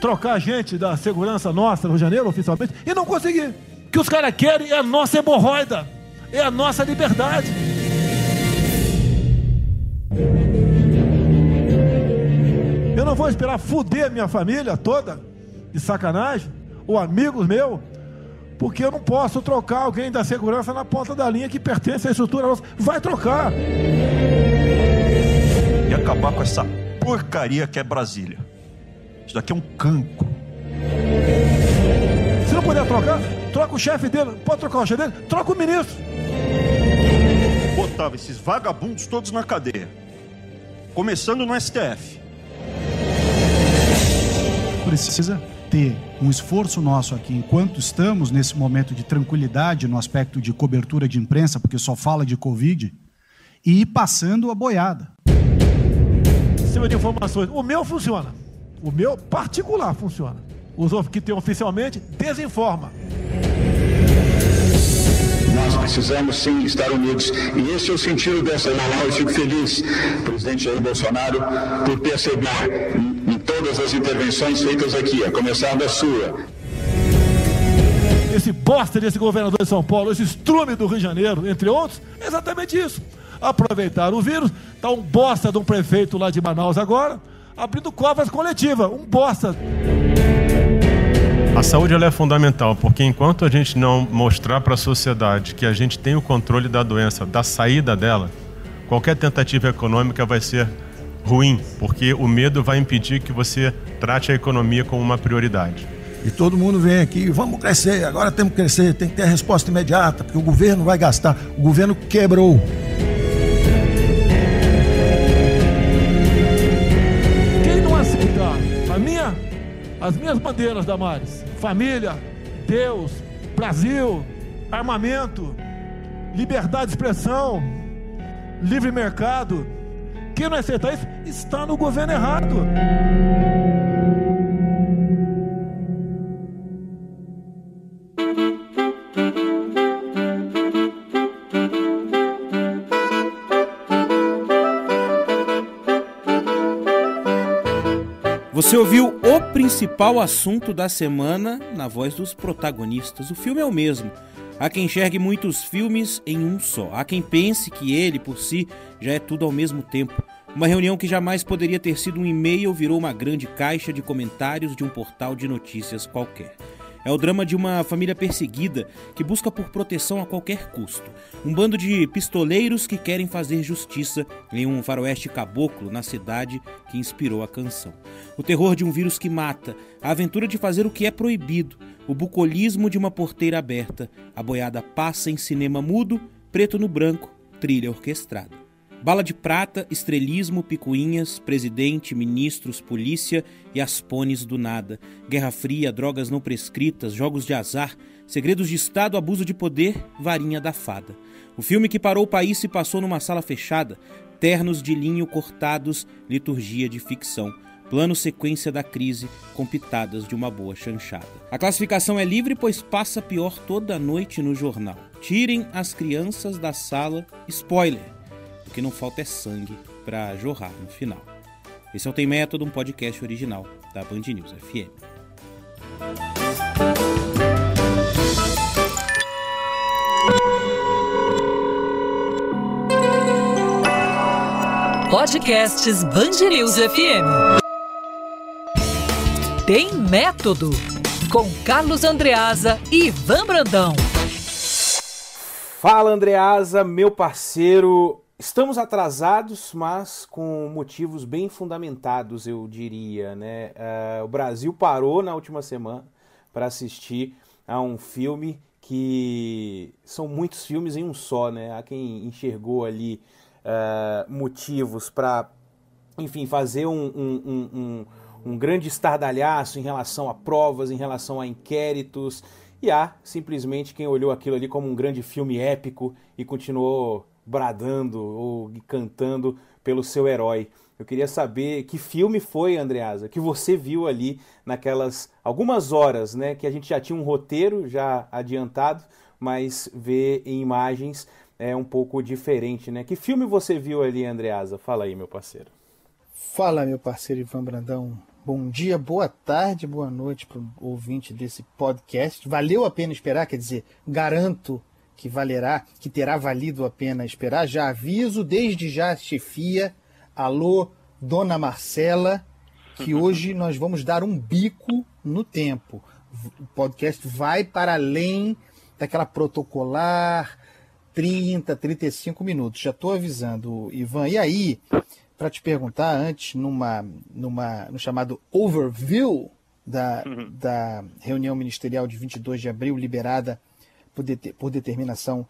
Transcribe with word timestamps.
trocar 0.00 0.38
gente 0.38 0.78
da 0.78 0.96
segurança 0.96 1.52
nossa 1.52 1.86
no 1.86 1.94
Rio 1.94 1.98
de 1.98 2.04
Janeiro, 2.04 2.28
oficialmente, 2.28 2.72
e 2.86 2.94
não 2.94 3.04
consegui. 3.04 3.46
O 3.46 3.90
que 3.90 3.98
os 3.98 4.08
caras 4.08 4.34
querem 4.34 4.70
é 4.70 4.78
a 4.78 4.82
nossa 4.82 5.18
hemorroida, 5.18 5.86
é 6.32 6.40
a 6.40 6.50
nossa 6.50 6.84
liberdade. 6.84 7.48
Eu 12.96 13.04
não 13.04 13.14
vou 13.14 13.28
esperar 13.28 13.58
fuder 13.58 14.10
minha 14.10 14.28
família 14.28 14.76
toda, 14.76 15.20
de 15.72 15.80
sacanagem, 15.80 16.50
ou 16.86 16.98
amigos 16.98 17.46
meus, 17.46 17.80
porque 18.58 18.84
eu 18.84 18.90
não 18.90 19.00
posso 19.00 19.40
trocar 19.40 19.82
alguém 19.82 20.10
da 20.10 20.24
segurança 20.24 20.72
na 20.74 20.84
ponta 20.84 21.14
da 21.14 21.30
linha 21.30 21.48
que 21.48 21.60
pertence 21.60 22.08
à 22.08 22.10
estrutura 22.10 22.46
nossa. 22.46 22.62
Vai 22.76 23.00
trocar. 23.00 23.52
E 25.88 25.94
acabar 25.94 26.32
com 26.32 26.42
essa 26.42 26.66
porcaria 27.00 27.66
que 27.66 27.78
é 27.78 27.84
Brasília. 27.84 28.47
Isso 29.28 29.34
daqui 29.34 29.52
é 29.52 29.54
um 29.54 29.60
cancro. 29.60 30.26
Se 32.48 32.54
não 32.54 32.62
puder 32.62 32.86
trocar, 32.86 33.20
troca 33.52 33.74
o 33.74 33.78
chefe 33.78 34.08
dele. 34.08 34.30
Pode 34.42 34.60
trocar 34.60 34.78
o 34.78 34.86
chefe 34.86 35.02
dele? 35.02 35.26
Troca 35.28 35.52
o 35.52 35.54
ministro. 35.54 35.94
Botava 37.76 38.14
esses 38.14 38.38
vagabundos 38.38 39.06
todos 39.06 39.30
na 39.30 39.44
cadeia. 39.44 39.86
Começando 40.94 41.44
no 41.44 41.60
STF. 41.60 42.18
Precisa 44.86 45.38
ter 45.70 45.94
um 46.22 46.30
esforço 46.30 46.80
nosso 46.80 47.14
aqui, 47.14 47.34
enquanto 47.34 47.78
estamos 47.78 48.30
nesse 48.30 48.56
momento 48.56 48.94
de 48.94 49.04
tranquilidade 49.04 49.86
no 49.86 49.98
aspecto 49.98 50.40
de 50.40 50.54
cobertura 50.54 51.06
de 51.06 51.18
imprensa, 51.18 51.60
porque 51.60 51.78
só 51.78 51.94
fala 51.94 52.24
de 52.24 52.34
Covid, 52.34 52.94
e 53.66 53.82
ir 53.82 53.86
passando 53.86 54.50
a 54.50 54.54
boiada. 54.54 55.12
Em 56.58 56.66
cima 56.66 56.88
de 56.88 56.96
informações. 56.96 57.50
O 57.52 57.62
meu 57.62 57.84
funciona. 57.84 58.47
O 58.82 58.92
meu 58.92 59.16
particular 59.16 59.94
funciona. 59.94 60.36
Os 60.76 60.92
que 61.08 61.20
tem 61.20 61.34
oficialmente, 61.34 61.98
desinforma. 61.98 62.92
Nós 65.54 65.76
precisamos 65.76 66.36
sim 66.36 66.64
estar 66.64 66.90
unidos. 66.92 67.32
E 67.56 67.74
esse 67.74 67.90
é 67.90 67.94
o 67.94 67.98
sentido 67.98 68.42
dessa 68.42 68.68
reunião. 68.72 69.02
Eu 69.02 69.12
fico 69.12 69.30
feliz, 69.32 69.82
presidente 70.24 70.64
Jair 70.64 70.80
Bolsonaro, 70.80 71.40
por 71.84 71.98
perceber 71.98 72.94
em, 72.94 73.34
em 73.34 73.38
todas 73.38 73.80
as 73.80 73.92
intervenções 73.92 74.62
feitas 74.62 74.94
aqui, 74.94 75.24
a 75.24 75.32
começar 75.32 75.76
da 75.76 75.88
sua. 75.88 76.36
Esse 78.34 78.52
bosta 78.52 79.00
desse 79.00 79.18
governador 79.18 79.58
de 79.60 79.68
São 79.68 79.82
Paulo, 79.82 80.12
esse 80.12 80.22
estrume 80.22 80.76
do 80.76 80.86
Rio 80.86 80.98
de 80.98 81.02
Janeiro, 81.02 81.48
entre 81.48 81.68
outros, 81.68 82.00
é 82.20 82.28
exatamente 82.28 82.78
isso. 82.78 83.02
Aproveitar 83.40 84.14
o 84.14 84.22
vírus, 84.22 84.52
tá 84.80 84.90
um 84.90 85.00
bosta 85.00 85.50
de 85.50 85.58
um 85.58 85.64
prefeito 85.64 86.16
lá 86.16 86.30
de 86.30 86.40
Manaus 86.40 86.78
agora, 86.78 87.20
abrindo 87.58 87.90
covas 87.90 88.30
coletivas, 88.30 88.88
um 88.88 89.04
bosta. 89.04 89.54
A 91.56 91.62
saúde 91.62 91.92
ela 91.92 92.06
é 92.06 92.10
fundamental, 92.10 92.76
porque 92.76 93.02
enquanto 93.02 93.44
a 93.44 93.48
gente 93.48 93.76
não 93.76 94.06
mostrar 94.10 94.60
para 94.60 94.74
a 94.74 94.76
sociedade 94.76 95.56
que 95.56 95.66
a 95.66 95.72
gente 95.72 95.98
tem 95.98 96.14
o 96.14 96.22
controle 96.22 96.68
da 96.68 96.84
doença, 96.84 97.26
da 97.26 97.42
saída 97.42 97.96
dela, 97.96 98.30
qualquer 98.88 99.16
tentativa 99.16 99.68
econômica 99.68 100.24
vai 100.24 100.40
ser 100.40 100.68
ruim, 101.24 101.60
porque 101.80 102.14
o 102.14 102.28
medo 102.28 102.62
vai 102.62 102.78
impedir 102.78 103.20
que 103.20 103.32
você 103.32 103.74
trate 103.98 104.30
a 104.30 104.36
economia 104.36 104.84
como 104.84 105.02
uma 105.02 105.18
prioridade. 105.18 105.84
E 106.24 106.30
todo 106.30 106.56
mundo 106.56 106.78
vem 106.78 107.00
aqui, 107.00 107.28
vamos 107.28 107.58
crescer, 107.58 108.04
agora 108.04 108.30
temos 108.30 108.52
que 108.52 108.56
crescer, 108.56 108.94
tem 108.94 109.08
que 109.08 109.16
ter 109.16 109.22
a 109.22 109.26
resposta 109.26 109.68
imediata, 109.68 110.22
porque 110.22 110.38
o 110.38 110.42
governo 110.42 110.84
vai 110.84 110.96
gastar. 110.96 111.36
O 111.56 111.62
governo 111.62 111.94
quebrou. 111.94 112.60
As 120.00 120.16
minhas 120.16 120.38
bandeiras, 120.38 120.86
Damares, 120.86 121.44
família, 121.58 122.16
Deus, 122.66 123.12
Brasil, 123.56 124.24
armamento, 124.70 125.54
liberdade 126.34 126.86
de 126.86 126.92
expressão, 126.92 127.62
livre 128.62 128.92
mercado. 128.92 129.66
Quem 130.34 130.48
não 130.48 130.56
aceitar 130.56 130.94
isso 130.94 131.06
está 131.24 131.66
no 131.66 131.76
governo 131.76 132.12
errado. 132.12 132.56
Você 148.68 148.76
ouviu 148.76 149.18
o 149.22 149.40
principal 149.54 150.20
assunto 150.20 150.74
da 150.74 150.90
semana 150.90 151.58
na 151.74 151.88
voz 151.88 152.12
dos 152.12 152.34
protagonistas. 152.34 153.30
O 153.30 153.34
filme 153.34 153.62
é 153.62 153.64
o 153.64 153.72
mesmo. 153.72 154.12
Há 154.60 154.68
quem 154.68 154.84
enxergue 154.84 155.18
muitos 155.18 155.64
filmes 155.64 156.20
em 156.26 156.36
um 156.36 156.60
só. 156.60 156.90
Há 156.92 157.02
quem 157.02 157.22
pense 157.22 157.70
que 157.70 157.94
ele, 157.94 158.18
por 158.18 158.36
si, 158.36 158.68
já 159.00 159.12
é 159.12 159.18
tudo 159.18 159.46
ao 159.46 159.50
mesmo 159.50 159.82
tempo. 159.82 160.22
Uma 160.54 160.66
reunião 160.66 160.98
que 160.98 161.08
jamais 161.08 161.42
poderia 161.42 161.78
ter 161.78 161.98
sido 161.98 162.20
um 162.20 162.26
e-mail 162.26 162.74
virou 162.74 162.98
uma 162.98 163.10
grande 163.10 163.46
caixa 163.46 163.90
de 163.90 164.02
comentários 164.02 164.76
de 164.76 164.84
um 164.84 164.88
portal 164.90 165.34
de 165.34 165.48
notícias 165.48 166.06
qualquer. 166.06 166.54
É 167.08 167.10
o 167.10 167.16
drama 167.16 167.46
de 167.46 167.56
uma 167.56 167.82
família 167.82 168.14
perseguida 168.14 168.86
que 169.14 169.24
busca 169.24 169.50
por 169.50 169.70
proteção 169.70 170.20
a 170.20 170.26
qualquer 170.26 170.70
custo. 170.72 171.10
Um 171.42 171.54
bando 171.54 171.78
de 171.78 172.06
pistoleiros 172.08 172.86
que 172.86 172.98
querem 172.98 173.26
fazer 173.26 173.62
justiça 173.62 174.26
em 174.52 174.66
um 174.66 174.82
faroeste 174.82 175.26
caboclo 175.26 175.90
na 175.90 176.02
cidade 176.02 176.60
que 176.90 176.98
inspirou 176.98 177.42
a 177.42 177.48
canção. 177.48 177.94
O 178.36 178.42
terror 178.42 178.76
de 178.76 178.84
um 178.84 178.92
vírus 178.92 179.18
que 179.18 179.30
mata, 179.30 179.74
a 180.02 180.10
aventura 180.10 180.46
de 180.46 180.58
fazer 180.58 180.84
o 180.84 180.90
que 180.90 181.06
é 181.06 181.10
proibido, 181.10 181.78
o 182.06 182.14
bucolismo 182.14 182.90
de 182.90 182.98
uma 182.98 183.10
porteira 183.10 183.58
aberta, 183.58 184.10
a 184.36 184.42
boiada 184.42 184.82
passa 184.82 185.30
em 185.30 185.36
cinema 185.38 185.80
mudo, 185.80 186.20
preto 186.52 186.78
no 186.78 186.88
branco, 186.88 187.34
trilha 187.58 187.88
orquestrada. 187.88 188.67
Bala 189.02 189.22
de 189.22 189.32
prata, 189.32 189.86
estrelismo, 189.90 190.62
picuinhas, 190.62 191.38
presidente, 191.38 192.16
ministros, 192.16 192.80
polícia 192.80 193.44
e 193.72 193.80
as 193.80 194.00
pones 194.00 194.44
do 194.44 194.58
nada. 194.58 194.98
Guerra 195.28 195.52
fria, 195.52 195.92
drogas 195.92 196.28
não 196.30 196.40
prescritas, 196.40 197.14
jogos 197.14 197.46
de 197.46 197.54
azar, 197.54 197.96
segredos 198.26 198.68
de 198.68 198.74
Estado, 198.74 199.16
abuso 199.16 199.44
de 199.44 199.54
poder, 199.54 200.04
varinha 200.18 200.60
da 200.60 200.72
fada. 200.72 201.16
O 201.56 201.62
filme 201.62 201.88
que 201.88 201.98
parou 201.98 202.24
o 202.24 202.28
país 202.28 202.58
se 202.58 202.66
passou 202.66 203.00
numa 203.00 203.20
sala 203.20 203.40
fechada, 203.40 203.96
ternos 204.40 204.82
de 204.82 204.94
linho 204.96 205.26
cortados, 205.28 206.04
liturgia 206.28 206.88
de 206.88 206.98
ficção. 206.98 207.54
Plano 207.88 208.14
sequência 208.14 208.70
da 208.70 208.82
crise, 208.82 209.28
com 209.54 209.64
pitadas 209.64 210.26
de 210.28 210.34
uma 210.34 210.50
boa 210.50 210.74
chanchada. 210.74 211.26
A 211.50 211.56
classificação 211.56 212.18
é 212.18 212.24
livre, 212.24 212.54
pois 212.54 212.82
passa 212.82 213.22
pior 213.22 213.58
toda 213.60 213.98
noite 213.98 214.42
no 214.42 214.54
jornal. 214.54 214.98
Tirem 215.22 215.66
as 215.72 215.94
crianças 215.94 216.58
da 216.58 216.72
sala. 216.74 217.26
Spoiler! 217.48 218.17
Que 218.78 218.82
não 218.82 218.92
falta 218.92 219.22
é 219.22 219.24
sangue 219.24 219.76
para 220.04 220.36
jorrar 220.36 220.70
no 220.80 220.86
final. 220.86 221.20
Esse 221.92 222.06
é 222.06 222.10
o 222.12 222.14
Tem 222.14 222.28
Método, 222.28 222.64
um 222.64 222.70
podcast 222.70 223.24
original 223.24 223.66
da 223.92 224.04
Band 224.04 224.20
News 224.28 224.52
FM. 224.52 224.88
Podcasts 235.10 236.04
Band 236.04 236.48
News 236.48 236.76
FM. 236.76 237.58
Tem 239.66 239.92
Método, 239.92 240.70
com 241.32 241.50
Carlos 241.64 242.04
Andreasa 242.04 242.78
e 242.92 243.08
Ivan 243.08 243.44
Brandão. 243.44 243.92
Fala 245.80 246.12
Andreasa, 246.12 246.84
meu 246.84 247.10
parceiro. 247.10 248.22
Estamos 248.40 248.78
atrasados, 248.78 249.74
mas 249.74 250.24
com 250.24 250.68
motivos 250.72 251.24
bem 251.24 251.48
fundamentados, 251.48 252.46
eu 252.46 252.68
diria. 252.68 253.34
Né? 253.34 253.72
Uh, 253.72 254.24
o 254.24 254.28
Brasil 254.28 254.72
parou 254.72 255.24
na 255.24 255.34
última 255.34 255.60
semana 255.60 256.06
para 256.52 256.66
assistir 256.66 257.34
a 257.66 257.80
um 257.80 257.98
filme 257.98 258.62
que 258.80 259.92
são 260.04 260.28
muitos 260.28 260.64
filmes 260.64 260.94
em 260.94 261.02
um 261.02 261.12
só. 261.12 261.50
Né? 261.50 261.76
Há 261.76 261.82
quem 261.82 262.24
enxergou 262.28 262.84
ali 262.84 263.20
uh, 263.64 264.32
motivos 264.32 265.10
para, 265.10 265.50
enfim, 266.16 266.46
fazer 266.46 266.86
um, 266.86 267.06
um, 267.06 267.70
um, 267.74 268.06
um 268.52 268.56
grande 268.56 268.86
estardalhaço 268.86 269.80
em 269.80 269.82
relação 269.82 270.30
a 270.30 270.34
provas, 270.34 270.92
em 270.92 270.96
relação 270.96 271.40
a 271.40 271.46
inquéritos. 271.46 272.44
E 272.80 272.88
há 272.88 273.16
simplesmente 273.24 273.92
quem 273.92 274.06
olhou 274.06 274.30
aquilo 274.30 274.54
ali 274.54 274.68
como 274.68 274.86
um 274.86 274.94
grande 274.94 275.24
filme 275.24 275.58
épico 275.58 276.14
e 276.36 276.44
continuou 276.44 277.26
bradando 277.48 278.22
ou 278.22 278.70
cantando 278.86 279.58
pelo 279.82 280.04
seu 280.04 280.28
herói. 280.28 280.68
Eu 280.98 281.04
queria 281.04 281.28
saber 281.28 281.84
que 281.84 281.96
filme 281.96 282.40
foi, 282.40 282.76
Andreasa, 282.76 283.28
que 283.28 283.40
você 283.40 283.76
viu 283.76 284.06
ali 284.06 284.40
naquelas 284.66 285.30
algumas 285.42 285.92
horas, 285.92 286.34
né? 286.34 286.54
Que 286.54 286.66
a 286.66 286.70
gente 286.70 286.88
já 286.88 287.00
tinha 287.00 287.18
um 287.18 287.22
roteiro 287.22 287.88
já 287.88 288.28
adiantado, 288.30 289.04
mas 289.38 289.88
ver 289.94 290.42
em 290.44 290.60
imagens 290.60 291.26
é 291.58 291.74
um 291.74 291.84
pouco 291.84 292.22
diferente, 292.22 292.90
né? 292.90 293.04
Que 293.04 293.16
filme 293.16 293.46
você 293.46 293.78
viu 293.78 294.02
ali, 294.02 294.24
Andreasa? 294.24 294.76
Fala 294.76 295.04
aí, 295.04 295.14
meu 295.14 295.28
parceiro. 295.28 295.70
Fala, 296.34 296.84
meu 296.84 296.98
parceiro 296.98 297.40
Ivan 297.40 297.62
Brandão. 297.62 298.18
Bom 298.44 298.68
dia, 298.68 298.96
boa 298.96 299.28
tarde, 299.28 299.86
boa 299.86 300.10
noite 300.10 300.46
para 300.46 300.58
o 300.58 300.66
ouvinte 300.80 301.34
desse 301.34 301.62
podcast. 301.76 302.48
Valeu 302.48 302.84
a 302.84 302.90
pena 302.90 303.12
esperar, 303.12 303.46
quer 303.46 303.58
dizer, 303.58 303.84
garanto 304.06 304.82
que 305.18 305.28
valerá, 305.28 305.84
que 305.98 306.08
terá 306.08 306.38
valido 306.38 306.84
a 306.84 306.90
pena 306.90 307.26
esperar. 307.26 307.66
Já 307.66 307.88
aviso 307.88 308.44
desde 308.44 308.88
já, 308.88 309.16
chefia, 309.16 309.92
alô, 310.34 310.92
dona 311.20 311.58
Marcela, 311.58 312.46
que 312.94 313.12
hoje 313.16 313.52
nós 313.52 313.76
vamos 313.76 314.04
dar 314.04 314.22
um 314.22 314.38
bico 314.38 315.04
no 315.24 315.42
tempo. 315.42 316.02
O 316.60 316.66
podcast 316.66 317.26
vai 317.26 317.64
para 317.64 317.94
além 317.94 318.56
daquela 318.96 319.26
protocolar 319.26 320.56
30, 321.12 321.74
35 321.74 322.44
minutos. 322.44 322.80
Já 322.80 322.90
estou 322.90 323.12
avisando, 323.12 323.90
Ivan. 323.92 324.28
E 324.28 324.38
aí, 324.38 324.80
para 325.36 325.50
te 325.50 325.60
perguntar 325.60 326.12
antes, 326.12 326.54
numa, 326.54 327.04
numa, 327.34 327.86
no 327.86 327.98
chamado 327.98 328.40
overview 328.52 329.50
da, 329.84 330.22
uhum. 330.24 330.48
da 330.52 331.02
reunião 331.18 331.56
ministerial 331.56 332.06
de 332.06 332.16
22 332.16 332.60
de 332.60 332.68
abril, 332.68 332.96
liberada 332.96 333.60
por, 334.22 334.52
por 334.54 334.70
determinação 334.70 335.46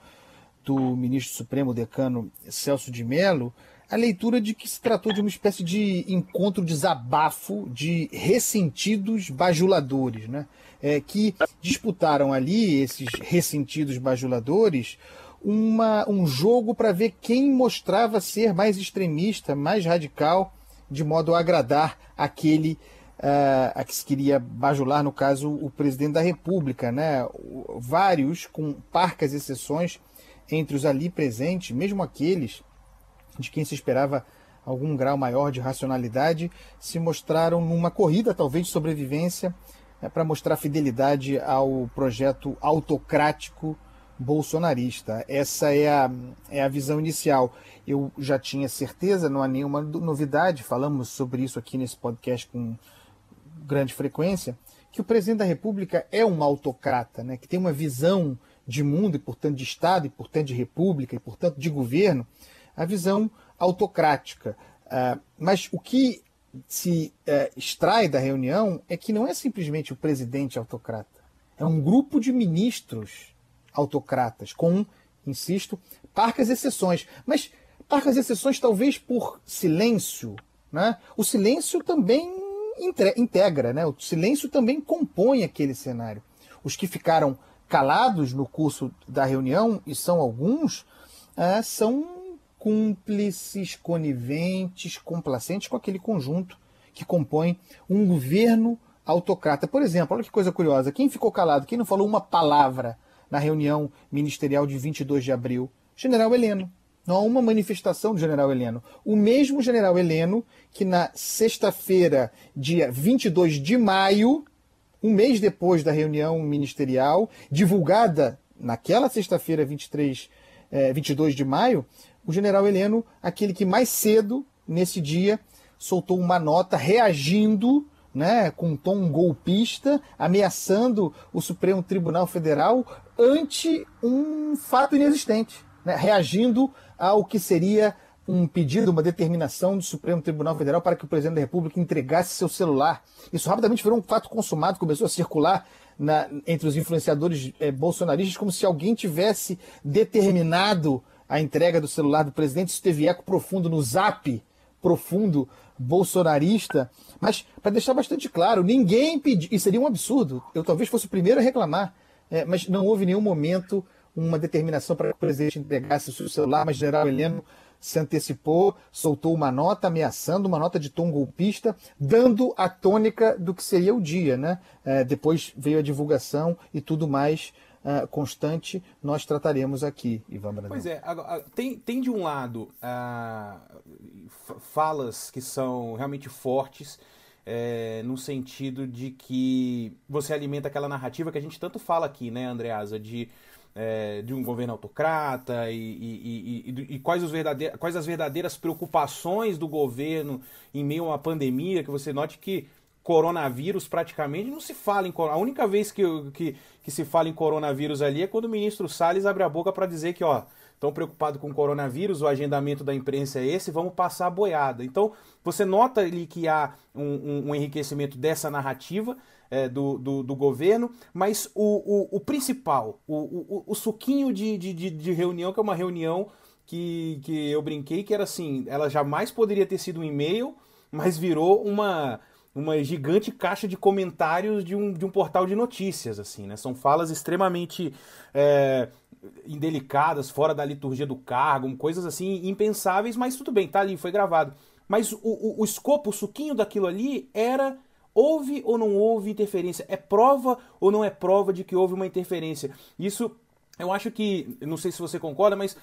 do 0.64 0.96
ministro 0.96 1.34
Supremo 1.34 1.72
Decano 1.72 2.30
Celso 2.48 2.90
de 2.90 3.02
Mello, 3.02 3.52
a 3.90 3.96
leitura 3.96 4.40
de 4.40 4.52
que 4.52 4.68
se 4.68 4.80
tratou 4.80 5.12
de 5.12 5.20
uma 5.20 5.30
espécie 5.30 5.64
de 5.64 6.04
encontro 6.06 6.62
desabafo 6.62 7.68
de 7.72 8.10
ressentidos 8.12 9.30
bajuladores, 9.30 10.28
né? 10.28 10.46
É, 10.80 11.00
que 11.00 11.34
disputaram 11.60 12.32
ali, 12.32 12.80
esses 12.80 13.08
ressentidos 13.20 13.98
bajuladores, 13.98 14.96
uma, 15.42 16.08
um 16.08 16.24
jogo 16.24 16.72
para 16.72 16.92
ver 16.92 17.14
quem 17.20 17.50
mostrava 17.50 18.20
ser 18.20 18.54
mais 18.54 18.76
extremista, 18.76 19.56
mais 19.56 19.84
radical, 19.84 20.54
de 20.88 21.02
modo 21.02 21.34
a 21.34 21.40
agradar 21.40 21.98
aquele 22.16 22.78
uh, 23.18 23.72
a 23.74 23.84
que 23.84 23.94
se 23.94 24.04
queria 24.04 24.38
bajular, 24.38 25.02
no 25.02 25.12
caso, 25.12 25.52
o 25.52 25.70
presidente 25.70 26.12
da 26.12 26.20
República. 26.20 26.92
Né? 26.92 27.26
Vários, 27.78 28.46
com 28.46 28.74
parcas 28.92 29.32
exceções, 29.32 30.00
entre 30.50 30.76
os 30.76 30.84
ali 30.84 31.10
presentes, 31.10 31.76
mesmo 31.76 32.02
aqueles 32.02 32.62
de 33.38 33.50
quem 33.50 33.64
se 33.64 33.74
esperava 33.74 34.24
algum 34.64 34.96
grau 34.96 35.16
maior 35.16 35.50
de 35.50 35.60
racionalidade, 35.60 36.50
se 36.78 36.98
mostraram 36.98 37.60
numa 37.60 37.90
corrida, 37.90 38.34
talvez, 38.34 38.66
de 38.66 38.72
sobrevivência, 38.72 39.54
né, 40.00 40.08
para 40.08 40.24
mostrar 40.24 40.56
fidelidade 40.56 41.38
ao 41.38 41.90
projeto 41.94 42.56
autocrático 42.60 43.76
bolsonarista. 44.18 45.24
Essa 45.28 45.72
é 45.72 45.88
a, 45.88 46.10
é 46.50 46.62
a 46.62 46.68
visão 46.68 46.98
inicial. 46.98 47.54
Eu 47.86 48.10
já 48.18 48.38
tinha 48.38 48.68
certeza, 48.68 49.30
não 49.30 49.42
há 49.42 49.48
nenhuma 49.48 49.80
novidade, 49.80 50.62
falamos 50.62 51.08
sobre 51.08 51.42
isso 51.44 51.58
aqui 51.58 51.78
nesse 51.78 51.96
podcast 51.96 52.46
com 52.48 52.76
grande 53.68 53.94
frequência, 53.94 54.58
que 54.90 55.00
o 55.00 55.04
presidente 55.04 55.38
da 55.38 55.44
República 55.44 56.06
é 56.10 56.24
um 56.24 56.42
autocrata, 56.42 57.22
né, 57.22 57.36
que 57.36 57.46
tem 57.46 57.58
uma 57.58 57.72
visão 57.72 58.36
de 58.66 58.82
mundo 58.82 59.16
e, 59.16 59.18
portanto, 59.18 59.56
de 59.56 59.64
Estado 59.64 60.06
e, 60.06 60.10
portanto, 60.10 60.46
de 60.46 60.54
República 60.54 61.14
e, 61.14 61.18
portanto, 61.18 61.56
de 61.58 61.70
governo, 61.70 62.26
a 62.76 62.84
visão 62.84 63.30
autocrática. 63.58 64.56
Uh, 64.86 65.20
mas 65.38 65.68
o 65.70 65.78
que 65.78 66.22
se 66.66 67.12
uh, 67.26 67.52
extrai 67.56 68.08
da 68.08 68.18
reunião 68.18 68.80
é 68.88 68.96
que 68.96 69.12
não 69.12 69.26
é 69.26 69.34
simplesmente 69.34 69.92
o 69.92 69.96
presidente 69.96 70.58
autocrata, 70.58 71.18
é 71.58 71.64
um 71.64 71.80
grupo 71.80 72.18
de 72.20 72.32
ministros 72.32 73.34
autocratas, 73.72 74.52
com, 74.52 74.86
insisto, 75.26 75.78
parcas 76.14 76.48
exceções. 76.48 77.06
Mas 77.26 77.50
parcas 77.88 78.16
exceções 78.16 78.58
talvez 78.60 78.98
por 78.98 79.40
silêncio. 79.44 80.36
Né? 80.70 80.96
O 81.16 81.24
silêncio 81.24 81.82
também 81.82 82.47
integra, 83.16 83.72
né? 83.72 83.84
o 83.86 83.94
silêncio 83.98 84.48
também 84.48 84.80
compõe 84.80 85.44
aquele 85.44 85.74
cenário. 85.74 86.22
Os 86.62 86.76
que 86.76 86.86
ficaram 86.86 87.38
calados 87.68 88.32
no 88.32 88.46
curso 88.46 88.90
da 89.06 89.24
reunião, 89.24 89.80
e 89.86 89.94
são 89.94 90.20
alguns, 90.20 90.86
é, 91.36 91.60
são 91.62 92.36
cúmplices, 92.58 93.76
coniventes, 93.76 94.98
complacentes 94.98 95.68
com 95.68 95.76
aquele 95.76 95.98
conjunto 95.98 96.58
que 96.92 97.04
compõe 97.04 97.58
um 97.88 98.06
governo 98.06 98.78
autocrata. 99.06 99.68
Por 99.68 99.82
exemplo, 99.82 100.16
olha 100.16 100.24
que 100.24 100.30
coisa 100.30 100.50
curiosa: 100.50 100.92
quem 100.92 101.08
ficou 101.08 101.30
calado, 101.30 101.66
quem 101.66 101.78
não 101.78 101.86
falou 101.86 102.06
uma 102.06 102.20
palavra 102.20 102.98
na 103.30 103.38
reunião 103.38 103.90
ministerial 104.10 104.66
de 104.66 104.76
22 104.76 105.24
de 105.24 105.32
abril? 105.32 105.70
General 105.94 106.34
Heleno. 106.34 106.70
Não 107.08 107.16
há 107.16 107.20
uma 107.20 107.40
manifestação 107.40 108.12
do 108.12 108.20
general 108.20 108.52
Heleno. 108.52 108.84
O 109.02 109.16
mesmo 109.16 109.62
general 109.62 109.98
Heleno 109.98 110.44
que 110.70 110.84
na 110.84 111.10
sexta-feira, 111.14 112.30
dia 112.54 112.92
22 112.92 113.54
de 113.54 113.78
maio, 113.78 114.44
um 115.02 115.14
mês 115.14 115.40
depois 115.40 115.82
da 115.82 115.90
reunião 115.90 116.38
ministerial, 116.38 117.30
divulgada 117.50 118.38
naquela 118.60 119.08
sexta-feira, 119.08 119.64
23, 119.64 120.28
eh, 120.70 120.92
22 120.92 121.34
de 121.34 121.46
maio, 121.46 121.86
o 122.26 122.30
general 122.30 122.68
Heleno, 122.68 123.02
aquele 123.22 123.54
que 123.54 123.64
mais 123.64 123.88
cedo, 123.88 124.44
nesse 124.66 125.00
dia, 125.00 125.40
soltou 125.78 126.20
uma 126.20 126.38
nota 126.38 126.76
reagindo 126.76 127.86
né, 128.14 128.50
com 128.50 128.72
um 128.72 128.76
tom 128.76 129.10
golpista, 129.10 129.98
ameaçando 130.18 131.14
o 131.32 131.40
Supremo 131.40 131.82
Tribunal 131.82 132.26
Federal 132.26 132.84
ante 133.18 133.86
um 134.02 134.54
fato 134.56 134.94
inexistente, 134.94 135.66
né, 135.88 135.96
reagindo 135.96 136.70
ao 136.98 137.24
que 137.24 137.38
seria 137.38 137.94
um 138.28 138.46
pedido, 138.46 138.90
uma 138.90 139.02
determinação 139.02 139.74
do 139.74 139.82
Supremo 139.82 140.20
Tribunal 140.20 140.54
Federal 140.54 140.82
para 140.82 140.94
que 140.94 141.06
o 141.06 141.08
presidente 141.08 141.36
da 141.36 141.40
República 141.40 141.80
entregasse 141.80 142.34
seu 142.34 142.46
celular. 142.46 143.02
Isso 143.32 143.48
rapidamente 143.48 143.82
virou 143.82 143.98
um 143.98 144.02
fato 144.02 144.28
consumado, 144.28 144.78
começou 144.78 145.06
a 145.06 145.08
circular 145.08 145.66
na, 145.98 146.28
entre 146.46 146.68
os 146.68 146.76
influenciadores 146.76 147.52
eh, 147.58 147.72
bolsonaristas 147.72 148.36
como 148.36 148.52
se 148.52 148.66
alguém 148.66 148.94
tivesse 148.94 149.58
determinado 149.82 151.02
a 151.26 151.40
entrega 151.40 151.80
do 151.80 151.88
celular 151.88 152.22
do 152.22 152.32
presidente. 152.32 152.68
Isso 152.68 152.82
teve 152.82 153.08
eco 153.08 153.22
profundo 153.22 153.70
no 153.70 153.82
zap 153.82 154.42
profundo 154.82 155.48
bolsonarista. 155.78 156.90
Mas, 157.18 157.46
para 157.62 157.72
deixar 157.72 157.94
bastante 157.94 158.28
claro, 158.28 158.62
ninguém 158.62 159.18
pediu. 159.18 159.48
E 159.50 159.58
seria 159.58 159.80
um 159.80 159.86
absurdo. 159.86 160.42
Eu 160.54 160.62
talvez 160.62 160.90
fosse 160.90 161.06
o 161.06 161.08
primeiro 161.08 161.40
a 161.40 161.42
reclamar. 161.42 161.94
É, 162.30 162.44
mas 162.44 162.68
não 162.68 162.84
houve 162.84 163.06
nenhum 163.06 163.22
momento 163.22 163.82
uma 164.18 164.38
determinação 164.38 164.96
para 164.96 165.10
que 165.10 165.14
o 165.14 165.18
presidente 165.18 165.58
entregasse 165.58 166.10
o 166.10 166.12
seu 166.12 166.28
celular, 166.28 166.64
mas 166.66 166.76
general 166.76 167.06
Heleno 167.06 167.44
se 167.80 167.98
antecipou, 167.98 168.74
soltou 168.90 169.32
uma 169.32 169.52
nota 169.52 169.86
ameaçando, 169.86 170.48
uma 170.48 170.58
nota 170.58 170.80
de 170.80 170.90
tom 170.90 171.12
golpista, 171.12 171.76
dando 171.98 172.52
a 172.56 172.68
tônica 172.68 173.38
do 173.38 173.54
que 173.54 173.62
seria 173.62 173.94
o 173.94 174.00
dia. 174.00 174.36
Né? 174.36 174.58
É, 174.84 175.04
depois 175.04 175.52
veio 175.56 175.78
a 175.78 175.82
divulgação 175.82 176.58
e 176.74 176.80
tudo 176.80 177.06
mais 177.06 177.52
uh, 177.84 178.06
constante 178.08 178.82
nós 179.00 179.24
trataremos 179.24 179.84
aqui, 179.84 180.20
Ivan 180.28 180.52
Brandão. 180.52 180.70
Pois 180.70 180.86
é, 180.86 181.00
tem, 181.54 181.78
tem 181.78 182.00
de 182.00 182.10
um 182.10 182.24
lado 182.24 182.68
uh, 182.82 183.78
falas 184.58 185.30
que 185.30 185.40
são 185.40 185.94
realmente 185.94 186.28
fortes, 186.28 186.98
é, 187.50 188.02
no 188.04 188.18
sentido 188.18 188.86
de 188.86 189.10
que 189.12 189.96
você 190.06 190.34
alimenta 190.34 190.68
aquela 190.68 190.86
narrativa 190.86 191.32
que 191.32 191.38
a 191.38 191.40
gente 191.40 191.58
tanto 191.58 191.78
fala 191.78 192.04
aqui, 192.04 192.30
né, 192.30 192.44
Andreasa, 192.44 193.00
de, 193.00 193.30
é, 193.80 194.22
de 194.22 194.34
um 194.34 194.42
governo 194.42 194.72
autocrata 194.72 195.70
e, 195.70 195.76
e, 195.76 196.64
e, 196.66 196.94
e 196.96 196.98
quais, 196.98 197.22
quais 197.78 197.94
as 197.94 198.04
verdadeiras 198.04 198.56
preocupações 198.56 199.56
do 199.56 199.68
governo 199.68 200.40
em 200.74 200.84
meio 200.84 201.04
a 201.04 201.08
uma 201.10 201.18
pandemia, 201.18 201.84
que 201.84 201.90
você 201.90 202.12
note 202.12 202.38
que 202.38 202.66
coronavírus 203.04 203.86
praticamente 203.86 204.50
não 204.50 204.58
se 204.58 204.74
fala 204.74 205.06
em 205.06 205.14
A 205.16 205.36
única 205.36 205.64
vez 205.64 205.92
que, 205.92 206.02
que, 206.32 206.56
que 206.82 206.90
se 206.90 207.04
fala 207.04 207.28
em 207.28 207.32
coronavírus 207.32 208.02
ali 208.02 208.20
é 208.20 208.26
quando 208.26 208.46
o 208.46 208.48
ministro 208.48 208.88
Salles 208.88 209.24
abre 209.24 209.44
a 209.44 209.48
boca 209.48 209.72
para 209.72 209.86
dizer 209.86 210.12
que, 210.12 210.24
ó, 210.24 210.42
estão 210.74 210.92
preocupados 210.92 211.40
com 211.40 211.48
o 211.48 211.54
coronavírus, 211.54 212.20
o 212.20 212.26
agendamento 212.26 212.82
da 212.82 212.92
imprensa 212.92 213.38
é 213.38 213.46
esse, 213.46 213.70
vamos 213.70 213.94
passar 213.94 214.26
a 214.26 214.30
boiada. 214.30 214.84
Então, 214.84 215.12
você 215.44 215.64
nota 215.64 216.00
ali 216.00 216.26
que 216.26 216.48
há 216.48 216.74
um, 216.92 217.02
um, 217.02 217.48
um 217.50 217.54
enriquecimento 217.54 218.18
dessa 218.18 218.50
narrativa 218.50 219.16
é, 219.50 219.68
do, 219.68 219.98
do, 219.98 220.22
do, 220.22 220.36
governo, 220.36 220.90
mas 221.12 221.50
o, 221.54 222.08
o, 222.12 222.16
o 222.16 222.20
principal, 222.20 223.00
o, 223.06 223.16
o, 223.16 223.64
o 223.66 223.74
suquinho 223.74 224.32
de, 224.32 224.58
de, 224.58 224.72
de 224.72 225.12
reunião, 225.12 225.52
que 225.52 225.60
é 225.60 225.62
uma 225.62 225.74
reunião 225.74 226.28
que, 226.66 227.20
que 227.22 227.50
eu 227.50 227.62
brinquei 227.62 228.02
que 228.02 228.12
era 228.12 228.24
assim, 228.24 228.64
ela 228.68 228.88
jamais 228.88 229.30
poderia 229.30 229.66
ter 229.66 229.78
sido 229.78 230.00
um 230.00 230.04
e-mail, 230.04 230.54
mas 230.90 231.16
virou 231.16 231.62
uma 231.64 232.20
uma 232.54 232.82
gigante 232.82 233.30
caixa 233.30 233.68
de 233.68 233.76
comentários 233.76 234.64
de 234.64 234.74
um, 234.74 234.92
de 234.92 235.04
um 235.04 235.10
portal 235.10 235.46
de 235.46 235.54
notícias, 235.54 236.18
assim, 236.18 236.46
né? 236.46 236.56
São 236.56 236.74
falas 236.74 237.08
extremamente 237.08 237.94
é, 238.34 238.88
indelicadas, 239.46 240.28
fora 240.28 240.52
da 240.52 240.64
liturgia 240.64 241.06
do 241.06 241.14
cargo, 241.14 241.74
coisas 241.76 242.04
assim 242.04 242.48
impensáveis, 242.48 243.16
mas 243.16 243.36
tudo 243.36 243.52
bem, 243.52 243.68
tá 243.68 243.80
ali, 243.80 243.96
foi 243.96 244.10
gravado. 244.10 244.54
Mas 244.88 245.12
o, 245.12 245.18
o, 245.22 245.60
o 245.60 245.64
escopo, 245.64 246.10
o 246.10 246.12
suquinho 246.12 246.54
daquilo 246.54 246.86
ali 246.86 247.30
era 247.32 247.78
houve 248.18 248.62
ou 248.64 248.76
não 248.76 248.96
houve 248.96 249.30
interferência? 249.30 249.86
É 249.88 249.96
prova 249.96 250.58
ou 250.80 250.90
não 250.90 251.04
é 251.04 251.10
prova 251.10 251.52
de 251.52 251.62
que 251.62 251.76
houve 251.76 251.94
uma 251.94 252.06
interferência? 252.06 252.72
Isso, 252.98 253.30
eu 253.78 253.92
acho 253.92 254.10
que, 254.10 254.58
não 254.60 254.76
sei 254.76 254.90
se 254.90 254.98
você 254.98 255.20
concorda, 255.20 255.54
mas 255.54 255.76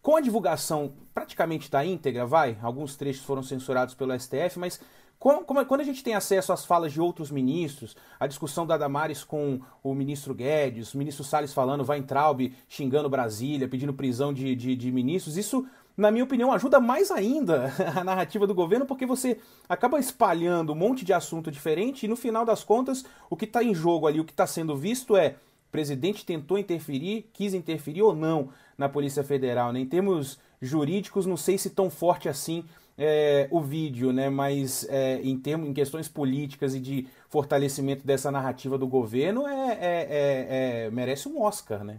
com 0.00 0.14
a 0.14 0.20
divulgação 0.20 0.92
praticamente 1.12 1.68
da 1.68 1.84
íntegra, 1.84 2.24
vai, 2.24 2.56
alguns 2.62 2.96
trechos 2.96 3.24
foram 3.24 3.42
censurados 3.42 3.94
pelo 3.94 4.18
STF, 4.18 4.56
mas 4.56 4.80
quando 5.18 5.80
a 5.80 5.84
gente 5.84 6.02
tem 6.02 6.14
acesso 6.14 6.52
às 6.52 6.64
falas 6.64 6.92
de 6.92 7.00
outros 7.00 7.30
ministros, 7.30 7.94
a 8.18 8.26
discussão 8.26 8.64
da 8.64 8.78
Damares 8.78 9.22
com 9.22 9.60
o 9.82 9.92
ministro 9.92 10.32
Guedes, 10.32 10.94
o 10.94 10.98
ministro 10.98 11.24
Salles 11.24 11.52
falando, 11.52 11.84
vai 11.84 11.98
Weintraub 11.98 12.54
xingando 12.68 13.10
Brasília, 13.10 13.68
pedindo 13.68 13.92
prisão 13.92 14.32
de, 14.32 14.54
de, 14.54 14.74
de 14.74 14.90
ministros, 14.90 15.36
isso 15.36 15.66
na 16.00 16.10
minha 16.10 16.24
opinião, 16.24 16.50
ajuda 16.50 16.80
mais 16.80 17.10
ainda 17.10 17.72
a 17.94 18.02
narrativa 18.02 18.46
do 18.46 18.54
governo, 18.54 18.86
porque 18.86 19.04
você 19.04 19.38
acaba 19.68 19.98
espalhando 19.98 20.72
um 20.72 20.76
monte 20.76 21.04
de 21.04 21.12
assunto 21.12 21.50
diferente 21.50 22.04
e 22.06 22.08
no 22.08 22.16
final 22.16 22.44
das 22.44 22.64
contas, 22.64 23.04
o 23.28 23.36
que 23.36 23.44
está 23.44 23.62
em 23.62 23.74
jogo 23.74 24.06
ali, 24.06 24.18
o 24.18 24.24
que 24.24 24.32
está 24.32 24.46
sendo 24.46 24.74
visto 24.74 25.14
é 25.16 25.36
o 25.68 25.70
presidente 25.70 26.24
tentou 26.24 26.58
interferir, 26.58 27.28
quis 27.32 27.54
interferir 27.54 28.02
ou 28.02 28.16
não 28.16 28.48
na 28.78 28.88
Polícia 28.88 29.22
Federal. 29.22 29.72
Né? 29.72 29.80
Em 29.80 29.86
termos 29.86 30.38
jurídicos, 30.60 31.26
não 31.26 31.36
sei 31.36 31.58
se 31.58 31.70
tão 31.70 31.90
forte 31.90 32.28
assim 32.28 32.64
é, 32.98 33.46
o 33.50 33.60
vídeo, 33.60 34.10
né? 34.10 34.30
mas 34.30 34.86
é, 34.88 35.20
em, 35.22 35.38
termos, 35.38 35.68
em 35.68 35.74
questões 35.74 36.08
políticas 36.08 36.74
e 36.74 36.80
de 36.80 37.06
fortalecimento 37.28 38.06
dessa 38.06 38.30
narrativa 38.30 38.78
do 38.78 38.88
governo, 38.88 39.46
é, 39.46 39.72
é, 39.72 39.76
é, 39.80 40.86
é 40.86 40.90
merece 40.90 41.28
um 41.28 41.42
Oscar. 41.42 41.84
Né? 41.84 41.98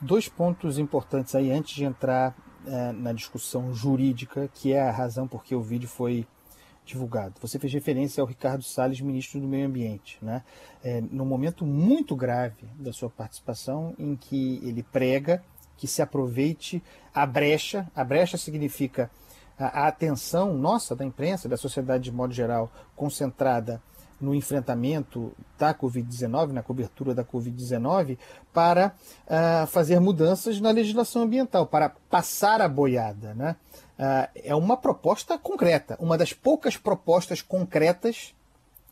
Dois 0.00 0.26
pontos 0.26 0.78
importantes 0.78 1.34
aí 1.34 1.52
antes 1.52 1.74
de 1.74 1.84
entrar 1.84 2.34
é, 2.66 2.92
na 2.92 3.12
discussão 3.12 3.72
jurídica, 3.74 4.48
que 4.54 4.72
é 4.72 4.80
a 4.80 4.90
razão 4.90 5.26
por 5.26 5.44
que 5.44 5.54
o 5.54 5.62
vídeo 5.62 5.88
foi 5.88 6.26
divulgado. 6.84 7.34
Você 7.40 7.58
fez 7.58 7.72
referência 7.72 8.20
ao 8.20 8.26
Ricardo 8.26 8.62
Salles, 8.62 9.00
ministro 9.00 9.40
do 9.40 9.46
Meio 9.46 9.66
Ambiente, 9.66 10.18
né? 10.20 10.42
É, 10.82 11.00
momento 11.00 11.64
muito 11.64 12.16
grave 12.16 12.66
da 12.76 12.92
sua 12.92 13.08
participação, 13.08 13.94
em 13.98 14.16
que 14.16 14.60
ele 14.62 14.82
prega 14.82 15.42
que 15.76 15.86
se 15.86 16.02
aproveite 16.02 16.82
a 17.14 17.24
brecha. 17.24 17.90
A 17.94 18.04
brecha 18.04 18.36
significa 18.36 19.10
a, 19.58 19.84
a 19.84 19.88
atenção 19.88 20.54
nossa, 20.54 20.94
da 20.94 21.04
imprensa, 21.04 21.48
da 21.48 21.56
sociedade 21.56 22.04
de 22.04 22.12
modo 22.12 22.32
geral, 22.32 22.70
concentrada 22.96 23.80
no 24.22 24.34
enfrentamento 24.34 25.32
da 25.58 25.74
Covid-19, 25.74 26.52
na 26.52 26.62
cobertura 26.62 27.14
da 27.14 27.24
Covid-19, 27.24 28.16
para 28.52 28.94
uh, 29.26 29.66
fazer 29.66 30.00
mudanças 30.00 30.60
na 30.60 30.70
legislação 30.70 31.22
ambiental, 31.22 31.66
para 31.66 31.90
passar 32.08 32.60
a 32.60 32.68
boiada. 32.68 33.34
Né? 33.34 33.56
Uh, 33.98 34.40
é 34.44 34.54
uma 34.54 34.76
proposta 34.76 35.36
concreta, 35.36 35.96
uma 35.98 36.16
das 36.16 36.32
poucas 36.32 36.76
propostas 36.76 37.42
concretas, 37.42 38.32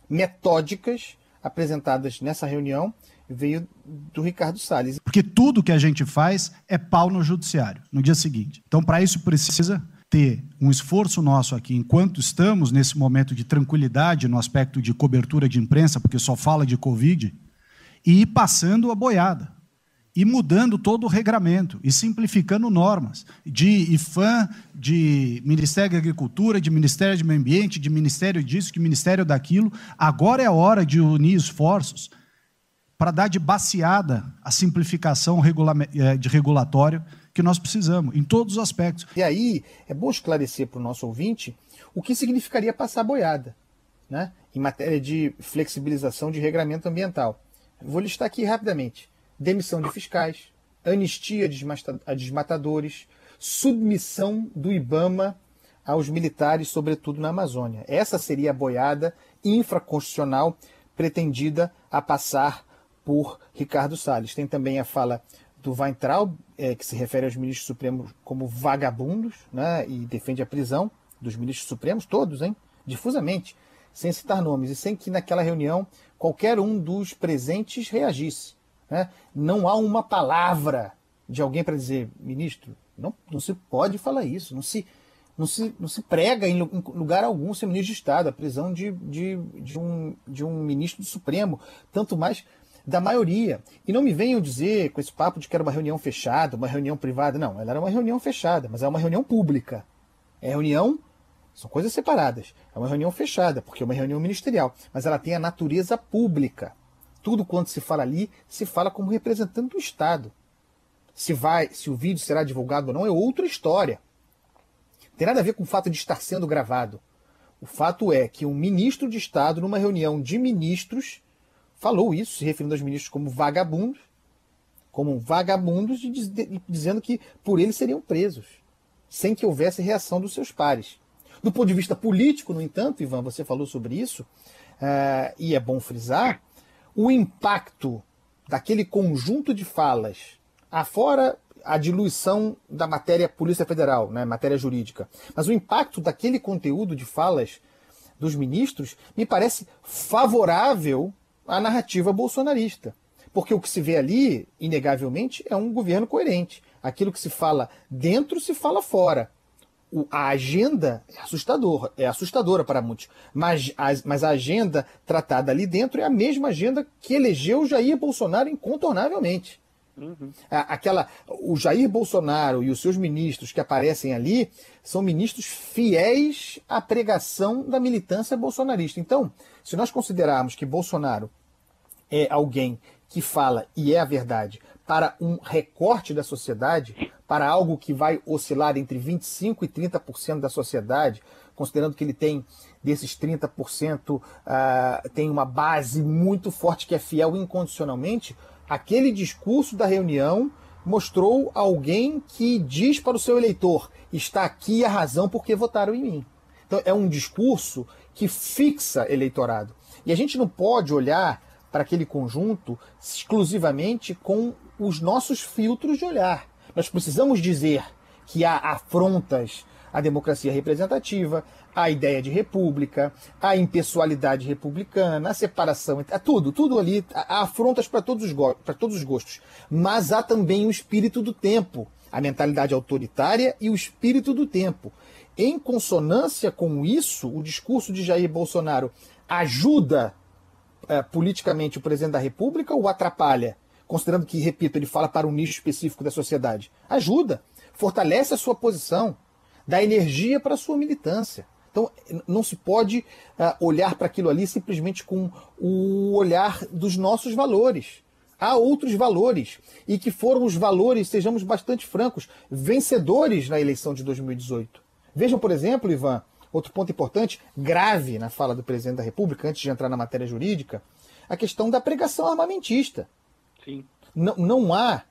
metódicas, 0.08 1.16
apresentadas 1.42 2.20
nessa 2.20 2.46
reunião, 2.46 2.92
veio 3.28 3.66
do 3.84 4.22
Ricardo 4.22 4.58
Salles. 4.58 4.99
Porque 4.99 5.22
tudo 5.22 5.62
que 5.62 5.70
a 5.70 5.78
gente 5.78 6.04
faz 6.04 6.52
é 6.68 6.76
pau 6.76 7.08
no 7.08 7.22
judiciário, 7.22 7.82
no 7.92 8.02
dia 8.02 8.14
seguinte. 8.14 8.62
Então, 8.66 8.82
para 8.82 9.00
isso, 9.00 9.20
precisa 9.20 9.80
ter 10.10 10.44
um 10.60 10.70
esforço 10.70 11.22
nosso 11.22 11.54
aqui, 11.54 11.74
enquanto 11.74 12.18
estamos 12.18 12.72
nesse 12.72 12.98
momento 12.98 13.32
de 13.32 13.44
tranquilidade 13.44 14.26
no 14.26 14.38
aspecto 14.38 14.82
de 14.82 14.92
cobertura 14.92 15.48
de 15.48 15.60
imprensa, 15.60 16.00
porque 16.00 16.18
só 16.18 16.34
fala 16.34 16.66
de 16.66 16.76
Covid, 16.76 17.32
e 18.04 18.22
ir 18.22 18.26
passando 18.26 18.90
a 18.90 18.94
boiada, 18.94 19.52
e 20.14 20.24
mudando 20.24 20.76
todo 20.76 21.04
o 21.04 21.08
regramento, 21.08 21.78
e 21.84 21.92
simplificando 21.92 22.68
normas, 22.68 23.24
de 23.46 23.94
IFAM, 23.94 24.48
de 24.74 25.40
Ministério 25.46 25.92
da 25.92 25.98
Agricultura, 25.98 26.60
de 26.60 26.70
Ministério 26.70 27.16
do 27.16 27.24
Meio 27.24 27.38
Ambiente, 27.38 27.78
de 27.78 27.88
Ministério 27.88 28.42
disso, 28.42 28.72
de 28.72 28.80
Ministério 28.80 29.24
daquilo. 29.24 29.72
Agora 29.96 30.42
é 30.42 30.46
a 30.46 30.52
hora 30.52 30.84
de 30.84 31.00
unir 31.00 31.36
esforços 31.36 32.10
para 32.98 33.12
dar 33.12 33.28
de 33.28 33.38
baseada 33.38 34.24
a 34.42 34.50
simplificação 34.50 35.40
eh, 35.94 36.16
de 36.16 36.28
regulatório 36.28 37.02
que 37.32 37.42
nós 37.42 37.58
precisamos, 37.58 38.14
em 38.14 38.22
todos 38.22 38.54
os 38.54 38.62
aspectos. 38.62 39.06
E 39.16 39.22
aí, 39.22 39.64
é 39.88 39.94
bom 39.94 40.10
esclarecer 40.10 40.66
para 40.66 40.80
o 40.80 40.82
nosso 40.82 41.06
ouvinte 41.06 41.56
o 41.94 42.02
que 42.02 42.14
significaria 42.14 42.72
passar 42.72 43.04
boiada, 43.04 43.54
né? 44.08 44.32
em 44.54 44.58
matéria 44.58 45.00
de 45.00 45.34
flexibilização 45.38 46.30
de 46.30 46.40
regramento 46.40 46.88
ambiental. 46.88 47.40
Vou 47.80 48.00
listar 48.00 48.26
aqui 48.26 48.44
rapidamente: 48.44 49.08
demissão 49.38 49.80
de 49.80 49.90
fiscais, 49.90 50.52
anistia 50.84 51.49
a 52.06 52.14
desmatadores, 52.14 53.06
submissão 53.38 54.50
do 54.54 54.72
IBAMA 54.72 55.38
aos 55.84 56.08
militares, 56.08 56.68
sobretudo 56.68 57.20
na 57.20 57.28
Amazônia. 57.28 57.84
Essa 57.88 58.18
seria 58.18 58.50
a 58.50 58.54
boiada 58.54 59.14
infraconstitucional 59.44 60.58
pretendida 60.94 61.72
a 61.90 62.02
passar 62.02 62.64
por 63.04 63.40
Ricardo 63.54 63.96
Salles. 63.96 64.34
Tem 64.34 64.46
também 64.46 64.78
a 64.78 64.84
fala 64.84 65.22
do 65.62 65.72
Weintraub, 65.72 66.34
é, 66.56 66.74
que 66.74 66.84
se 66.84 66.96
refere 66.96 67.26
aos 67.26 67.36
ministros 67.36 67.66
supremos 67.66 68.12
como 68.24 68.46
vagabundos, 68.46 69.34
né, 69.52 69.86
e 69.88 70.06
defende 70.06 70.42
a 70.42 70.46
prisão 70.46 70.90
dos 71.20 71.36
ministros 71.36 71.68
supremos, 71.68 72.06
todos, 72.06 72.42
hein, 72.42 72.56
difusamente, 72.86 73.56
sem 73.92 74.12
citar 74.12 74.42
nomes, 74.42 74.70
e 74.70 74.76
sem 74.76 74.96
que 74.96 75.10
naquela 75.10 75.42
reunião 75.42 75.86
qualquer 76.18 76.58
um 76.58 76.78
dos 76.78 77.12
presentes 77.12 77.88
reagisse. 77.88 78.54
Né? 78.88 79.08
Não 79.34 79.68
há 79.68 79.74
uma 79.74 80.02
palavra 80.02 80.92
de 81.28 81.40
alguém 81.42 81.62
para 81.62 81.76
dizer, 81.76 82.08
ministro, 82.18 82.74
não, 82.96 83.14
não 83.30 83.40
se 83.40 83.54
pode 83.54 83.98
falar 83.98 84.24
isso, 84.24 84.54
não 84.54 84.62
se, 84.62 84.86
não 85.38 85.46
se, 85.46 85.74
não 85.78 85.88
se 85.88 86.02
prega 86.02 86.48
em 86.48 86.60
lugar 86.60 87.24
algum 87.24 87.54
ser 87.54 87.66
ministro 87.66 87.92
de 87.92 87.98
Estado, 87.98 88.28
a 88.28 88.32
prisão 88.32 88.72
de, 88.72 88.92
de, 88.92 89.36
de, 89.36 89.78
um, 89.78 90.14
de 90.26 90.44
um 90.44 90.62
ministro 90.62 91.02
do 91.02 91.08
Supremo, 91.08 91.60
tanto 91.92 92.16
mais 92.16 92.44
da 92.90 93.00
maioria. 93.00 93.62
E 93.87 93.92
não 93.92 94.02
me 94.02 94.12
venham 94.12 94.40
dizer 94.40 94.90
com 94.90 95.00
esse 95.00 95.12
papo 95.12 95.40
de 95.40 95.49
que 95.49 95.56
era 95.56 95.62
uma 95.62 95.73
reunião 95.73 95.97
fechada, 95.97 96.56
uma 96.56 96.66
reunião 96.66 96.97
privada. 96.97 97.38
Não, 97.38 97.61
ela 97.61 97.70
era 97.70 97.80
uma 97.80 97.88
reunião 97.88 98.20
fechada, 98.20 98.68
mas 98.70 98.82
é 98.82 98.88
uma 98.88 98.99
reunião 98.99 99.25
pública. 99.25 99.85
É 100.42 100.50
reunião, 100.50 100.99
são 101.54 101.70
coisas 101.70 101.92
separadas. 101.92 102.54
É 102.75 102.78
uma 102.78 102.88
reunião 102.88 103.11
fechada, 103.11 103.62
porque 103.62 103.82
é 103.82 103.87
uma 103.87 103.94
reunião 103.94 104.20
ministerial, 104.20 104.75
mas 104.92 105.06
ela 105.06 105.18
tem 105.18 105.35
a 105.35 105.38
natureza 105.38 105.97
pública. 105.97 106.73
Tudo 107.23 107.44
quanto 107.44 107.70
se 107.70 107.80
fala 107.80 108.02
ali, 108.02 108.30
se 108.49 108.66
fala 108.66 108.90
como 108.90 109.11
representante 109.11 109.70
do 109.70 109.78
Estado. 109.78 110.32
Se 111.14 111.32
vai, 111.32 111.68
se 111.73 111.90
o 111.90 111.94
vídeo 111.94 112.18
será 112.18 112.42
divulgado 112.42 112.88
ou 112.88 112.94
não 112.94 113.06
é 113.06 113.11
outra 113.11 113.47
história. 113.47 114.00
Não 115.11 115.16
tem 115.16 115.26
nada 115.26 115.40
a 115.40 115.42
ver 115.42 115.52
com 115.52 115.62
o 115.62 115.66
fato 115.66 115.90
de 115.90 115.97
estar 115.97 116.20
sendo 116.20 116.47
gravado. 116.47 117.00
O 117.61 117.66
fato 117.66 118.11
é 118.11 118.26
que 118.26 118.47
um 118.47 118.54
ministro 118.54 119.09
de 119.09 119.18
Estado, 119.18 119.61
numa 119.61 119.76
reunião 119.76 120.20
de 120.20 120.38
ministros, 120.38 121.23
falou 121.80 122.14
isso, 122.14 122.38
se 122.38 122.44
referindo 122.44 122.75
aos 122.75 122.82
ministros 122.82 123.08
como 123.08 123.30
vagabundos, 123.30 123.99
como 124.92 125.18
vagabundos, 125.18 126.04
e 126.04 126.60
dizendo 126.68 127.00
que 127.00 127.18
por 127.42 127.58
eles 127.58 127.75
seriam 127.75 128.00
presos, 128.00 128.46
sem 129.08 129.34
que 129.34 129.46
houvesse 129.46 129.80
reação 129.80 130.20
dos 130.20 130.34
seus 130.34 130.52
pares. 130.52 131.00
Do 131.42 131.50
ponto 131.50 131.66
de 131.66 131.75
vista 131.75 131.96
político, 131.96 132.52
no 132.52 132.60
entanto, 132.60 133.02
Ivan, 133.02 133.22
você 133.22 133.44
falou 133.44 133.66
sobre 133.66 133.99
isso, 133.99 134.22
uh, 134.22 135.34
e 135.38 135.54
é 135.54 135.60
bom 135.60 135.80
frisar, 135.80 136.42
o 136.94 137.10
impacto 137.10 138.02
daquele 138.46 138.84
conjunto 138.84 139.54
de 139.54 139.64
falas, 139.64 140.38
afora 140.70 141.38
a 141.64 141.78
diluição 141.78 142.56
da 142.68 142.87
matéria 142.87 143.28
Polícia 143.28 143.64
Federal, 143.64 144.10
né, 144.10 144.25
matéria 144.25 144.58
jurídica, 144.58 145.08
mas 145.34 145.46
o 145.46 145.52
impacto 145.52 146.00
daquele 146.00 146.38
conteúdo 146.38 146.94
de 146.94 147.04
falas 147.04 147.60
dos 148.18 148.34
ministros 148.34 148.96
me 149.16 149.25
parece 149.25 149.66
favorável 149.82 151.12
a 151.47 151.61
narrativa 151.61 152.12
bolsonarista. 152.12 152.94
Porque 153.32 153.54
o 153.54 153.61
que 153.61 153.68
se 153.68 153.80
vê 153.80 153.97
ali, 153.97 154.49
inegavelmente, 154.61 155.44
é 155.49 155.54
um 155.54 155.73
governo 155.73 156.06
coerente. 156.06 156.62
Aquilo 156.82 157.12
que 157.12 157.20
se 157.20 157.30
fala 157.30 157.68
dentro 157.88 158.40
se 158.40 158.54
fala 158.54 158.82
fora. 158.82 159.30
O, 159.92 160.06
a 160.11 160.28
agenda 160.28 161.02
é 161.09 161.20
assustadora, 161.20 161.92
é 161.97 162.06
assustadora 162.06 162.64
para 162.64 162.82
muitos. 162.82 163.09
Mas 163.35 163.73
a, 163.76 163.88
mas 164.04 164.25
a 164.25 164.30
agenda 164.30 164.87
tratada 165.04 165.52
ali 165.52 165.66
dentro 165.66 166.00
é 166.00 166.04
a 166.04 166.11
mesma 166.11 166.49
agenda 166.49 166.87
que 167.00 167.14
elegeu 167.14 167.66
Jair 167.66 167.97
Bolsonaro 167.97 168.49
incontornavelmente. 168.49 169.61
Uhum. 169.97 170.32
Aquela, 170.50 171.09
o 171.28 171.56
Jair 171.56 171.88
Bolsonaro 171.88 172.62
e 172.62 172.70
os 172.70 172.80
seus 172.80 172.97
ministros 172.97 173.52
que 173.52 173.61
aparecem 173.61 174.14
ali 174.14 174.50
são 174.82 175.02
ministros 175.02 175.44
fiéis 175.47 176.59
à 176.68 176.80
pregação 176.80 177.62
da 177.62 177.78
militância 177.78 178.37
bolsonarista. 178.37 179.00
Então, 179.00 179.32
se 179.62 179.76
nós 179.76 179.90
considerarmos 179.90 180.54
que 180.54 180.64
Bolsonaro 180.64 181.30
é 182.11 182.26
alguém 182.30 182.80
que 183.09 183.20
fala, 183.20 183.66
e 183.76 183.94
é 183.94 184.00
a 184.00 184.04
verdade, 184.04 184.61
para 184.87 185.14
um 185.20 185.38
recorte 185.42 186.14
da 186.14 186.23
sociedade, 186.23 187.12
para 187.26 187.47
algo 187.47 187.78
que 187.78 187.92
vai 187.92 188.20
oscilar 188.26 188.76
entre 188.76 188.99
25% 188.99 189.59
e 189.62 189.68
30% 189.68 190.40
da 190.40 190.49
sociedade, 190.49 191.23
considerando 191.54 191.94
que 191.94 192.02
ele 192.02 192.12
tem, 192.14 192.44
desses 192.82 193.16
30%, 193.16 194.16
uh, 194.16 194.23
ah, 194.47 195.02
tem 195.14 195.28
uma 195.28 195.44
base 195.44 196.02
muito 196.02 196.50
forte 196.50 196.87
que 196.87 196.94
é 196.94 196.99
fiel 196.99 197.37
incondicionalmente, 197.37 198.35
aquele 198.70 199.10
discurso 199.10 199.74
da 199.74 199.84
reunião 199.84 200.48
mostrou 200.86 201.50
alguém 201.52 202.22
que 202.28 202.56
diz 202.60 203.00
para 203.00 203.16
o 203.16 203.20
seu 203.20 203.36
eleitor: 203.36 203.90
está 204.12 204.44
aqui 204.44 204.84
a 204.84 204.88
razão 204.88 205.28
porque 205.28 205.56
votaram 205.56 205.92
em 205.92 206.02
mim. 206.02 206.26
Então 206.66 206.80
é 206.84 206.94
um 206.94 207.08
discurso 207.08 207.84
que 208.14 208.28
fixa 208.28 209.12
eleitorado. 209.12 209.74
E 210.06 210.12
a 210.12 210.16
gente 210.16 210.38
não 210.38 210.46
pode 210.46 210.94
olhar 210.94 211.42
para 211.72 211.82
aquele 211.82 212.06
conjunto 212.06 212.78
exclusivamente 213.02 214.14
com 214.14 214.54
os 214.78 215.00
nossos 215.00 215.40
filtros 215.40 215.98
de 215.98 216.04
olhar. 216.04 216.46
Nós 216.74 216.88
precisamos 216.88 217.40
dizer 217.40 217.84
que 218.26 218.44
há 218.44 218.56
afrontas 218.56 219.64
a 219.92 220.00
democracia 220.00 220.52
representativa, 220.52 221.44
a 221.75 221.90
ideia 221.90 222.20
de 222.20 222.30
república, 222.30 223.12
a 223.40 223.56
impessoalidade 223.56 224.47
republicana, 224.47 225.30
a 225.30 225.35
separação, 225.35 226.04
a 226.11 226.18
tudo, 226.18 226.52
tudo 226.52 226.78
ali, 226.78 227.04
há 227.14 227.42
afrontas 227.42 227.88
para 227.88 228.02
todos, 228.02 228.35
todos 228.78 228.97
os 228.97 229.04
gostos. 229.04 229.40
Mas 229.70 230.12
há 230.12 230.23
também 230.23 230.66
o 230.66 230.70
espírito 230.70 231.23
do 231.23 231.32
tempo, 231.32 231.87
a 232.11 232.20
mentalidade 232.20 232.75
autoritária 232.75 233.56
e 233.61 233.70
o 233.70 233.75
espírito 233.75 234.35
do 234.35 234.47
tempo. 234.47 234.92
Em 235.37 235.59
consonância 235.59 236.50
com 236.50 236.85
isso, 236.85 237.35
o 237.35 237.42
discurso 237.42 237.92
de 237.92 238.02
Jair 238.02 238.28
Bolsonaro 238.28 238.90
ajuda 239.28 240.14
é, 240.88 241.02
politicamente 241.02 241.78
o 241.78 241.80
presidente 241.80 242.12
da 242.12 242.18
República 242.18 242.75
ou 242.75 242.88
atrapalha? 242.88 243.56
Considerando 243.87 244.26
que, 244.26 244.38
repito, 244.38 244.76
ele 244.76 244.87
fala 244.87 245.09
para 245.09 245.26
um 245.26 245.32
nicho 245.32 245.52
específico 245.52 246.02
da 246.02 246.11
sociedade. 246.11 246.70
Ajuda, 246.88 247.42
fortalece 247.73 248.35
a 248.35 248.37
sua 248.37 248.54
posição, 248.54 249.16
dá 249.70 249.82
energia 249.82 250.40
para 250.40 250.54
a 250.54 250.58
sua 250.58 250.76
militância. 250.76 251.46
Então, 251.70 251.88
não 252.26 252.42
se 252.42 252.56
pode 252.56 252.98
uh, 253.38 253.64
olhar 253.64 253.94
para 253.94 254.06
aquilo 254.06 254.28
ali 254.28 254.44
simplesmente 254.46 255.04
com 255.04 255.30
o 255.56 256.12
olhar 256.16 256.66
dos 256.66 256.96
nossos 256.96 257.32
valores. 257.32 258.02
Há 258.38 258.56
outros 258.56 258.92
valores, 258.94 259.58
e 259.86 259.98
que 259.98 260.10
foram 260.10 260.44
os 260.44 260.56
valores, 260.56 261.08
sejamos 261.08 261.42
bastante 261.42 261.86
francos, 261.86 262.28
vencedores 262.50 263.48
na 263.48 263.60
eleição 263.60 263.94
de 263.94 264.02
2018. 264.02 264.82
Vejam, 265.14 265.38
por 265.38 265.50
exemplo, 265.50 265.92
Ivan, 265.92 266.22
outro 266.52 266.72
ponto 266.72 266.90
importante, 266.90 267.40
grave 267.56 268.18
na 268.18 268.30
fala 268.30 268.54
do 268.54 268.64
presidente 268.64 268.96
da 268.96 269.02
República, 269.02 269.48
antes 269.48 269.62
de 269.62 269.70
entrar 269.70 269.88
na 269.88 269.96
matéria 269.96 270.26
jurídica, 270.26 270.82
a 271.28 271.36
questão 271.36 271.70
da 271.70 271.80
pregação 271.80 272.26
armamentista. 272.26 273.08
Sim. 273.64 273.84
Não, 274.14 274.34
não 274.36 274.74
há, 274.74 275.02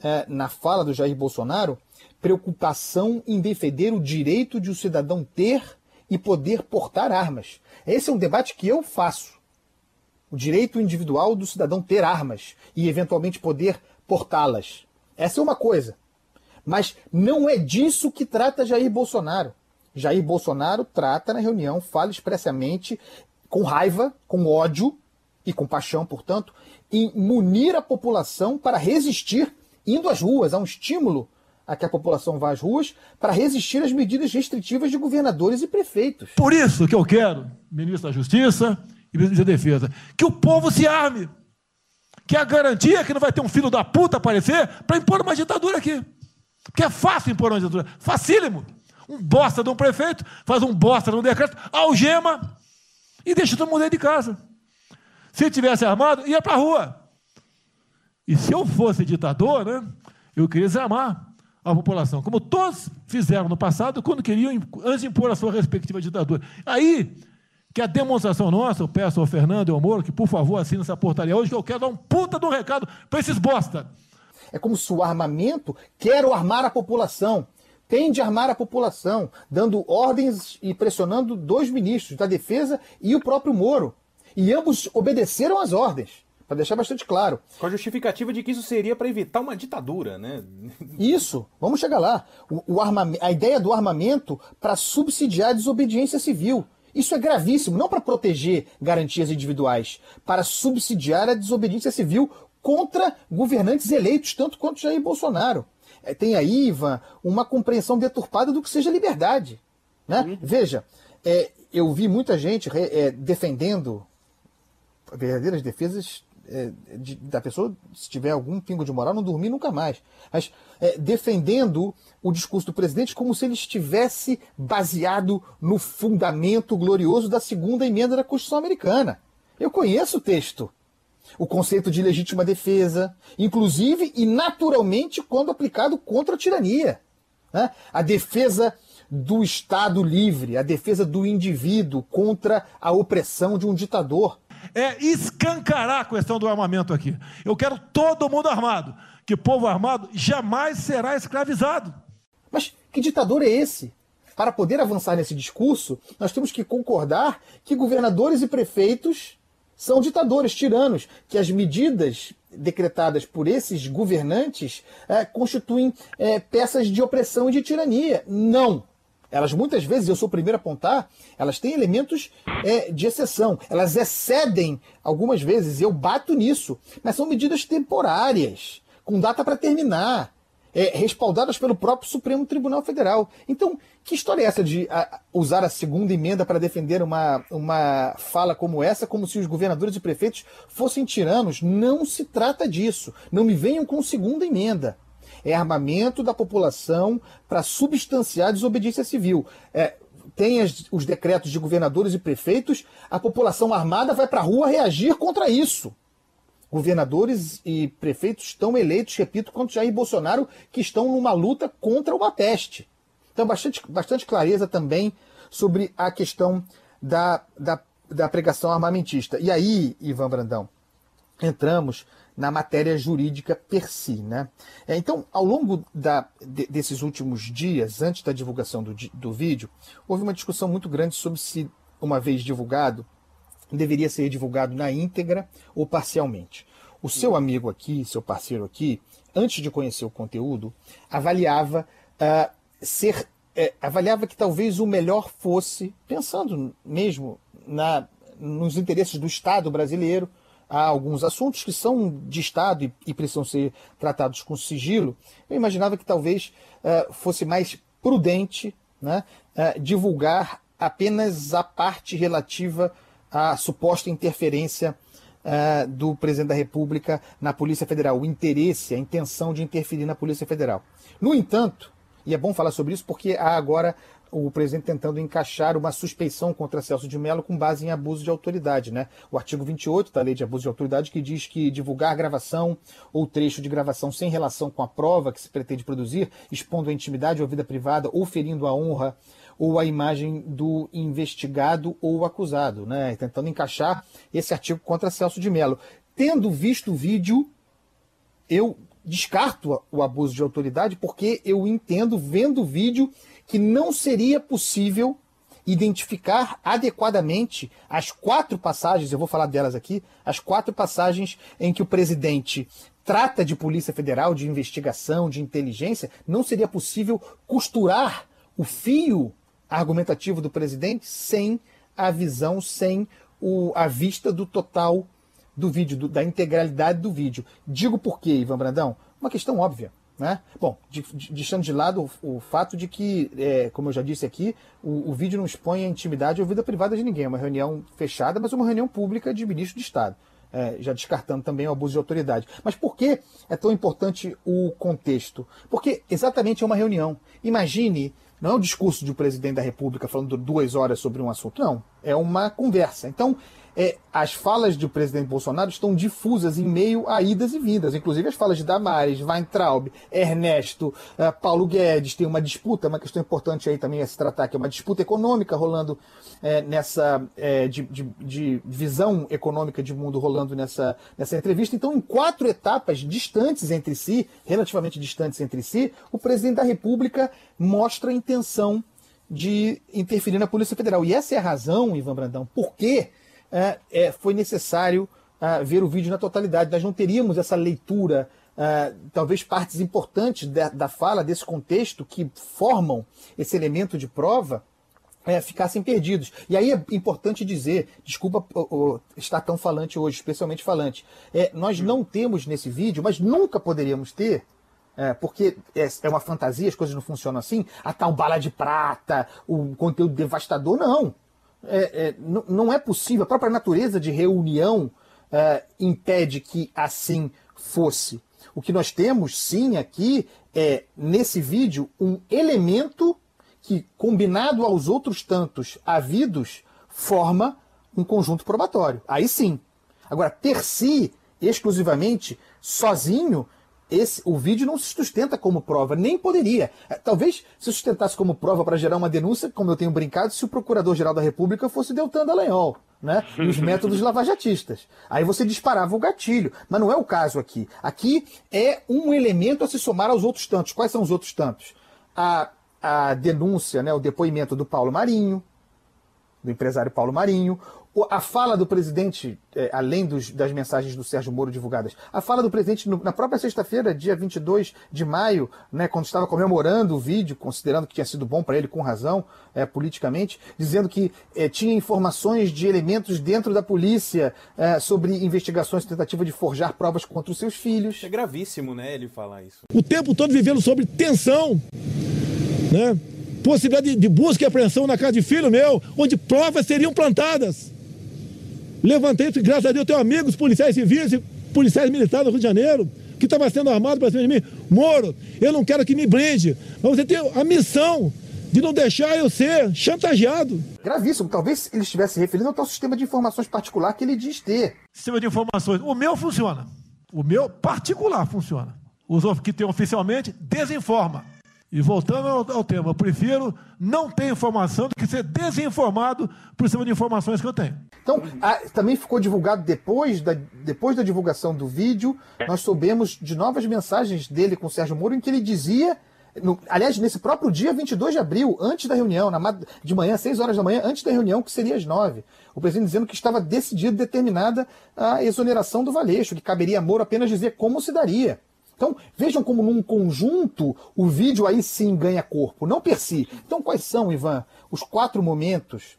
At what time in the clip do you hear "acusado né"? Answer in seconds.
292.24-293.16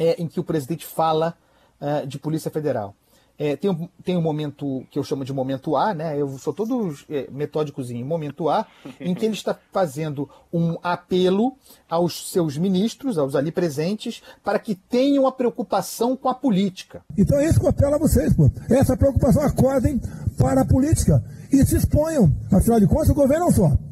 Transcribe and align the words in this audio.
é, 0.00 0.20
em 0.20 0.26
que 0.26 0.40
o 0.40 0.44
presidente 0.44 0.86
fala 0.86 1.36
uh, 1.78 2.06
de 2.06 2.18
Polícia 2.18 2.50
Federal? 2.50 2.94
É, 3.38 3.56
tem, 3.56 3.70
um, 3.70 3.88
tem 4.04 4.16
um 4.18 4.20
momento 4.20 4.84
que 4.90 4.98
eu 4.98 5.02
chamo 5.02 5.24
de 5.24 5.32
momento 5.32 5.74
A, 5.74 5.94
né? 5.94 6.14
Eu 6.20 6.36
sou 6.36 6.52
todo 6.52 6.94
é, 7.08 7.26
metódicozinho, 7.30 8.04
momento 8.04 8.50
A, 8.50 8.66
em 9.00 9.14
que 9.14 9.24
ele 9.24 9.34
está 9.34 9.56
fazendo 9.72 10.28
um 10.52 10.76
apelo 10.82 11.56
aos 11.88 12.30
seus 12.30 12.58
ministros, 12.58 13.16
aos 13.16 13.34
ali 13.34 13.50
presentes, 13.50 14.22
para 14.44 14.58
que 14.58 14.74
tenham 14.74 15.26
a 15.26 15.32
preocupação 15.32 16.16
com 16.16 16.28
a 16.28 16.34
política. 16.34 17.02
Então 17.16 17.38
é 17.38 17.46
isso 17.46 17.58
que 17.58 17.64
eu 17.64 17.70
apelo 17.70 17.94
a 17.94 17.98
vocês, 17.98 18.34
pô. 18.34 18.50
Essa 18.68 18.94
preocupação, 18.94 19.42
acordem 19.42 19.98
para 20.36 20.60
a 20.60 20.66
política 20.66 21.24
e 21.50 21.64
se 21.64 21.76
exponham. 21.76 22.30
Afinal 22.52 22.78
de 22.78 22.86
contas, 22.86 23.08
o 23.08 23.14
governo 23.14 23.46
é 23.46 23.48
um 23.48 23.52
só. 23.52 23.89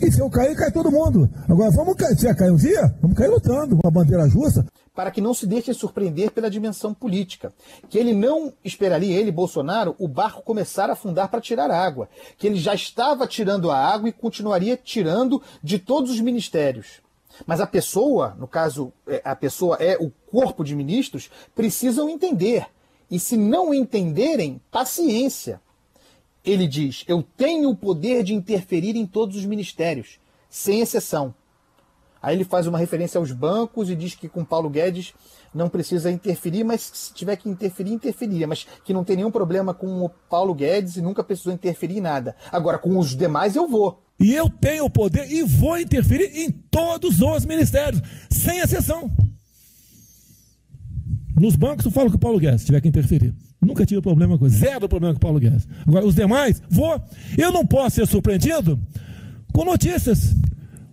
E 0.00 0.12
se 0.12 0.20
eu 0.20 0.30
cair, 0.30 0.56
cai 0.56 0.70
todo 0.70 0.90
mundo. 0.90 1.28
Agora, 1.48 1.70
vamos 1.70 1.94
cair, 1.96 2.16
se 2.16 2.32
cair 2.34 2.50
um 2.50 2.56
dia, 2.56 2.94
vamos 3.00 3.16
cair 3.16 3.28
lutando, 3.28 3.76
com 3.76 3.86
a 3.86 3.90
bandeira 3.90 4.28
justa 4.28 4.64
para 4.98 5.12
que 5.12 5.20
não 5.20 5.32
se 5.32 5.46
deixe 5.46 5.72
surpreender 5.72 6.32
pela 6.32 6.50
dimensão 6.50 6.92
política. 6.92 7.52
Que 7.88 7.96
ele 7.96 8.12
não 8.12 8.52
esperaria, 8.64 9.16
ele, 9.16 9.30
Bolsonaro, 9.30 9.94
o 9.96 10.08
barco 10.08 10.42
começar 10.42 10.90
a 10.90 10.94
afundar 10.94 11.28
para 11.28 11.40
tirar 11.40 11.70
água. 11.70 12.08
Que 12.36 12.48
ele 12.48 12.56
já 12.56 12.74
estava 12.74 13.24
tirando 13.24 13.70
a 13.70 13.78
água 13.78 14.08
e 14.08 14.12
continuaria 14.12 14.76
tirando 14.76 15.40
de 15.62 15.78
todos 15.78 16.10
os 16.10 16.18
ministérios. 16.18 17.00
Mas 17.46 17.60
a 17.60 17.66
pessoa, 17.68 18.34
no 18.40 18.48
caso, 18.48 18.92
é, 19.06 19.22
a 19.24 19.36
pessoa 19.36 19.76
é 19.76 19.96
o 19.96 20.10
corpo 20.32 20.64
de 20.64 20.74
ministros, 20.74 21.30
precisam 21.54 22.08
entender. 22.08 22.66
E 23.08 23.20
se 23.20 23.36
não 23.36 23.72
entenderem, 23.72 24.60
paciência. 24.68 25.60
Ele 26.48 26.66
diz: 26.66 27.04
Eu 27.06 27.22
tenho 27.22 27.68
o 27.68 27.76
poder 27.76 28.22
de 28.22 28.32
interferir 28.32 28.96
em 28.96 29.06
todos 29.06 29.36
os 29.36 29.44
ministérios, 29.44 30.18
sem 30.48 30.80
exceção. 30.80 31.34
Aí 32.22 32.34
ele 32.34 32.44
faz 32.44 32.66
uma 32.66 32.78
referência 32.78 33.18
aos 33.18 33.30
bancos 33.30 33.90
e 33.90 33.94
diz 33.94 34.14
que 34.14 34.28
com 34.28 34.44
Paulo 34.44 34.68
Guedes 34.68 35.14
não 35.54 35.68
precisa 35.68 36.10
interferir, 36.10 36.64
mas 36.64 36.90
se 36.92 37.14
tiver 37.14 37.36
que 37.36 37.48
interferir, 37.48 37.92
interferia, 37.92 38.46
mas 38.46 38.66
que 38.84 38.92
não 38.92 39.04
tem 39.04 39.16
nenhum 39.16 39.30
problema 39.30 39.72
com 39.72 40.04
o 40.04 40.08
Paulo 40.08 40.54
Guedes 40.54 40.96
e 40.96 41.02
nunca 41.02 41.22
precisou 41.22 41.52
interferir 41.52 41.98
em 41.98 42.00
nada. 42.00 42.34
Agora, 42.50 42.78
com 42.78 42.98
os 42.98 43.14
demais 43.14 43.54
eu 43.54 43.68
vou. 43.68 44.02
E 44.18 44.34
eu 44.34 44.50
tenho 44.50 44.86
o 44.86 44.90
poder 44.90 45.30
e 45.30 45.42
vou 45.44 45.78
interferir 45.78 46.44
em 46.44 46.50
todos 46.50 47.20
os 47.20 47.44
ministérios, 47.44 48.02
sem 48.28 48.58
exceção. 48.58 49.10
Nos 51.40 51.56
bancos 51.56 51.84
eu 51.84 51.90
falo 51.90 52.10
com 52.10 52.16
o 52.16 52.18
Paulo 52.18 52.38
Guedes, 52.38 52.60
se 52.60 52.66
tiver 52.66 52.80
que 52.80 52.88
interferir. 52.88 53.34
Nunca 53.60 53.84
tive 53.84 54.00
problema 54.00 54.38
com 54.38 54.48
zero 54.48 54.88
problema 54.88 55.14
com 55.14 55.18
o 55.18 55.20
Paulo 55.20 55.40
Guedes. 55.40 55.66
Agora, 55.86 56.06
os 56.06 56.14
demais, 56.14 56.62
vou. 56.68 57.00
Eu 57.36 57.52
não 57.52 57.66
posso 57.66 57.96
ser 57.96 58.06
surpreendido 58.06 58.78
com 59.52 59.64
notícias. 59.64 60.34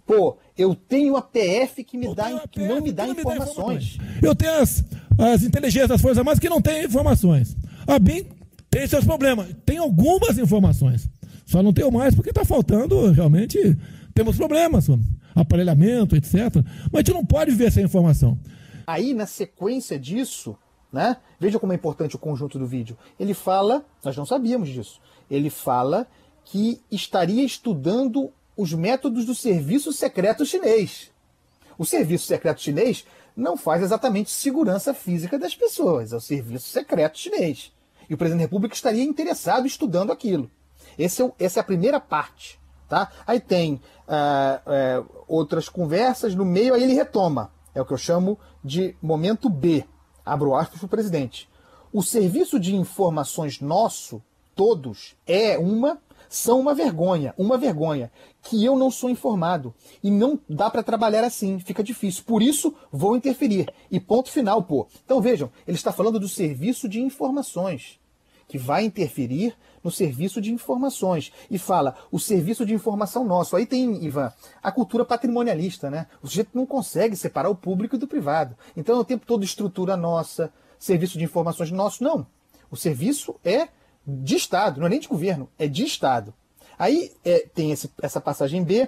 Pô, 0.06 0.38
eu 0.58 0.76
tenho 0.76 1.16
a 1.18 1.22
PF 1.22 1.84
que, 1.84 1.98
me 1.98 2.14
dá, 2.14 2.44
que 2.50 2.60
não 2.60 2.82
me 2.82 2.92
dá 2.92 3.08
informações. 3.08 3.98
Eu 4.22 4.36
tenho 4.36 4.62
as, 4.62 4.84
as 5.18 5.44
inteligências 5.44 5.90
das 5.90 6.02
Forças 6.02 6.20
Armadas 6.20 6.40
que 6.40 6.50
não 6.50 6.62
têm 6.62 6.86
informações. 6.86 7.56
A 7.88 7.98
BIM 7.98 8.26
tem 8.70 8.88
seus 8.88 9.04
problemas. 9.04 9.48
Tem 9.66 9.78
algumas 9.78 10.38
informações. 10.38 11.10
Só 11.46 11.62
não 11.62 11.74
tenho 11.74 11.92
mais 11.92 12.16
porque 12.16 12.30
está 12.30 12.44
faltando, 12.44 13.12
realmente, 13.12 13.78
temos 14.14 14.38
problemas. 14.38 14.88
Aparelhamento, 15.34 16.16
etc. 16.16 16.34
Mas 16.92 16.94
a 16.94 16.98
gente 17.00 17.14
não 17.14 17.26
pode 17.26 17.52
ver 17.52 17.66
essa 17.68 17.82
informação. 17.82 18.40
Aí, 18.86 19.14
na 19.14 19.26
sequência 19.26 20.00
disso, 20.00 20.58
né? 20.92 21.18
Veja 21.40 21.60
como 21.60 21.74
é 21.74 21.76
importante 21.76 22.16
o 22.16 22.20
conjunto 22.20 22.58
do 22.58 22.66
vídeo. 22.66 22.98
Ele 23.20 23.34
fala, 23.34 23.86
nós 24.04 24.16
não 24.16 24.26
sabíamos 24.26 24.70
disso. 24.70 25.02
Ele 25.30 25.50
fala 25.50 26.08
que 26.44 26.82
estaria 26.92 27.44
estudando 27.44 28.32
os 28.56 28.74
métodos 28.74 29.26
do 29.26 29.36
serviço 29.36 29.92
secreto 29.92 30.46
chinês. 30.46 31.12
O 31.78 31.86
serviço 31.86 32.28
secreto 32.28 32.62
chinês 32.62 33.06
não 33.36 33.58
faz 33.58 33.82
exatamente 33.82 34.32
segurança 34.32 34.94
física 34.94 35.38
das 35.38 35.54
pessoas, 35.54 36.14
é 36.14 36.16
o 36.16 36.22
serviço 36.22 36.70
secreto 36.70 37.18
chinês. 37.18 37.74
E 38.10 38.14
o 38.14 38.18
presidente 38.18 38.44
da 38.44 38.46
República 38.46 38.76
estaria 38.76 39.04
interessado 39.04 39.68
estudando 39.68 40.12
aquilo. 40.12 40.50
Esse 40.98 41.22
é 41.22 41.26
o, 41.26 41.34
essa 41.38 41.60
é 41.60 41.62
a 41.62 41.66
primeira 41.66 42.00
parte. 42.00 42.60
Tá? 42.88 43.12
Aí 43.26 43.40
tem 43.40 43.82
uh, 44.08 45.02
uh, 45.02 45.26
outras 45.28 45.68
conversas, 45.68 46.36
no 46.36 46.46
meio 46.46 46.74
aí 46.74 46.84
ele 46.84 46.94
retoma. 46.94 47.52
É 47.76 47.82
o 47.82 47.86
que 47.86 47.94
eu 47.94 47.98
chamo 47.98 48.40
de 48.64 48.96
momento 49.02 49.50
B. 49.50 49.86
Abro 50.26 50.56
aspas 50.56 50.80
para 50.80 50.88
o 50.88 50.90
presidente. 50.90 51.48
O 51.94 52.02
serviço 52.02 52.60
de 52.60 52.76
informações 52.76 53.62
nosso, 53.62 54.24
todos, 54.56 55.16
é 55.28 55.58
uma 55.58 56.00
são 56.28 56.60
uma 56.60 56.74
vergonha, 56.74 57.34
uma 57.38 57.58
vergonha, 57.58 58.12
que 58.42 58.64
eu 58.64 58.76
não 58.76 58.92
sou 58.92 59.10
informado. 59.10 59.74
E 60.04 60.12
não 60.12 60.40
dá 60.50 60.70
para 60.70 60.84
trabalhar 60.84 61.24
assim, 61.24 61.60
fica 61.60 61.84
difícil. 61.84 62.24
Por 62.26 62.42
isso, 62.42 62.74
vou 62.92 63.16
interferir. 63.16 63.72
E 63.90 64.00
ponto 64.00 64.30
final, 64.30 64.64
pô. 64.64 64.88
Então 65.04 65.22
vejam, 65.22 65.52
ele 65.68 65.78
está 65.78 65.92
falando 65.92 66.20
do 66.20 66.28
serviço 66.28 66.90
de 66.90 67.00
informações, 67.00 68.00
que 68.48 68.58
vai 68.58 68.84
interferir 68.84 69.56
no 69.84 69.92
serviço 69.92 70.42
de 70.42 70.52
informações. 70.52 71.32
E 71.50 71.58
fala, 71.58 71.96
o 72.12 72.20
serviço 72.20 72.66
de 72.66 72.74
informação 72.74 73.24
nosso. 73.24 73.56
Aí 73.56 73.66
tem, 73.66 74.04
Ivan, 74.04 74.32
a 74.62 74.72
cultura 74.72 75.06
patrimonialista, 75.06 75.90
né? 75.90 76.08
O 76.22 76.28
sujeito 76.28 76.52
não 76.54 76.66
consegue 76.66 77.16
separar 77.16 77.50
o 77.50 77.56
público 77.56 77.98
do 77.98 78.08
privado. 78.08 78.56
Então 78.76 78.98
é 78.98 79.00
o 79.00 79.06
tempo 79.06 79.26
todo 79.26 79.44
estrutura 79.44 79.96
nossa, 79.96 80.52
serviço 80.80 81.18
de 81.18 81.24
informações 81.24 81.72
nosso. 81.72 82.04
Não. 82.04 82.26
O 82.70 82.76
serviço 82.76 83.36
é 83.44 83.70
de 84.06 84.36
Estado, 84.36 84.80
não 84.80 84.88
é 84.88 84.90
nem 84.90 85.00
de 85.00 85.08
governo, 85.08 85.50
é 85.58 85.68
de 85.68 85.84
Estado. 85.84 86.34
Aí 86.78 87.12
é, 87.24 87.48
tem 87.54 87.72
esse, 87.72 87.90
essa 88.02 88.20
passagem 88.20 88.64
B, 88.64 88.88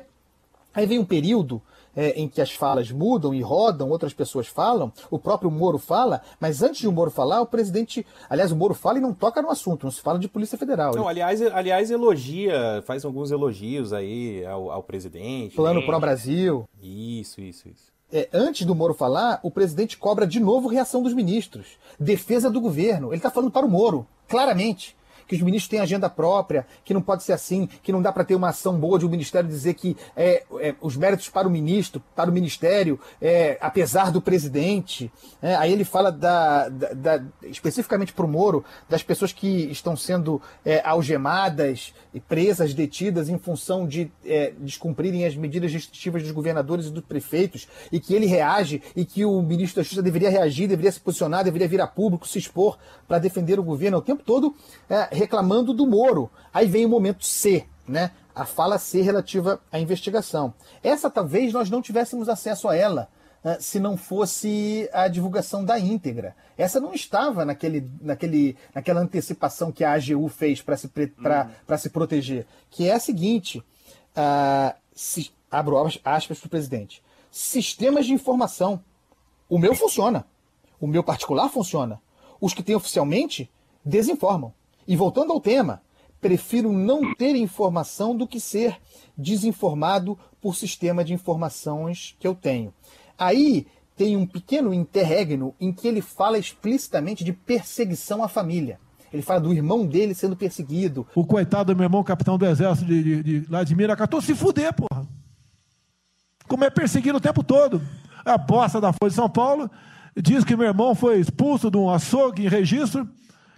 aí 0.73 0.85
vem 0.85 0.99
um 0.99 1.05
período 1.05 1.61
é, 1.97 2.11
em 2.11 2.27
que 2.29 2.39
as 2.39 2.51
falas 2.51 2.91
mudam 2.91 3.33
e 3.33 3.41
rodam, 3.41 3.89
outras 3.89 4.13
pessoas 4.13 4.45
falam, 4.45 4.93
o 5.09 5.17
próprio 5.17 5.49
Moro 5.49 5.79
fala, 5.79 6.21
mas 6.39 6.61
antes 6.61 6.81
de 6.81 6.87
o 6.87 6.91
Moro 6.91 7.09
falar, 7.09 7.41
o 7.41 7.47
presidente. 7.47 8.05
Aliás, 8.29 8.51
o 8.51 8.55
Moro 8.55 8.75
fala 8.75 8.99
e 8.99 9.01
não 9.01 9.13
toca 9.13 9.41
no 9.41 9.49
assunto, 9.49 9.85
não 9.85 9.91
se 9.91 9.99
fala 9.99 10.19
de 10.19 10.27
Polícia 10.27 10.57
Federal. 10.57 10.93
Não, 10.93 11.07
aliás, 11.07 11.41
aliás 11.41 11.89
elogia, 11.89 12.83
faz 12.85 13.03
alguns 13.03 13.31
elogios 13.31 13.91
aí 13.91 14.45
ao, 14.45 14.69
ao 14.69 14.83
presidente. 14.83 15.55
Plano 15.55 15.79
né? 15.79 15.85
Pro 15.85 15.99
Brasil. 15.99 16.69
Isso, 16.79 17.41
isso, 17.41 17.67
isso. 17.67 17.87
É, 18.13 18.29
antes 18.31 18.65
do 18.65 18.75
Moro 18.75 18.93
falar, 18.93 19.39
o 19.41 19.49
presidente 19.49 19.97
cobra 19.97 20.27
de 20.27 20.39
novo 20.39 20.69
reação 20.69 21.01
dos 21.01 21.13
ministros. 21.13 21.77
Defesa 21.99 22.49
do 22.49 22.61
governo. 22.61 23.07
Ele 23.07 23.17
está 23.17 23.31
falando 23.31 23.51
para 23.51 23.65
o 23.65 23.69
Moro, 23.69 24.05
claramente 24.27 24.95
que 25.27 25.35
os 25.35 25.41
ministros 25.41 25.69
têm 25.69 25.79
agenda 25.79 26.09
própria, 26.09 26.65
que 26.83 26.93
não 26.93 27.01
pode 27.01 27.23
ser 27.23 27.33
assim, 27.33 27.67
que 27.83 27.91
não 27.91 28.01
dá 28.01 28.11
para 28.11 28.23
ter 28.23 28.35
uma 28.35 28.49
ação 28.49 28.79
boa 28.79 28.97
de 28.97 29.05
um 29.05 29.09
ministério 29.09 29.49
dizer 29.49 29.73
que 29.73 29.97
é, 30.15 30.43
é, 30.59 30.75
os 30.81 30.95
méritos 30.95 31.29
para 31.29 31.47
o 31.47 31.51
ministro, 31.51 32.01
para 32.15 32.29
o 32.29 32.33
ministério, 32.33 32.99
é, 33.21 33.57
apesar 33.59 34.11
do 34.11 34.21
presidente. 34.21 35.11
É, 35.41 35.55
aí 35.55 35.71
ele 35.73 35.83
fala 35.83 36.11
da, 36.11 36.69
da, 36.69 36.93
da 36.93 37.23
especificamente 37.43 38.13
para 38.13 38.25
o 38.25 38.27
Moro, 38.27 38.63
das 38.89 39.03
pessoas 39.03 39.33
que 39.33 39.69
estão 39.69 39.95
sendo 39.95 40.41
é, 40.63 40.81
algemadas 40.83 41.93
e 42.13 42.19
presas, 42.19 42.73
detidas 42.73 43.29
em 43.29 43.37
função 43.37 43.87
de 43.87 44.11
é, 44.25 44.53
descumprirem 44.59 45.25
as 45.25 45.35
medidas 45.35 45.71
restritivas 45.71 46.23
dos 46.23 46.31
governadores 46.31 46.87
e 46.87 46.91
dos 46.91 47.03
prefeitos, 47.03 47.67
e 47.91 47.99
que 47.99 48.13
ele 48.13 48.25
reage 48.25 48.81
e 48.95 49.03
que 49.03 49.25
o 49.25 49.41
ministro 49.41 49.77
da 49.77 49.83
Justiça 49.83 50.01
deveria 50.01 50.29
reagir, 50.29 50.67
deveria 50.67 50.91
se 50.91 50.99
posicionar, 50.99 51.43
deveria 51.43 51.67
vir 51.67 51.81
a 51.81 51.87
público, 51.87 52.27
se 52.27 52.39
expor 52.39 52.77
para 53.07 53.19
defender 53.19 53.59
o 53.59 53.63
governo 53.63 53.97
o 53.97 54.01
tempo 54.01 54.23
todo 54.23 54.55
é, 54.89 55.07
reclamando 55.17 55.73
do 55.73 55.85
Moro. 55.85 56.29
Aí 56.53 56.67
vem 56.67 56.85
o 56.85 56.89
momento 56.89 57.25
C, 57.25 57.65
né? 57.87 58.11
A 58.33 58.45
fala 58.45 58.77
C 58.77 59.01
relativa 59.01 59.59
à 59.71 59.79
investigação. 59.79 60.53
Essa 60.83 61.09
talvez 61.09 61.51
nós 61.51 61.69
não 61.69 61.81
tivéssemos 61.81 62.29
acesso 62.29 62.67
a 62.67 62.75
ela 62.75 63.09
uh, 63.43 63.61
se 63.61 63.79
não 63.79 63.97
fosse 63.97 64.89
a 64.93 65.07
divulgação 65.07 65.65
da 65.65 65.79
íntegra. 65.79 66.35
Essa 66.57 66.79
não 66.79 66.93
estava 66.93 67.43
naquele, 67.43 67.89
naquele, 68.01 68.55
naquela 68.73 69.01
antecipação 69.01 69.71
que 69.71 69.83
a 69.83 69.93
AGU 69.93 70.27
fez 70.29 70.61
para 70.61 70.77
se, 70.77 70.87
uhum. 70.87 71.77
se 71.77 71.89
proteger. 71.89 72.45
Que 72.69 72.89
é 72.89 72.93
a 72.93 72.99
seguinte: 72.99 73.59
uh, 73.59 74.75
se, 74.93 75.31
abro 75.49 75.77
aspas 76.03 76.39
para 76.39 76.47
o 76.47 76.49
presidente. 76.49 77.03
Sistemas 77.31 78.05
de 78.05 78.13
informação. 78.13 78.79
O 79.49 79.57
meu 79.57 79.73
funciona. 79.73 80.25
O 80.79 80.87
meu 80.87 81.03
particular 81.03 81.49
funciona. 81.49 82.01
Os 82.39 82.53
que 82.53 82.61
têm 82.61 82.75
oficialmente 82.75 83.49
desinformam. 83.83 84.53
E 84.87 84.95
voltando 84.95 85.33
ao 85.33 85.41
tema, 85.41 85.81
prefiro 86.21 86.71
não 86.71 87.13
ter 87.13 87.35
informação 87.35 88.15
do 88.15 88.27
que 88.27 88.39
ser 88.39 88.77
desinformado 89.17 90.17
por 90.41 90.55
sistema 90.55 91.03
de 91.03 91.13
informações 91.13 92.15
que 92.19 92.27
eu 92.27 92.33
tenho. 92.33 92.73
Aí 93.17 93.67
tem 93.95 94.15
um 94.15 94.25
pequeno 94.25 94.73
interregno 94.73 95.55
em 95.59 95.73
que 95.73 95.87
ele 95.87 96.01
fala 96.01 96.37
explicitamente 96.37 97.23
de 97.23 97.33
perseguição 97.33 98.23
à 98.23 98.27
família. 98.27 98.79
Ele 99.11 99.21
fala 99.21 99.39
do 99.39 99.53
irmão 99.53 99.85
dele 99.85 100.13
sendo 100.13 100.35
perseguido. 100.35 101.07
O 101.15 101.25
coitado 101.25 101.73
do 101.73 101.77
meu 101.77 101.85
irmão, 101.85 102.03
capitão 102.03 102.37
do 102.37 102.45
exército 102.45 102.87
de, 102.87 103.23
de, 103.23 103.41
de 103.41 104.21
se 104.21 104.35
fuder, 104.35 104.73
porra. 104.73 105.07
Como 106.47 106.63
é 106.63 106.69
perseguido 106.69 107.17
o 107.17 107.21
tempo 107.21 107.43
todo. 107.43 107.81
A 108.23 108.37
bosta 108.37 108.79
da 108.79 108.93
Folha 108.93 109.09
de 109.09 109.15
São 109.15 109.29
Paulo 109.29 109.69
diz 110.15 110.43
que 110.43 110.55
meu 110.55 110.67
irmão 110.67 110.93
foi 110.93 111.19
expulso 111.19 111.71
de 111.71 111.77
um 111.77 111.89
açougue 111.89 112.45
em 112.45 112.49
registro 112.49 113.07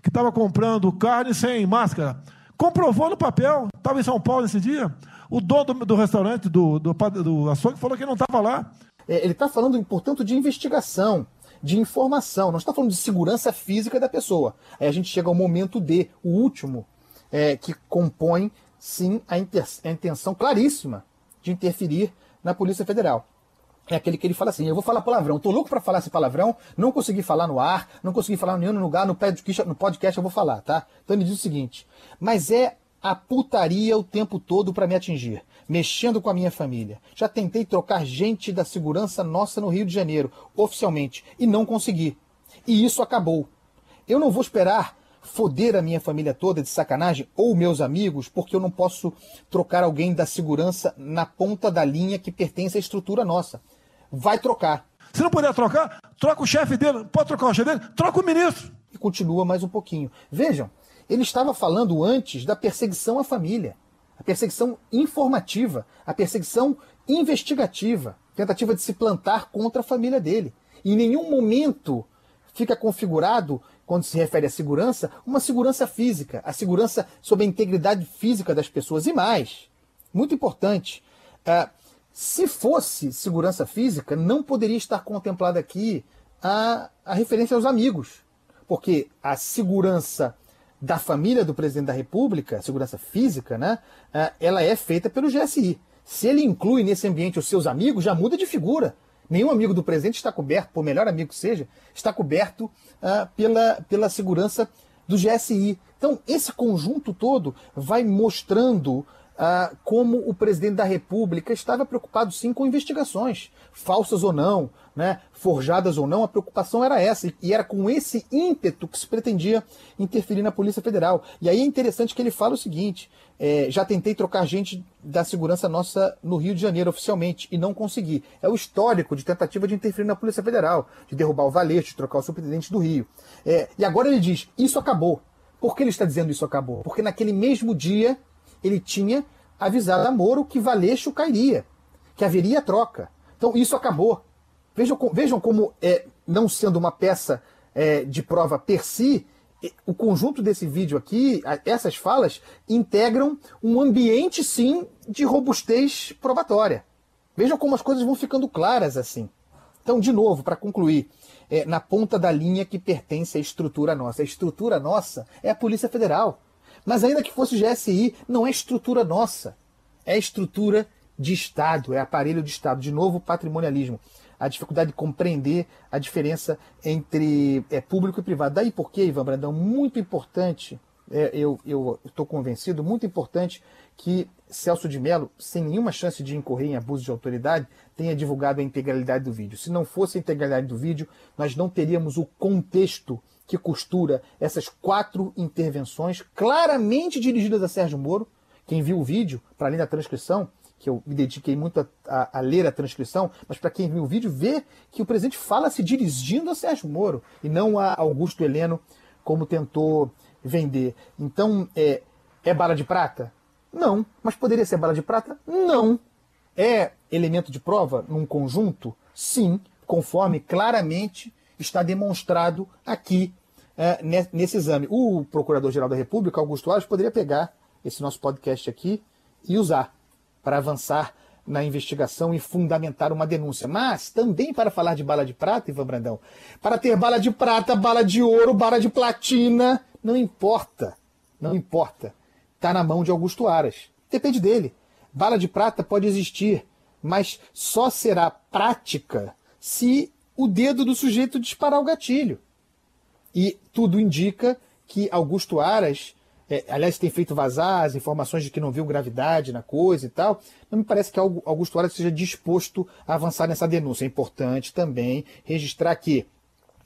que 0.01 0.09
estava 0.09 0.31
comprando 0.31 0.91
carne 0.91 1.33
sem 1.33 1.65
máscara. 1.65 2.21
Comprovou 2.57 3.09
no 3.09 3.17
papel, 3.17 3.67
estava 3.75 3.99
em 3.99 4.03
São 4.03 4.19
Paulo 4.19 4.45
esse 4.45 4.59
dia. 4.59 4.93
O 5.29 5.39
dono 5.39 5.65
do, 5.65 5.85
do 5.85 5.95
restaurante, 5.95 6.49
do, 6.49 6.79
do, 6.79 6.93
do 6.93 7.49
açougue, 7.49 7.79
falou 7.79 7.97
que 7.97 8.05
não 8.05 8.13
estava 8.13 8.41
lá. 8.41 8.71
É, 9.07 9.23
ele 9.23 9.33
está 9.33 9.47
falando, 9.47 9.83
portanto, 9.85 10.23
de 10.23 10.35
investigação, 10.35 11.25
de 11.61 11.79
informação, 11.79 12.51
não 12.51 12.57
está 12.57 12.73
falando 12.73 12.91
de 12.91 12.97
segurança 12.97 13.53
física 13.53 13.99
da 13.99 14.09
pessoa. 14.09 14.55
Aí 14.79 14.87
a 14.87 14.91
gente 14.91 15.09
chega 15.09 15.27
ao 15.27 15.35
momento 15.35 15.79
D, 15.79 16.09
o 16.23 16.29
último, 16.29 16.85
é, 17.31 17.55
que 17.55 17.73
compõe, 17.87 18.51
sim, 18.77 19.21
a, 19.27 19.35
a 19.35 19.91
intenção 19.91 20.33
claríssima 20.33 21.05
de 21.41 21.51
interferir 21.51 22.11
na 22.43 22.53
Polícia 22.53 22.85
Federal 22.85 23.25
é 23.93 23.97
aquele 23.97 24.17
que 24.17 24.27
ele 24.27 24.33
fala 24.33 24.49
assim: 24.49 24.67
eu 24.67 24.75
vou 24.75 24.83
falar 24.83 25.01
palavrão, 25.01 25.39
tô 25.39 25.51
louco 25.51 25.69
para 25.69 25.81
falar 25.81 25.99
esse 25.99 26.09
palavrão, 26.09 26.55
não 26.77 26.91
consegui 26.91 27.21
falar 27.21 27.47
no 27.47 27.59
ar, 27.59 27.89
não 28.03 28.13
consegui 28.13 28.37
falar 28.37 28.57
em 28.57 28.61
nenhum 28.61 28.79
lugar, 28.79 29.05
no 29.05 29.15
podcast, 29.15 29.67
no 29.67 29.75
podcast 29.75 30.17
eu 30.17 30.21
vou 30.21 30.31
falar, 30.31 30.61
tá? 30.61 30.85
Então 31.03 31.15
ele 31.15 31.23
diz 31.23 31.33
o 31.33 31.37
seguinte: 31.37 31.87
mas 32.19 32.51
é 32.51 32.77
a 33.01 33.15
putaria 33.15 33.97
o 33.97 34.03
tempo 34.03 34.39
todo 34.39 34.73
para 34.73 34.85
me 34.85 34.95
atingir, 34.95 35.43
mexendo 35.67 36.21
com 36.21 36.29
a 36.29 36.33
minha 36.33 36.51
família. 36.51 36.99
Já 37.15 37.27
tentei 37.29 37.65
trocar 37.65 38.05
gente 38.05 38.51
da 38.51 38.65
segurança 38.65 39.23
nossa 39.23 39.61
no 39.61 39.69
Rio 39.69 39.85
de 39.85 39.93
Janeiro, 39.93 40.31
oficialmente, 40.55 41.23
e 41.37 41.47
não 41.47 41.65
consegui. 41.65 42.17
E 42.67 42.83
isso 42.83 43.01
acabou. 43.01 43.47
Eu 44.07 44.19
não 44.19 44.31
vou 44.31 44.41
esperar 44.41 44.97
foder 45.21 45.75
a 45.75 45.81
minha 45.81 45.99
família 45.99 46.33
toda 46.33 46.61
de 46.61 46.69
sacanagem 46.69 47.27
ou 47.35 47.55
meus 47.55 47.81
amigos 47.81 48.27
porque 48.27 48.55
eu 48.55 48.59
não 48.59 48.71
posso 48.71 49.13
trocar 49.49 49.83
alguém 49.83 50.13
da 50.13 50.25
segurança 50.25 50.93
na 50.97 51.25
ponta 51.25 51.69
da 51.69 51.83
linha 51.83 52.17
que 52.17 52.31
pertence 52.31 52.77
à 52.77 52.79
estrutura 52.79 53.23
nossa 53.23 53.61
vai 54.11 54.39
trocar. 54.39 54.85
Se 55.13 55.21
não 55.21 55.29
puder 55.29 55.53
trocar, 55.53 55.99
troca 56.19 56.43
o 56.43 56.47
chefe 56.47 56.77
dele. 56.77 57.05
Pode 57.05 57.27
trocar 57.27 57.47
o 57.47 57.53
chefe 57.53 57.69
dele? 57.69 57.91
Troca 57.95 58.19
o 58.19 58.25
ministro. 58.25 58.71
E 58.93 58.97
continua 58.97 59.45
mais 59.45 59.63
um 59.63 59.67
pouquinho. 59.67 60.11
Vejam, 60.31 60.69
ele 61.09 61.23
estava 61.23 61.53
falando 61.53 62.03
antes 62.03 62.45
da 62.45 62.55
perseguição 62.55 63.19
à 63.19 63.23
família, 63.23 63.75
a 64.17 64.23
perseguição 64.23 64.77
informativa, 64.91 65.85
a 66.05 66.13
perseguição 66.13 66.77
investigativa, 67.07 68.17
tentativa 68.35 68.75
de 68.75 68.81
se 68.81 68.93
plantar 68.93 69.49
contra 69.51 69.81
a 69.81 69.83
família 69.83 70.19
dele. 70.19 70.53
E 70.83 70.93
em 70.93 70.95
nenhum 70.95 71.29
momento 71.29 72.05
fica 72.53 72.75
configurado, 72.75 73.61
quando 73.85 74.03
se 74.03 74.17
refere 74.17 74.45
à 74.45 74.49
segurança, 74.49 75.09
uma 75.25 75.39
segurança 75.39 75.87
física, 75.87 76.41
a 76.45 76.53
segurança 76.53 77.07
sobre 77.21 77.45
a 77.45 77.47
integridade 77.47 78.05
física 78.05 78.53
das 78.53 78.69
pessoas. 78.69 79.07
E 79.07 79.13
mais, 79.13 79.69
muito 80.13 80.35
importante, 80.35 81.03
uh, 81.47 81.69
se 82.11 82.47
fosse 82.47 83.13
segurança 83.13 83.65
física, 83.65 84.15
não 84.15 84.43
poderia 84.43 84.77
estar 84.77 84.99
contemplada 84.99 85.59
aqui 85.59 86.03
a, 86.41 86.89
a 87.05 87.13
referência 87.13 87.55
aos 87.55 87.65
amigos, 87.65 88.21
porque 88.67 89.07
a 89.21 89.35
segurança 89.35 90.35
da 90.81 90.97
família 90.97 91.43
do 91.43 91.53
presidente 91.53 91.87
da 91.87 91.93
República, 91.93 92.61
segurança 92.61 92.97
física, 92.97 93.57
né, 93.57 93.79
ela 94.39 94.61
é 94.61 94.75
feita 94.75 95.09
pelo 95.09 95.29
GSI. 95.29 95.79
Se 96.05 96.27
ele 96.27 96.43
inclui 96.43 96.83
nesse 96.83 97.07
ambiente 97.07 97.37
os 97.37 97.47
seus 97.47 97.67
amigos, 97.67 98.03
já 98.03 98.15
muda 98.15 98.37
de 98.37 98.45
figura. 98.45 98.95
Nenhum 99.29 99.51
amigo 99.51 99.73
do 99.73 99.83
presidente 99.83 100.15
está 100.15 100.31
coberto, 100.31 100.71
por 100.73 100.83
melhor 100.83 101.07
amigo 101.07 101.29
que 101.29 101.35
seja, 101.35 101.67
está 101.93 102.11
coberto 102.11 102.65
uh, 102.65 103.29
pela, 103.35 103.79
pela 103.87 104.09
segurança 104.09 104.67
do 105.07 105.15
GSI. 105.15 105.77
Então, 105.97 106.19
esse 106.27 106.51
conjunto 106.51 107.13
todo 107.13 107.53
vai 107.75 108.03
mostrando 108.03 109.05
ah, 109.41 109.71
como 109.85 110.17
o 110.29 110.33
presidente 110.33 110.75
da 110.75 110.83
República 110.83 111.53
estava 111.53 111.85
preocupado 111.85 112.29
sim 112.29 112.51
com 112.51 112.65
investigações, 112.65 113.49
falsas 113.71 114.21
ou 114.21 114.33
não, 114.33 114.69
né, 114.93 115.21
forjadas 115.31 115.97
ou 115.97 116.05
não, 116.05 116.25
a 116.25 116.27
preocupação 116.27 116.83
era 116.83 117.01
essa, 117.01 117.33
e 117.41 117.53
era 117.53 117.63
com 117.63 117.89
esse 117.89 118.25
ímpeto 118.29 118.85
que 118.85 118.99
se 118.99 119.07
pretendia 119.07 119.63
interferir 119.97 120.41
na 120.41 120.51
Polícia 120.51 120.81
Federal. 120.81 121.23
E 121.41 121.47
aí 121.47 121.61
é 121.61 121.63
interessante 121.63 122.13
que 122.13 122.21
ele 122.21 122.31
fala 122.31 122.55
o 122.55 122.57
seguinte: 122.57 123.09
é, 123.39 123.67
já 123.69 123.85
tentei 123.85 124.13
trocar 124.13 124.45
gente 124.45 124.83
da 125.01 125.23
segurança 125.23 125.69
nossa 125.69 126.17
no 126.21 126.35
Rio 126.35 126.53
de 126.53 126.59
Janeiro 126.59 126.89
oficialmente 126.89 127.47
e 127.49 127.57
não 127.57 127.73
consegui. 127.73 128.21
É 128.41 128.49
o 128.49 128.55
histórico 128.55 129.15
de 129.15 129.23
tentativa 129.23 129.65
de 129.65 129.73
interferir 129.73 130.05
na 130.05 130.17
Polícia 130.17 130.43
Federal, 130.43 130.89
de 131.07 131.15
derrubar 131.15 131.45
o 131.45 131.51
Valete, 131.51 131.91
de 131.91 131.95
trocar 131.95 132.19
o 132.19 132.23
superintendente 132.23 132.69
do 132.69 132.79
Rio. 132.79 133.07
É, 133.45 133.69
e 133.77 133.85
agora 133.85 134.09
ele 134.09 134.19
diz: 134.19 134.49
isso 134.57 134.77
acabou. 134.77 135.21
Por 135.61 135.75
que 135.75 135.83
ele 135.83 135.89
está 135.89 136.03
dizendo 136.03 136.29
isso 136.29 136.43
acabou? 136.43 136.83
Porque 136.83 137.01
naquele 137.01 137.31
mesmo 137.31 137.73
dia 137.73 138.17
ele 138.63 138.79
tinha 138.79 139.25
avisado 139.59 140.07
a 140.07 140.11
Moro 140.11 140.45
que 140.45 140.59
Valeixo 140.59 141.11
cairia, 141.11 141.65
que 142.15 142.23
haveria 142.23 142.61
troca. 142.61 143.09
Então 143.37 143.55
isso 143.55 143.75
acabou. 143.75 144.23
Vejam, 144.75 144.97
vejam 145.11 145.39
como, 145.39 145.73
é, 145.81 146.05
não 146.27 146.47
sendo 146.47 146.77
uma 146.77 146.91
peça 146.91 147.41
é, 147.75 148.03
de 148.03 148.23
prova 148.23 148.57
per 148.57 148.85
si, 148.85 149.25
o 149.85 149.93
conjunto 149.93 150.41
desse 150.41 150.65
vídeo 150.65 150.97
aqui, 150.97 151.41
essas 151.65 151.95
falas, 151.95 152.41
integram 152.67 153.37
um 153.61 153.81
ambiente, 153.81 154.43
sim, 154.43 154.87
de 155.07 155.25
robustez 155.25 156.13
probatória. 156.21 156.85
Vejam 157.35 157.57
como 157.57 157.75
as 157.75 157.81
coisas 157.81 158.03
vão 158.03 158.15
ficando 158.15 158.47
claras 158.47 158.95
assim. 158.95 159.29
Então, 159.83 159.99
de 159.99 160.11
novo, 160.11 160.43
para 160.43 160.55
concluir, 160.55 161.09
é, 161.49 161.65
na 161.65 161.79
ponta 161.79 162.19
da 162.19 162.31
linha 162.31 162.63
que 162.63 162.77
pertence 162.77 163.37
à 163.37 163.41
estrutura 163.41 163.95
nossa. 163.95 164.21
A 164.21 164.25
estrutura 164.25 164.79
nossa 164.79 165.25
é 165.41 165.49
a 165.49 165.55
Polícia 165.55 165.89
Federal. 165.89 166.39
Mas 166.85 167.03
ainda 167.03 167.23
que 167.23 167.31
fosse 167.31 167.59
GSI, 167.59 168.15
não 168.27 168.45
é 168.45 168.49
estrutura 168.49 169.03
nossa. 169.03 169.55
É 170.05 170.17
estrutura 170.17 170.87
de 171.17 171.33
Estado, 171.33 171.93
é 171.93 171.99
aparelho 171.99 172.41
de 172.41 172.49
Estado. 172.49 172.79
De 172.79 172.91
novo, 172.91 173.19
patrimonialismo. 173.19 173.99
A 174.39 174.47
dificuldade 174.47 174.91
de 174.91 174.95
compreender 174.95 175.67
a 175.91 175.99
diferença 175.99 176.57
entre 176.83 177.63
é, 177.69 177.81
público 177.81 178.19
e 178.19 178.23
privado. 178.23 178.55
Daí 178.55 178.71
porque, 178.71 179.03
Ivan 179.03 179.25
Brandão, 179.25 179.51
muito 179.51 179.99
importante, 179.99 180.79
é, 181.11 181.31
eu 181.33 181.59
estou 182.05 182.25
convencido, 182.25 182.83
muito 182.83 183.05
importante 183.05 183.61
que 183.97 184.29
Celso 184.47 184.87
de 184.87 184.99
Mello, 184.99 185.29
sem 185.37 185.63
nenhuma 185.63 185.91
chance 185.91 186.23
de 186.23 186.35
incorrer 186.35 186.69
em 186.69 186.75
abuso 186.75 187.03
de 187.03 187.11
autoridade, 187.11 187.67
tenha 187.95 188.15
divulgado 188.15 188.61
a 188.61 188.63
integralidade 188.63 189.25
do 189.25 189.33
vídeo. 189.33 189.57
Se 189.57 189.69
não 189.69 189.83
fosse 189.83 190.17
a 190.17 190.21
integralidade 190.21 190.67
do 190.67 190.77
vídeo, 190.77 191.07
nós 191.37 191.55
não 191.55 191.69
teríamos 191.69 192.17
o 192.17 192.25
contexto 192.25 193.21
que 193.49 193.57
costura 193.57 194.21
essas 194.39 194.69
quatro 194.69 195.33
intervenções 195.35 196.23
claramente 196.35 197.19
dirigidas 197.19 197.63
a 197.63 197.67
Sérgio 197.67 197.97
Moro. 197.97 198.27
Quem 198.67 198.83
viu 198.83 198.99
o 198.99 199.03
vídeo, 199.03 199.41
para 199.57 199.65
além 199.65 199.79
da 199.79 199.87
transcrição, 199.87 200.47
que 200.77 200.87
eu 200.87 201.01
me 201.03 201.15
dediquei 201.15 201.55
muito 201.55 201.79
a, 201.79 201.87
a, 202.07 202.37
a 202.37 202.41
ler 202.41 202.67
a 202.67 202.71
transcrição, 202.71 203.31
mas 203.47 203.57
para 203.57 203.71
quem 203.71 203.89
viu 203.89 204.03
o 204.03 204.05
vídeo, 204.05 204.29
vê 204.29 204.63
que 204.91 205.01
o 205.01 205.05
presidente 205.05 205.35
fala 205.35 205.71
se 205.71 205.81
dirigindo 205.81 206.51
a 206.51 206.55
Sérgio 206.55 206.87
Moro 206.87 207.23
e 207.43 207.49
não 207.49 207.79
a 207.79 207.99
Augusto 207.99 208.43
Heleno, 208.43 208.79
como 209.23 209.47
tentou 209.47 210.11
vender. 210.43 210.93
Então, 211.17 211.67
é, 211.75 212.03
é 212.45 212.53
bala 212.53 212.75
de 212.75 212.83
prata? 212.83 213.33
Não. 213.73 214.05
Mas 214.21 214.35
poderia 214.35 214.63
ser 214.63 214.77
bala 214.77 214.93
de 214.93 215.01
prata? 215.01 215.39
Não. 215.47 215.99
É 216.55 216.91
elemento 217.11 217.51
de 217.51 217.59
prova 217.59 218.05
num 218.07 218.27
conjunto? 218.27 218.95
Sim, 219.11 219.59
conforme 219.87 220.39
claramente 220.39 221.33
está 221.59 221.83
demonstrado 221.83 222.67
aqui 222.85 223.33
é, 223.77 223.99
nesse 224.33 224.57
exame. 224.57 224.87
O 224.89 225.25
Procurador-Geral 225.31 225.89
da 225.89 225.95
República, 225.95 226.39
Augusto 226.39 226.71
Aras, 226.71 226.85
poderia 226.85 227.11
pegar 227.11 227.53
esse 227.83 228.01
nosso 228.01 228.19
podcast 228.19 228.69
aqui 228.69 229.01
e 229.47 229.57
usar 229.57 229.95
para 230.43 230.57
avançar 230.57 231.13
na 231.45 231.63
investigação 231.63 232.33
e 232.33 232.39
fundamentar 232.39 233.11
uma 233.11 233.25
denúncia. 233.25 233.67
Mas 233.67 234.09
também 234.09 234.53
para 234.53 234.69
falar 234.69 234.95
de 234.95 235.03
bala 235.03 235.25
de 235.25 235.33
prata, 235.33 235.71
Ivan 235.71 235.85
Brandão, 235.85 236.19
para 236.61 236.77
ter 236.77 236.95
bala 236.95 237.19
de 237.19 237.31
prata, 237.31 237.75
bala 237.75 238.03
de 238.03 238.21
ouro, 238.21 238.53
bala 238.53 238.79
de 238.79 238.89
platina, 238.89 239.83
não 240.03 240.15
importa. 240.15 240.95
Não 241.39 241.55
importa. 241.55 242.13
Está 242.55 242.73
na 242.73 242.83
mão 242.83 243.03
de 243.03 243.11
Augusto 243.11 243.47
Aras. 243.47 243.89
Depende 244.11 244.39
dele. 244.39 244.73
Bala 245.11 245.39
de 245.39 245.47
prata 245.47 245.81
pode 245.83 246.05
existir, 246.05 246.65
mas 247.01 247.39
só 247.53 247.89
será 247.89 248.29
prática 248.29 249.33
se 249.59 250.11
o 250.39 250.47
dedo 250.47 250.85
do 250.85 250.95
sujeito 250.95 251.37
disparar 251.37 251.81
o 251.81 251.83
gatilho. 251.83 252.39
E 253.35 253.57
tudo 253.73 253.99
indica 253.99 254.57
que 254.87 255.09
Augusto 255.11 255.59
Aras, 255.59 256.15
é, 256.49 256.63
aliás, 256.69 256.97
tem 256.97 257.09
feito 257.09 257.35
vazar 257.35 257.83
as 257.83 257.93
informações 257.93 258.45
de 258.45 258.49
que 258.49 258.61
não 258.61 258.71
viu 258.71 258.85
gravidade 258.85 259.51
na 259.51 259.61
coisa 259.61 260.05
e 260.05 260.09
tal. 260.09 260.41
Não 260.71 260.79
me 260.79 260.85
parece 260.85 261.11
que 261.11 261.19
Augusto 261.19 261.77
Aras 261.77 261.91
seja 261.91 262.09
disposto 262.09 262.87
a 263.05 263.15
avançar 263.15 263.47
nessa 263.49 263.67
denúncia. 263.67 264.05
É 264.05 264.07
importante 264.07 264.73
também 264.73 265.25
registrar 265.43 265.93
que 265.97 266.25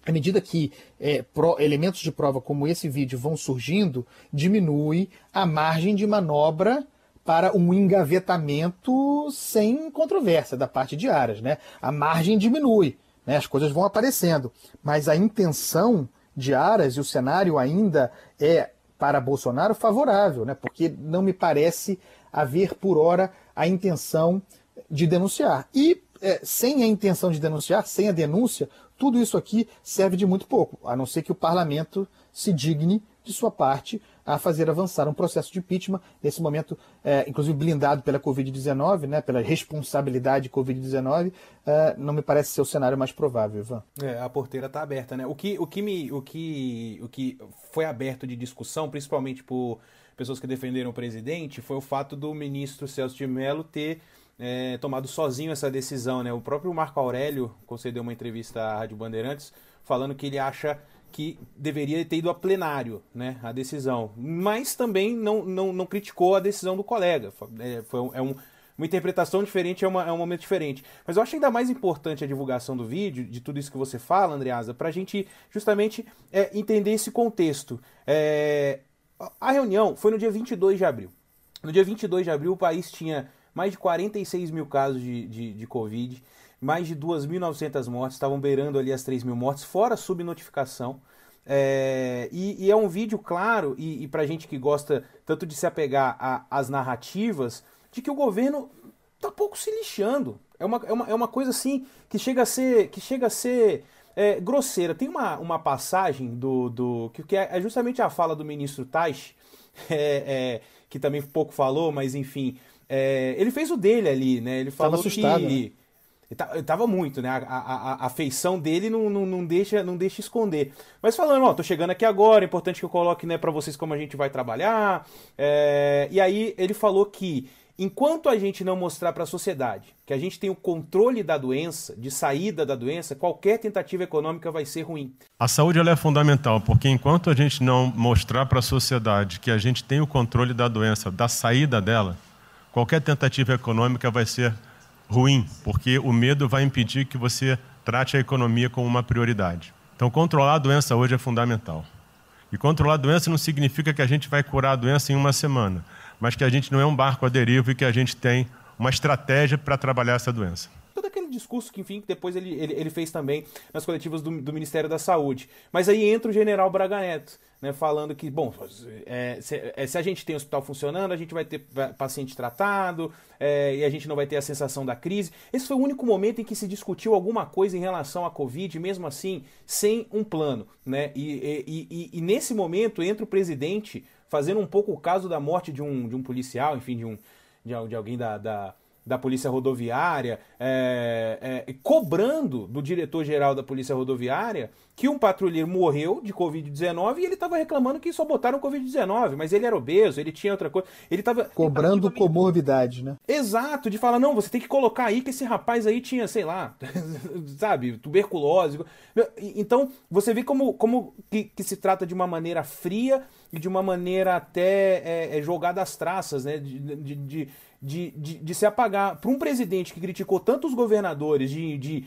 à 0.04 0.12
medida 0.12 0.42
que 0.42 0.72
é, 1.00 1.22
pro, 1.22 1.56
elementos 1.60 2.02
de 2.02 2.12
prova 2.12 2.42
como 2.42 2.68
esse 2.68 2.90
vídeo 2.90 3.20
vão 3.20 3.38
surgindo, 3.38 4.04
diminui 4.34 5.12
a 5.32 5.46
margem 5.46 5.94
de 5.94 6.08
manobra 6.08 6.88
para 7.24 7.56
um 7.56 7.72
engavetamento 7.72 9.30
sem 9.30 9.92
controvérsia 9.92 10.58
da 10.58 10.68
parte 10.68 10.96
de 10.96 11.08
Aras. 11.08 11.40
Né? 11.40 11.60
A 11.80 11.92
margem 11.92 12.36
diminui 12.36 12.98
né? 13.26 13.38
As 13.38 13.48
coisas 13.48 13.72
vão 13.72 13.86
aparecendo, 13.86 14.52
mas 14.84 15.08
a 15.08 15.16
intenção 15.16 16.08
de 16.36 16.54
Aras 16.54 16.96
e 16.96 17.00
o 17.00 17.04
cenário 17.04 17.58
ainda 17.58 18.12
é 18.40 18.72
para 18.98 19.20
Bolsonaro 19.20 19.76
favorável, 19.76 20.46
né? 20.46 20.56
porque 20.56 20.90
não 20.98 21.22
me 21.22 21.34
parece 21.34 22.00
haver 22.32 22.74
por 22.74 22.98
hora 22.98 23.32
a 23.56 23.68
intenção 23.68 24.42
de 24.90 25.06
denunciar. 25.06 25.68
E 25.74 26.02
é, 26.22 26.40
sem 26.44 26.84
a 26.84 26.88
intenção 26.88 27.30
de 27.30 27.40
denunciar, 27.40 27.86
sem 27.86 28.08
a 28.08 28.12
denúncia, 28.12 28.70
tudo 28.98 29.20
isso 29.20 29.38
aqui 29.38 29.68
serve 29.84 30.16
de 30.16 30.26
muito 30.26 30.48
pouco, 30.48 30.88
a 30.88 30.96
não 30.96 31.06
ser 31.06 31.22
que 31.22 31.32
o 31.32 31.36
parlamento 31.36 32.08
se 32.32 32.54
digne 32.54 33.04
de 33.24 33.34
sua 33.34 33.52
parte 33.52 34.02
a 34.26 34.38
fazer 34.38 34.70
avançar 34.70 35.08
um 35.08 35.14
processo 35.14 35.52
de 35.52 35.60
impeachment, 35.60 36.02
nesse 36.22 36.42
momento, 36.42 36.78
é, 37.04 37.26
inclusive 37.28 37.58
blindado 37.58 38.04
pela 38.04 38.20
Covid-19, 38.20 39.08
né, 39.08 39.22
pela 39.22 39.42
responsabilidade 39.42 40.50
Covid-19, 40.50 41.32
é, 41.66 41.96
não 41.98 42.14
me 42.14 42.22
parece 42.22 42.52
ser 42.52 42.62
o 42.62 42.66
cenário 42.66 42.98
mais 42.98 43.12
provável, 43.12 43.62
Ivan. 43.62 43.84
É, 44.02 44.20
a 44.20 44.30
porteira 44.30 44.68
está 44.68 44.82
aberta, 44.82 45.18
né? 45.18 45.26
O 45.26 45.36
que, 45.36 45.58
o, 45.60 45.68
que 45.68 45.82
me, 45.82 46.12
o, 46.12 46.22
que, 46.22 47.00
o 47.02 47.10
que 47.10 47.38
foi 47.72 47.86
aberto 47.86 48.26
de 48.26 48.36
discussão, 48.36 48.90
principalmente 48.90 49.44
por 49.44 49.80
pessoas 50.16 50.40
que 50.40 50.48
defenderam 50.48 50.92
o 50.92 50.94
presidente, 50.94 51.62
foi 51.62 51.78
o 51.78 51.82
fato 51.82 52.16
do 52.16 52.34
ministro 52.34 52.88
Celso 52.88 53.16
de 53.16 53.26
Mello 53.28 53.64
ter 53.64 54.02
é, 54.40 54.78
tomado 54.78 55.08
sozinho 55.08 55.52
essa 55.52 55.70
decisão, 55.70 56.24
né? 56.24 56.32
O 56.34 56.42
próprio 56.42 56.74
Marco 56.74 57.00
Aurélio 57.00 57.54
concedeu 57.66 58.02
uma 58.02 58.14
entrevista 58.14 58.62
à 58.62 58.80
Rádio 58.80 58.98
Bandeirantes 58.98 59.54
falando 59.84 60.16
que 60.16 60.28
ele 60.28 60.40
acha 60.40 60.80
que 61.14 61.40
deveria 61.56 62.04
ter 62.04 62.18
ido 62.18 62.30
a 62.30 62.34
plenário, 62.34 63.02
né, 63.14 63.40
a 63.44 63.52
decisão. 63.52 64.12
Mas 64.18 64.76
também 64.76 65.16
não, 65.16 65.46
não, 65.46 65.72
não 65.72 65.86
criticou 65.86 66.36
a 66.36 66.40
decisão 66.40 66.76
do 66.76 66.84
colega. 66.84 67.32
É, 67.60 67.84
foi, 67.84 68.10
é 68.14 68.22
um, 68.22 68.36
uma 68.76 68.86
interpretação 68.86 69.44
diferente, 69.44 69.86
é, 69.86 69.88
uma, 69.88 70.04
é 70.04 70.12
um 70.12 70.18
momento 70.18 70.42
diferente. 70.42 70.84
Mas 71.06 71.16
eu 71.16 71.22
acho 71.24 71.36
ainda 71.36 71.52
mais 71.52 71.70
importante 71.70 72.24
a 72.24 72.28
divulgação 72.28 72.76
do 72.76 72.84
vídeo, 72.84 73.24
de 73.24 73.40
tudo 73.40 73.60
isso 73.60 73.72
que 73.72 73.78
você 73.78 74.00
fala, 74.00 74.34
Andreasa, 74.34 74.74
para 74.74 74.90
a 74.90 74.92
gente 74.92 75.28
justamente 75.52 76.04
é, 76.32 76.50
entender 76.58 76.92
esse 76.92 77.12
contexto. 77.12 77.80
É, 78.08 78.80
a 79.40 79.52
reunião 79.52 79.96
foi 79.96 80.12
no 80.12 80.18
dia 80.18 80.32
22 80.32 80.80
de 80.80 80.86
abril. 80.86 81.12
No 81.62 81.72
dia 81.72 81.84
22 81.84 82.26
de 82.26 82.32
abril, 82.32 82.54
o 82.54 82.58
país 82.58 82.92
tinha 82.92 83.30
mais 83.54 83.72
de 83.72 83.78
46 83.78 84.50
mil 84.50 84.66
casos 84.66 85.00
de, 85.00 85.28
de, 85.28 85.54
de 85.54 85.68
Covid 85.68 86.22
mais 86.64 86.88
de 86.88 86.96
2.900 86.96 87.88
mortes, 87.90 88.16
estavam 88.16 88.40
beirando 88.40 88.80
ali 88.80 88.94
as 88.94 89.04
3 89.04 89.24
mil 89.24 89.36
mortes, 89.36 89.64
fora 89.64 89.98
subnotificação. 89.98 91.02
É, 91.46 92.30
e, 92.32 92.66
e, 92.66 92.72
é 92.72 92.76
um 92.76 92.88
vídeo 92.88 93.20
claro, 93.20 93.76
e, 93.78 94.04
e 94.04 94.08
para 94.08 94.26
gente 94.26 94.48
que 94.48 94.58
gosta 94.58 95.04
tanto 95.26 95.46
de 95.46 95.56
se 95.56 95.68
apegar 95.68 96.48
às 96.50 96.70
narrativas, 96.70 97.64
de 97.92 98.02
que 98.02 98.10
o 98.10 98.16
governo 98.16 98.72
tá 99.20 99.30
pouco 99.30 99.58
se 99.58 99.70
lixando. 99.72 100.40
É 100.58 100.66
uma, 100.66 100.82
é 100.86 100.94
uma, 100.94 101.10
é 101.10 101.14
uma 101.14 101.28
coisa 101.28 101.50
assim 101.50 101.86
que 102.08 102.18
chega 102.18 102.44
a 102.44 102.46
ser, 102.46 102.88
que 102.88 103.02
chega 103.02 103.28
a 103.28 103.30
ser 103.30 103.84
é, 104.16 104.40
grosseira. 104.40 104.96
Tem 104.96 105.10
uma, 105.10 105.38
uma 105.38 105.60
passagem 105.60 106.34
do, 106.34 106.70
do 106.70 107.12
que 107.28 107.36
é, 107.36 107.50
é 107.52 107.62
justamente 107.62 108.02
a 108.02 108.10
fala 108.10 108.36
do 108.36 108.46
ministro 108.46 108.86
Taish, 108.86 109.36
é, 109.90 110.24
é, 110.26 110.62
que 110.90 110.98
também 110.98 111.22
pouco 111.22 111.54
falou, 111.54 111.92
mas 111.92 112.16
enfim, 112.16 112.58
é, 112.88 113.36
ele 113.38 113.52
fez 113.52 113.70
o 113.70 113.76
dele 113.76 114.08
ali, 114.08 114.40
né? 114.40 114.60
Ele 114.60 114.72
falou 114.72 115.00
assustado, 115.00 115.46
que. 115.46 115.64
Né? 115.64 115.83
Ele 116.54 116.64
tava 116.64 116.88
muito, 116.88 117.22
né? 117.22 117.30
A, 117.30 117.58
a, 117.58 118.06
a 118.06 118.10
feição 118.10 118.60
dele 118.60 118.90
não, 118.90 119.10
não, 119.10 119.26
não, 119.26 119.46
deixa, 119.46 119.84
não 119.84 119.96
deixa 119.96 120.22
esconder. 120.22 120.74
Mas 121.02 121.16
falando, 121.16 121.46
ó, 121.46 121.54
tô 121.54 121.64
chegando 121.64 121.92
aqui 121.92 122.06
agora, 122.06 122.44
é 122.44 122.48
importante 122.48 122.80
que 122.80 122.86
eu 122.86 122.90
coloque 122.90 123.26
né, 123.26 123.38
para 123.38 123.52
vocês 123.52 123.76
como 123.76 123.94
a 123.94 123.98
gente 123.98 124.16
vai 124.16 124.30
trabalhar. 124.30 125.08
É... 125.38 126.08
E 126.12 126.20
aí 126.20 126.54
ele 126.58 126.74
falou 126.74 127.06
que 127.06 127.50
enquanto 127.78 128.30
a 128.30 128.38
gente 128.38 128.64
não 128.64 128.76
mostrar 128.76 129.14
para 129.14 129.24
a 129.24 129.28
sociedade 129.28 129.96
que 130.06 130.14
a 130.14 130.18
gente 130.18 130.40
tem 130.40 130.50
o 130.50 130.56
controle 130.56 131.24
da 131.24 131.38
doença, 131.38 131.96
de 131.96 132.12
saída 132.12 132.66
da 132.66 132.76
doença, 132.76 133.16
qualquer 133.16 133.58
tentativa 133.58 134.04
econômica 134.04 134.52
vai 134.52 134.66
ser 134.66 134.82
ruim. 134.82 135.14
A 135.40 135.48
saúde 135.48 135.80
é 135.80 135.96
fundamental, 135.96 136.62
porque 136.62 136.90
enquanto 136.90 137.30
a 137.30 137.36
gente 137.36 137.64
não 137.64 137.88
mostrar 137.88 138.46
para 138.46 138.60
a 138.60 138.62
sociedade 138.62 139.40
que 139.40 139.52
a 139.52 139.58
gente 139.58 139.84
tem 139.84 140.02
o 140.02 140.08
controle 140.08 140.54
da 140.54 140.68
doença, 140.68 141.12
da 141.12 141.28
saída 141.28 141.82
dela, 141.82 142.18
qualquer 142.72 143.02
tentativa 143.02 143.54
econômica 143.54 144.12
vai 144.12 144.26
ser 144.26 144.50
ruim 144.50 144.73
ruim, 145.14 145.46
porque 145.64 146.00
o 146.00 146.12
medo 146.12 146.50
vai 146.50 146.64
impedir 146.64 147.06
que 147.06 147.18
você 147.18 147.58
trate 147.86 148.18
a 148.18 148.20
economia 148.20 148.70
como 148.70 148.88
uma 148.88 149.04
prioridade. 149.04 149.74
Então, 149.96 150.10
controlar 150.10 150.56
a 150.56 150.58
doença 150.58 150.96
hoje 150.96 151.14
é 151.14 151.18
fundamental. 151.18 151.86
E 152.52 152.58
controlar 152.58 152.96
a 152.96 152.98
doença 152.98 153.30
não 153.30 153.38
significa 153.38 153.94
que 153.94 154.02
a 154.02 154.08
gente 154.08 154.28
vai 154.28 154.44
curar 154.44 154.74
a 154.74 154.76
doença 154.76 155.14
em 155.14 155.16
uma 155.16 155.32
semana, 155.32 155.86
mas 156.20 156.36
que 156.36 156.44
a 156.44 156.50
gente 156.50 156.72
não 156.72 156.80
é 156.80 156.86
um 156.86 156.96
barco 156.96 157.26
à 157.26 157.30
deriva 157.30 157.72
e 157.72 157.76
que 157.76 157.86
a 157.86 157.92
gente 157.92 158.16
tem 158.16 158.48
uma 158.78 158.90
estratégia 158.90 159.58
para 159.58 159.78
trabalhar 159.78 160.14
essa 160.14 160.34
doença 160.34 160.70
discurso 161.34 161.72
que, 161.72 161.82
enfim, 161.82 162.02
que 162.02 162.08
depois 162.08 162.36
ele, 162.36 162.54
ele, 162.54 162.74
ele 162.74 162.90
fez 162.90 163.12
também 163.12 163.44
nas 163.74 163.86
coletivas 163.86 164.22
do, 164.22 164.42
do, 164.42 164.54
Ministério 164.54 164.90
da 164.90 164.98
Saúde. 164.98 165.50
Mas 165.72 165.90
aí 165.90 166.04
entra 166.06 166.30
o 166.30 166.34
general 166.34 166.70
Braga 166.70 167.00
Neto, 167.00 167.40
né, 167.62 167.74
falando 167.74 168.16
que, 168.16 168.30
bom, 168.30 168.54
é, 169.06 169.40
se, 169.42 169.74
é, 169.76 169.86
se, 169.86 169.98
a 169.98 170.02
gente 170.02 170.26
tem 170.26 170.36
hospital 170.36 170.62
funcionando, 170.62 171.12
a 171.12 171.18
gente 171.18 171.34
vai 171.34 171.44
ter 171.44 171.60
paciente 171.98 172.36
tratado 172.36 173.12
é, 173.40 173.76
e 173.76 173.84
a 173.84 173.90
gente 173.90 174.08
não 174.08 174.16
vai 174.16 174.26
ter 174.26 174.38
a 174.38 174.42
sensação 174.42 174.86
da 174.86 174.96
crise. 174.96 175.32
Esse 175.52 175.68
foi 175.68 175.76
o 175.76 175.80
único 175.80 176.06
momento 176.06 176.40
em 176.40 176.44
que 176.44 176.56
se 176.56 176.68
discutiu 176.68 177.14
alguma 177.14 177.46
coisa 177.46 177.78
em 177.78 177.82
relação 177.82 178.26
à 178.26 178.32
Covid, 178.32 178.80
mesmo 178.80 179.06
assim, 179.08 179.44
sem 179.66 180.08
um 180.12 180.24
plano. 180.24 180.68
Né? 180.86 181.12
E, 181.16 181.64
e, 181.68 181.88
e, 181.90 182.10
e 182.18 182.22
nesse 182.22 182.54
momento 182.54 183.04
entra 183.04 183.24
o 183.24 183.28
presidente 183.28 184.06
fazendo 184.34 184.60
um 184.60 184.66
pouco 184.66 184.92
o 184.92 184.98
caso 184.98 185.30
da 185.30 185.40
morte 185.40 185.72
de 185.72 185.82
um, 185.82 186.08
de 186.10 186.16
um 186.16 186.24
policial, 186.24 186.76
enfim, 186.76 186.98
de, 186.98 187.06
um, 187.06 187.18
de, 187.64 187.88
de 187.88 187.96
alguém 187.96 188.18
da, 188.18 188.38
da 188.38 188.76
da 189.06 189.18
Polícia 189.18 189.50
Rodoviária, 189.50 190.40
é, 190.60 191.64
é, 191.68 191.76
cobrando 191.82 192.68
do 192.68 192.82
diretor-geral 192.82 193.54
da 193.54 193.64
Polícia 193.64 193.96
Rodoviária 193.96 194.72
que 194.96 195.10
um 195.10 195.18
patrulheiro 195.18 195.68
morreu 195.68 196.22
de 196.24 196.32
Covid-19 196.34 197.18
e 197.18 197.26
ele 197.26 197.34
estava 197.34 197.58
reclamando 197.58 198.00
que 198.00 198.14
só 198.14 198.24
botaram 198.24 198.60
Covid-19, 198.60 199.36
mas 199.36 199.52
ele 199.52 199.66
era 199.66 199.76
obeso, 199.76 200.20
ele 200.20 200.32
tinha 200.32 200.54
outra 200.54 200.70
coisa. 200.70 200.88
Ele 201.10 201.22
estava 201.22 201.46
Cobrando 201.46 202.08
ele 202.08 202.16
tava... 202.16 202.28
comorbidade, 202.28 203.04
né? 203.04 203.18
Exato, 203.28 203.90
de 203.90 203.98
falar, 203.98 204.20
não, 204.20 204.36
você 204.36 204.50
tem 204.50 204.62
que 204.62 204.68
colocar 204.68 205.06
aí 205.06 205.22
que 205.22 205.32
esse 205.32 205.44
rapaz 205.44 205.88
aí 205.88 206.00
tinha, 206.00 206.28
sei 206.28 206.46
lá, 206.46 206.76
sabe, 207.58 207.98
tuberculose. 207.98 208.80
Então, 209.38 209.92
você 210.10 210.34
vê 210.34 210.44
como, 210.44 210.74
como 210.74 211.16
que, 211.30 211.46
que 211.46 211.64
se 211.64 211.76
trata 211.76 212.06
de 212.06 212.14
uma 212.14 212.28
maneira 212.28 212.64
fria 212.64 213.24
e 213.52 213.60
de 213.60 213.68
uma 213.68 213.82
maneira 213.82 214.36
até 214.36 215.02
é, 215.04 215.40
é 215.40 215.42
jogada 215.42 215.82
às 215.82 215.96
traças, 215.96 216.46
né? 216.46 216.58
de, 216.58 216.80
de, 216.80 217.16
de 217.16 217.50
de, 217.84 218.12
de, 218.12 218.40
de 218.40 218.56
se 218.56 218.66
apagar. 218.66 219.20
Para 219.20 219.30
um 219.30 219.38
presidente 219.38 219.94
que 219.94 220.00
criticou 220.00 220.40
tantos 220.40 220.74
governadores, 220.74 221.52
de, 221.52 221.78
de 221.78 222.06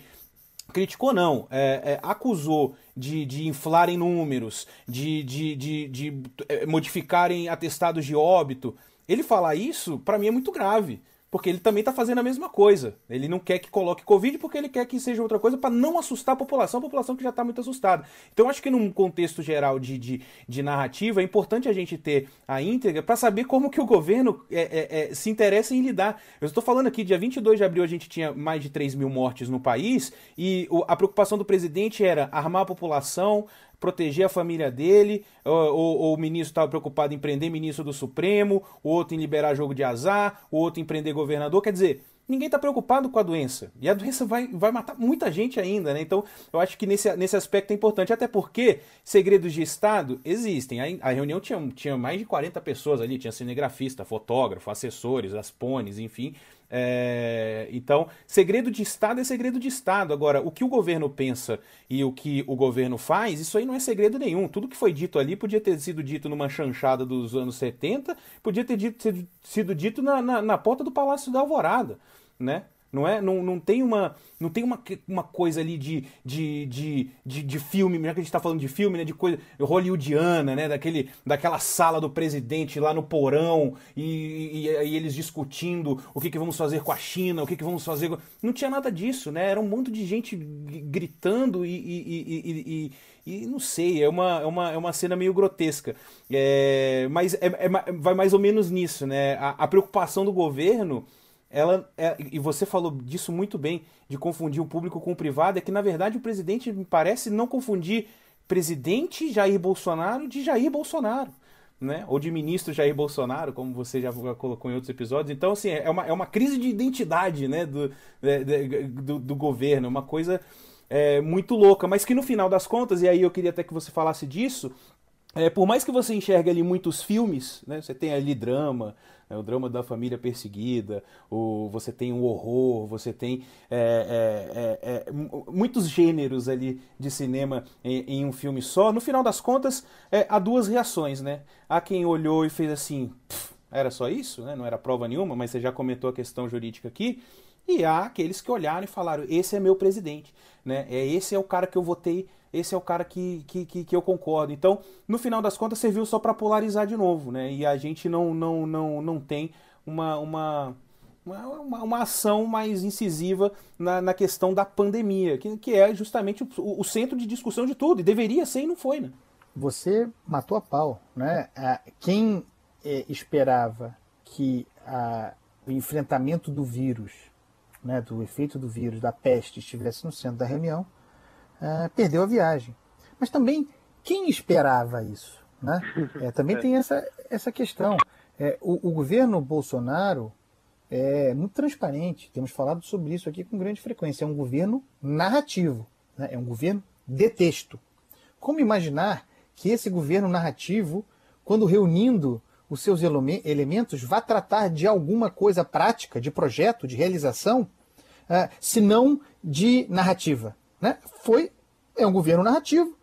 criticou 0.72 1.12
não, 1.12 1.46
é, 1.50 1.82
é, 1.84 2.00
acusou 2.02 2.74
de, 2.96 3.24
de 3.26 3.46
inflarem 3.46 3.98
números, 3.98 4.66
de, 4.88 5.22
de, 5.22 5.54
de, 5.54 5.88
de 5.88 6.22
é, 6.48 6.66
modificarem 6.66 7.48
atestados 7.48 8.04
de 8.06 8.16
óbito, 8.16 8.74
ele 9.06 9.22
falar 9.22 9.54
isso, 9.54 9.98
para 9.98 10.18
mim, 10.18 10.28
é 10.28 10.30
muito 10.30 10.50
grave 10.50 11.00
porque 11.36 11.50
ele 11.50 11.58
também 11.58 11.82
está 11.82 11.92
fazendo 11.92 12.16
a 12.16 12.22
mesma 12.22 12.48
coisa. 12.48 12.94
Ele 13.10 13.28
não 13.28 13.38
quer 13.38 13.58
que 13.58 13.70
coloque 13.70 14.02
Covid 14.02 14.38
porque 14.38 14.56
ele 14.56 14.70
quer 14.70 14.86
que 14.86 14.98
seja 14.98 15.20
outra 15.20 15.38
coisa 15.38 15.58
para 15.58 15.68
não 15.68 15.98
assustar 15.98 16.32
a 16.32 16.36
população, 16.36 16.78
a 16.78 16.82
população 16.82 17.14
que 17.14 17.22
já 17.22 17.28
está 17.28 17.44
muito 17.44 17.60
assustada. 17.60 18.06
Então, 18.32 18.48
acho 18.48 18.62
que 18.62 18.70
num 18.70 18.90
contexto 18.90 19.42
geral 19.42 19.78
de, 19.78 19.98
de, 19.98 20.22
de, 20.48 20.62
narrativa, 20.62 21.20
é 21.20 21.24
importante 21.24 21.68
a 21.68 21.74
gente 21.74 21.98
ter 21.98 22.30
a 22.48 22.62
íntegra 22.62 23.02
para 23.02 23.16
saber 23.16 23.44
como 23.44 23.68
que 23.68 23.78
o 23.78 23.84
governo 23.84 24.46
é, 24.50 24.60
é, 24.62 25.10
é, 25.10 25.14
se 25.14 25.28
interessa 25.28 25.74
em 25.74 25.82
lidar. 25.82 26.22
Eu 26.40 26.46
estou 26.46 26.62
falando 26.62 26.86
aqui, 26.86 27.04
dia 27.04 27.18
22 27.18 27.58
de 27.58 27.64
abril 27.64 27.84
a 27.84 27.86
gente 27.86 28.08
tinha 28.08 28.32
mais 28.32 28.62
de 28.62 28.70
3 28.70 28.94
mil 28.94 29.10
mortes 29.10 29.50
no 29.50 29.60
país 29.60 30.14
e 30.38 30.66
a 30.88 30.96
preocupação 30.96 31.36
do 31.36 31.44
presidente 31.44 32.02
era 32.02 32.30
armar 32.32 32.62
a 32.62 32.64
população, 32.64 33.46
proteger 33.78 34.26
a 34.26 34.28
família 34.28 34.70
dele, 34.70 35.24
ou, 35.44 35.98
ou 35.98 36.14
o 36.14 36.16
ministro 36.16 36.50
estava 36.50 36.68
preocupado 36.68 37.14
em 37.14 37.18
prender 37.18 37.50
ministro 37.50 37.84
do 37.84 37.92
Supremo, 37.92 38.62
o 38.82 38.90
outro 38.90 39.14
em 39.14 39.18
liberar 39.18 39.54
jogo 39.54 39.74
de 39.74 39.84
azar, 39.84 40.46
o 40.50 40.58
outro 40.58 40.80
em 40.80 40.84
prender 40.84 41.14
governador. 41.14 41.62
Quer 41.62 41.72
dizer, 41.72 42.02
ninguém 42.28 42.46
está 42.46 42.58
preocupado 42.58 43.08
com 43.08 43.18
a 43.18 43.22
doença. 43.22 43.70
E 43.80 43.88
a 43.88 43.94
doença 43.94 44.24
vai, 44.24 44.48
vai 44.48 44.72
matar 44.72 44.98
muita 44.98 45.30
gente 45.30 45.60
ainda, 45.60 45.94
né? 45.94 46.00
Então, 46.00 46.24
eu 46.52 46.60
acho 46.60 46.76
que 46.76 46.86
nesse, 46.86 47.14
nesse 47.16 47.36
aspecto 47.36 47.70
é 47.70 47.74
importante. 47.74 48.12
Até 48.12 48.26
porque 48.26 48.80
segredos 49.04 49.52
de 49.52 49.62
Estado 49.62 50.20
existem. 50.24 50.80
A, 50.80 51.08
a 51.08 51.12
reunião 51.12 51.40
tinha, 51.40 51.68
tinha 51.74 51.96
mais 51.96 52.18
de 52.18 52.24
40 52.24 52.60
pessoas 52.60 53.00
ali. 53.00 53.18
Tinha 53.18 53.32
cinegrafista, 53.32 54.04
fotógrafo, 54.04 54.70
assessores, 54.70 55.34
as 55.34 55.50
pones, 55.50 55.98
enfim. 55.98 56.34
É, 56.70 57.68
então, 57.70 58.08
segredo 58.26 58.70
de 58.70 58.82
Estado 58.82 59.20
é 59.20 59.24
segredo 59.24 59.58
de 59.58 59.68
Estado. 59.68 60.12
Agora, 60.12 60.40
o 60.40 60.50
que 60.50 60.64
o 60.64 60.68
governo 60.68 61.08
pensa 61.08 61.60
e 61.88 62.02
o 62.02 62.12
que 62.12 62.44
o 62.46 62.56
governo 62.56 62.98
faz, 62.98 63.40
isso 63.40 63.56
aí 63.56 63.64
não 63.64 63.74
é 63.74 63.80
segredo 63.80 64.18
nenhum. 64.18 64.48
Tudo 64.48 64.68
que 64.68 64.76
foi 64.76 64.92
dito 64.92 65.18
ali 65.18 65.36
podia 65.36 65.60
ter 65.60 65.78
sido 65.80 66.02
dito 66.02 66.28
numa 66.28 66.48
chanchada 66.48 67.04
dos 67.04 67.34
anos 67.34 67.56
70, 67.56 68.16
podia 68.42 68.64
ter 68.64 68.76
dito, 68.76 69.26
sido 69.42 69.74
dito 69.74 70.02
na, 70.02 70.20
na, 70.20 70.42
na 70.42 70.58
porta 70.58 70.82
do 70.82 70.90
Palácio 70.90 71.32
da 71.32 71.40
Alvorada, 71.40 71.98
né? 72.38 72.64
Não, 72.96 73.06
é? 73.06 73.20
não, 73.20 73.42
não 73.42 73.60
tem, 73.60 73.82
uma, 73.82 74.16
não 74.40 74.48
tem 74.48 74.64
uma, 74.64 74.82
uma 75.06 75.22
coisa 75.22 75.60
ali 75.60 75.76
de, 75.76 76.04
de, 76.24 76.64
de, 76.64 77.10
de, 77.26 77.42
de 77.42 77.58
filme, 77.58 77.98
já 77.98 78.14
que 78.14 78.20
a 78.20 78.22
gente 78.22 78.24
está 78.24 78.40
falando 78.40 78.58
de 78.58 78.68
filme, 78.68 78.96
né? 78.96 79.04
De 79.04 79.12
coisa 79.12 79.38
hollywoodiana, 79.60 80.56
né? 80.56 80.66
Daquele, 80.66 81.10
daquela 81.26 81.58
sala 81.58 82.00
do 82.00 82.08
presidente 82.08 82.80
lá 82.80 82.94
no 82.94 83.02
porão 83.02 83.74
e, 83.94 84.02
e, 84.02 84.68
e 84.68 84.96
eles 84.96 85.14
discutindo 85.14 86.02
o 86.14 86.20
que, 86.20 86.30
que 86.30 86.38
vamos 86.38 86.56
fazer 86.56 86.82
com 86.82 86.90
a 86.90 86.96
China, 86.96 87.42
o 87.42 87.46
que, 87.46 87.54
que 87.54 87.64
vamos 87.64 87.84
fazer. 87.84 88.08
Com... 88.08 88.16
Não 88.42 88.54
tinha 88.54 88.70
nada 88.70 88.90
disso, 88.90 89.30
né? 89.30 89.50
Era 89.50 89.60
um 89.60 89.68
monte 89.68 89.90
de 89.90 90.06
gente 90.06 90.34
gritando 90.34 91.66
e, 91.66 91.76
e, 91.76 92.92
e, 93.26 93.40
e 93.42 93.46
não 93.46 93.58
sei, 93.58 94.02
é 94.02 94.08
uma, 94.08 94.40
é 94.40 94.46
uma, 94.46 94.72
é 94.72 94.76
uma 94.78 94.92
cena 94.94 95.14
meio 95.16 95.34
grotesca. 95.34 95.94
É, 96.30 97.08
mas 97.10 97.34
é, 97.34 97.46
é, 97.46 97.92
vai 97.92 98.14
mais 98.14 98.32
ou 98.32 98.38
menos 98.38 98.70
nisso, 98.70 99.06
né? 99.06 99.34
A, 99.34 99.50
a 99.50 99.68
preocupação 99.68 100.24
do 100.24 100.32
governo 100.32 101.04
ela 101.58 101.90
é, 101.96 102.16
e 102.18 102.38
você 102.38 102.66
falou 102.66 102.90
disso 103.02 103.32
muito 103.32 103.56
bem, 103.56 103.82
de 104.08 104.18
confundir 104.18 104.62
o 104.62 104.66
público 104.66 105.00
com 105.00 105.12
o 105.12 105.16
privado, 105.16 105.58
é 105.58 105.60
que 105.60 105.72
na 105.72 105.80
verdade 105.80 106.18
o 106.18 106.20
presidente 106.20 106.72
me 106.72 106.84
parece 106.84 107.30
não 107.30 107.46
confundir 107.46 108.08
presidente 108.46 109.32
Jair 109.32 109.58
Bolsonaro 109.58 110.28
de 110.28 110.44
Jair 110.44 110.70
Bolsonaro. 110.70 111.32
né? 111.80 112.04
Ou 112.08 112.18
de 112.18 112.30
ministro 112.30 112.72
Jair 112.72 112.94
Bolsonaro, 112.94 113.52
como 113.52 113.74
você 113.74 114.00
já 114.00 114.12
colocou 114.12 114.70
em 114.70 114.74
outros 114.74 114.88
episódios. 114.88 115.30
Então, 115.36 115.52
assim, 115.52 115.70
é 115.70 115.90
uma, 115.90 116.06
é 116.06 116.12
uma 116.12 116.26
crise 116.26 116.58
de 116.58 116.68
identidade, 116.68 117.48
né? 117.48 117.66
Do, 117.66 117.92
do, 119.02 119.18
do 119.18 119.36
governo, 119.36 119.88
uma 119.88 120.02
coisa 120.02 120.40
é, 120.88 121.20
muito 121.20 121.54
louca, 121.54 121.86
mas 121.86 122.04
que 122.04 122.14
no 122.14 122.22
final 122.22 122.48
das 122.48 122.66
contas, 122.66 123.02
e 123.02 123.08
aí 123.08 123.22
eu 123.22 123.30
queria 123.30 123.50
até 123.50 123.62
que 123.62 123.74
você 123.74 123.90
falasse 123.90 124.26
disso, 124.26 124.72
é, 125.34 125.50
por 125.50 125.66
mais 125.66 125.84
que 125.84 125.92
você 125.92 126.14
enxergue 126.14 126.48
ali 126.50 126.62
muitos 126.62 127.02
filmes, 127.02 127.62
né? 127.66 127.80
Você 127.80 127.94
tem 127.94 128.12
ali 128.14 128.34
drama, 128.34 128.94
né, 129.28 129.36
o 129.36 129.42
drama 129.42 129.68
da 129.68 129.82
família 129.82 130.16
perseguida, 130.16 131.02
o, 131.30 131.68
você 131.70 131.92
tem 131.92 132.12
o 132.12 132.22
horror, 132.22 132.86
você 132.86 133.12
tem 133.12 133.44
é, 133.70 134.78
é, 134.82 134.90
é, 134.90 135.04
é 135.08 135.12
muitos 135.50 135.88
gêneros 135.88 136.48
ali 136.48 136.80
de 136.98 137.10
cinema 137.10 137.64
em, 137.84 138.04
em, 138.06 138.24
um 138.24 138.32
filme 138.32 138.62
só. 138.62 138.92
No 138.92 139.00
final 139.00 139.22
das 139.22 139.40
contas, 139.40 139.84
é, 140.10 140.26
há 140.28 140.38
duas 140.38 140.68
reações, 140.68 141.20
né? 141.20 141.42
Há 141.68 141.80
quem 141.80 142.04
olhou 142.06 142.44
e 142.44 142.50
fez 142.50 142.70
assim, 142.70 143.12
era 143.70 143.90
só 143.90 144.08
isso, 144.08 144.42
né? 144.42 144.54
Não 144.54 144.64
era 144.64 144.78
prova 144.78 145.08
nenhuma, 145.08 145.34
mas 145.34 145.50
você 145.50 145.60
já 145.60 145.72
comentou 145.72 146.08
a 146.08 146.12
questão 146.12 146.48
jurídica 146.48 146.88
aqui. 146.88 147.22
E 147.68 147.84
há 147.84 148.04
aqueles 148.04 148.40
que 148.40 148.50
olharam 148.50 148.84
e 148.84 148.86
falaram: 148.86 149.24
esse 149.28 149.56
é 149.56 149.60
meu 149.60 149.74
presidente, 149.74 150.32
né? 150.64 150.86
É 150.88 151.04
esse 151.04 151.34
é 151.34 151.38
o 151.38 151.42
cara 151.42 151.66
que 151.66 151.76
eu 151.76 151.82
votei 151.82 152.28
esse 152.52 152.74
é 152.74 152.78
o 152.78 152.80
cara 152.80 153.04
que, 153.04 153.44
que, 153.46 153.64
que, 153.64 153.84
que 153.84 153.96
eu 153.96 154.02
concordo. 154.02 154.52
Então, 154.52 154.80
no 155.06 155.18
final 155.18 155.42
das 155.42 155.56
contas, 155.56 155.78
serviu 155.78 156.04
só 156.06 156.18
para 156.18 156.34
polarizar 156.34 156.86
de 156.86 156.96
novo, 156.96 157.30
né? 157.30 157.52
E 157.52 157.66
a 157.66 157.76
gente 157.76 158.08
não, 158.08 158.32
não, 158.34 158.66
não, 158.66 159.02
não 159.02 159.20
tem 159.20 159.50
uma, 159.86 160.18
uma, 160.18 160.76
uma, 161.24 161.82
uma 161.82 162.02
ação 162.02 162.46
mais 162.46 162.82
incisiva 162.82 163.52
na, 163.78 164.00
na 164.00 164.14
questão 164.14 164.54
da 164.54 164.64
pandemia, 164.64 165.38
que, 165.38 165.56
que 165.58 165.74
é 165.74 165.94
justamente 165.94 166.42
o, 166.42 166.80
o 166.80 166.84
centro 166.84 167.16
de 167.16 167.26
discussão 167.26 167.66
de 167.66 167.74
tudo, 167.74 168.00
e 168.00 168.04
deveria 168.04 168.46
ser 168.46 168.62
e 168.62 168.66
não 168.66 168.76
foi, 168.76 169.00
né? 169.00 169.12
Você 169.54 170.08
matou 170.26 170.56
a 170.58 170.60
pau, 170.60 171.00
né? 171.14 171.48
Quem 171.98 172.44
é, 172.84 173.04
esperava 173.08 173.96
que 174.22 174.66
a, 174.86 175.32
o 175.66 175.70
enfrentamento 175.70 176.50
do 176.50 176.62
vírus, 176.62 177.12
né, 177.82 178.00
do 178.00 178.22
efeito 178.22 178.58
do 178.58 178.68
vírus, 178.68 179.00
da 179.00 179.10
peste, 179.10 179.58
estivesse 179.58 180.04
no 180.04 180.12
centro 180.12 180.38
da 180.38 180.46
reunião, 180.46 180.86
uh, 181.60 181.90
perdeu 181.94 182.22
a 182.22 182.26
viagem. 182.26 182.74
Mas 183.18 183.30
também, 183.30 183.68
quem 184.02 184.28
esperava 184.28 185.02
isso? 185.02 185.44
Né? 185.62 185.80
É, 186.22 186.30
também 186.30 186.58
tem 186.58 186.76
essa, 186.76 187.04
essa 187.30 187.50
questão. 187.50 187.96
É, 188.38 188.58
o, 188.60 188.88
o, 188.88 188.92
governo 188.92 189.40
Bolsonaro 189.40 190.32
é 190.90 191.34
muito 191.34 191.52
transparente, 191.52 192.30
temos 192.32 192.50
falado 192.50 192.84
sobre 192.84 193.14
isso 193.14 193.28
aqui 193.28 193.42
com 193.42 193.58
grande 193.58 193.80
frequência. 193.80 194.24
É 194.24 194.26
um 194.26 194.34
governo 194.34 194.84
narrativo, 195.02 195.86
né? 196.16 196.28
é 196.30 196.38
um 196.38 196.44
governo 196.44 196.82
de 197.06 197.28
texto. 197.30 197.78
Como 198.38 198.60
imaginar 198.60 199.26
que 199.54 199.70
esse 199.70 199.88
governo 199.88 200.28
narrativo, 200.28 201.04
quando 201.44 201.64
reunindo 201.64 202.42
os 202.68 202.80
seus 202.80 203.00
elementos, 203.02 204.02
vá 204.02 204.20
tratar 204.20 204.68
de 204.68 204.86
alguma 204.86 205.30
coisa 205.30 205.64
prática, 205.64 206.20
de 206.20 206.30
projeto, 206.30 206.86
de 206.86 206.96
realização, 206.96 207.62
uh, 207.62 208.48
se 208.60 208.80
não 208.80 209.20
de 209.42 209.86
narrativa? 209.88 210.54
Né? 210.80 210.98
Foi 211.22 211.50
é 211.96 212.06
um 212.06 212.12
governo 212.12 212.44
narrativo, 212.44 212.94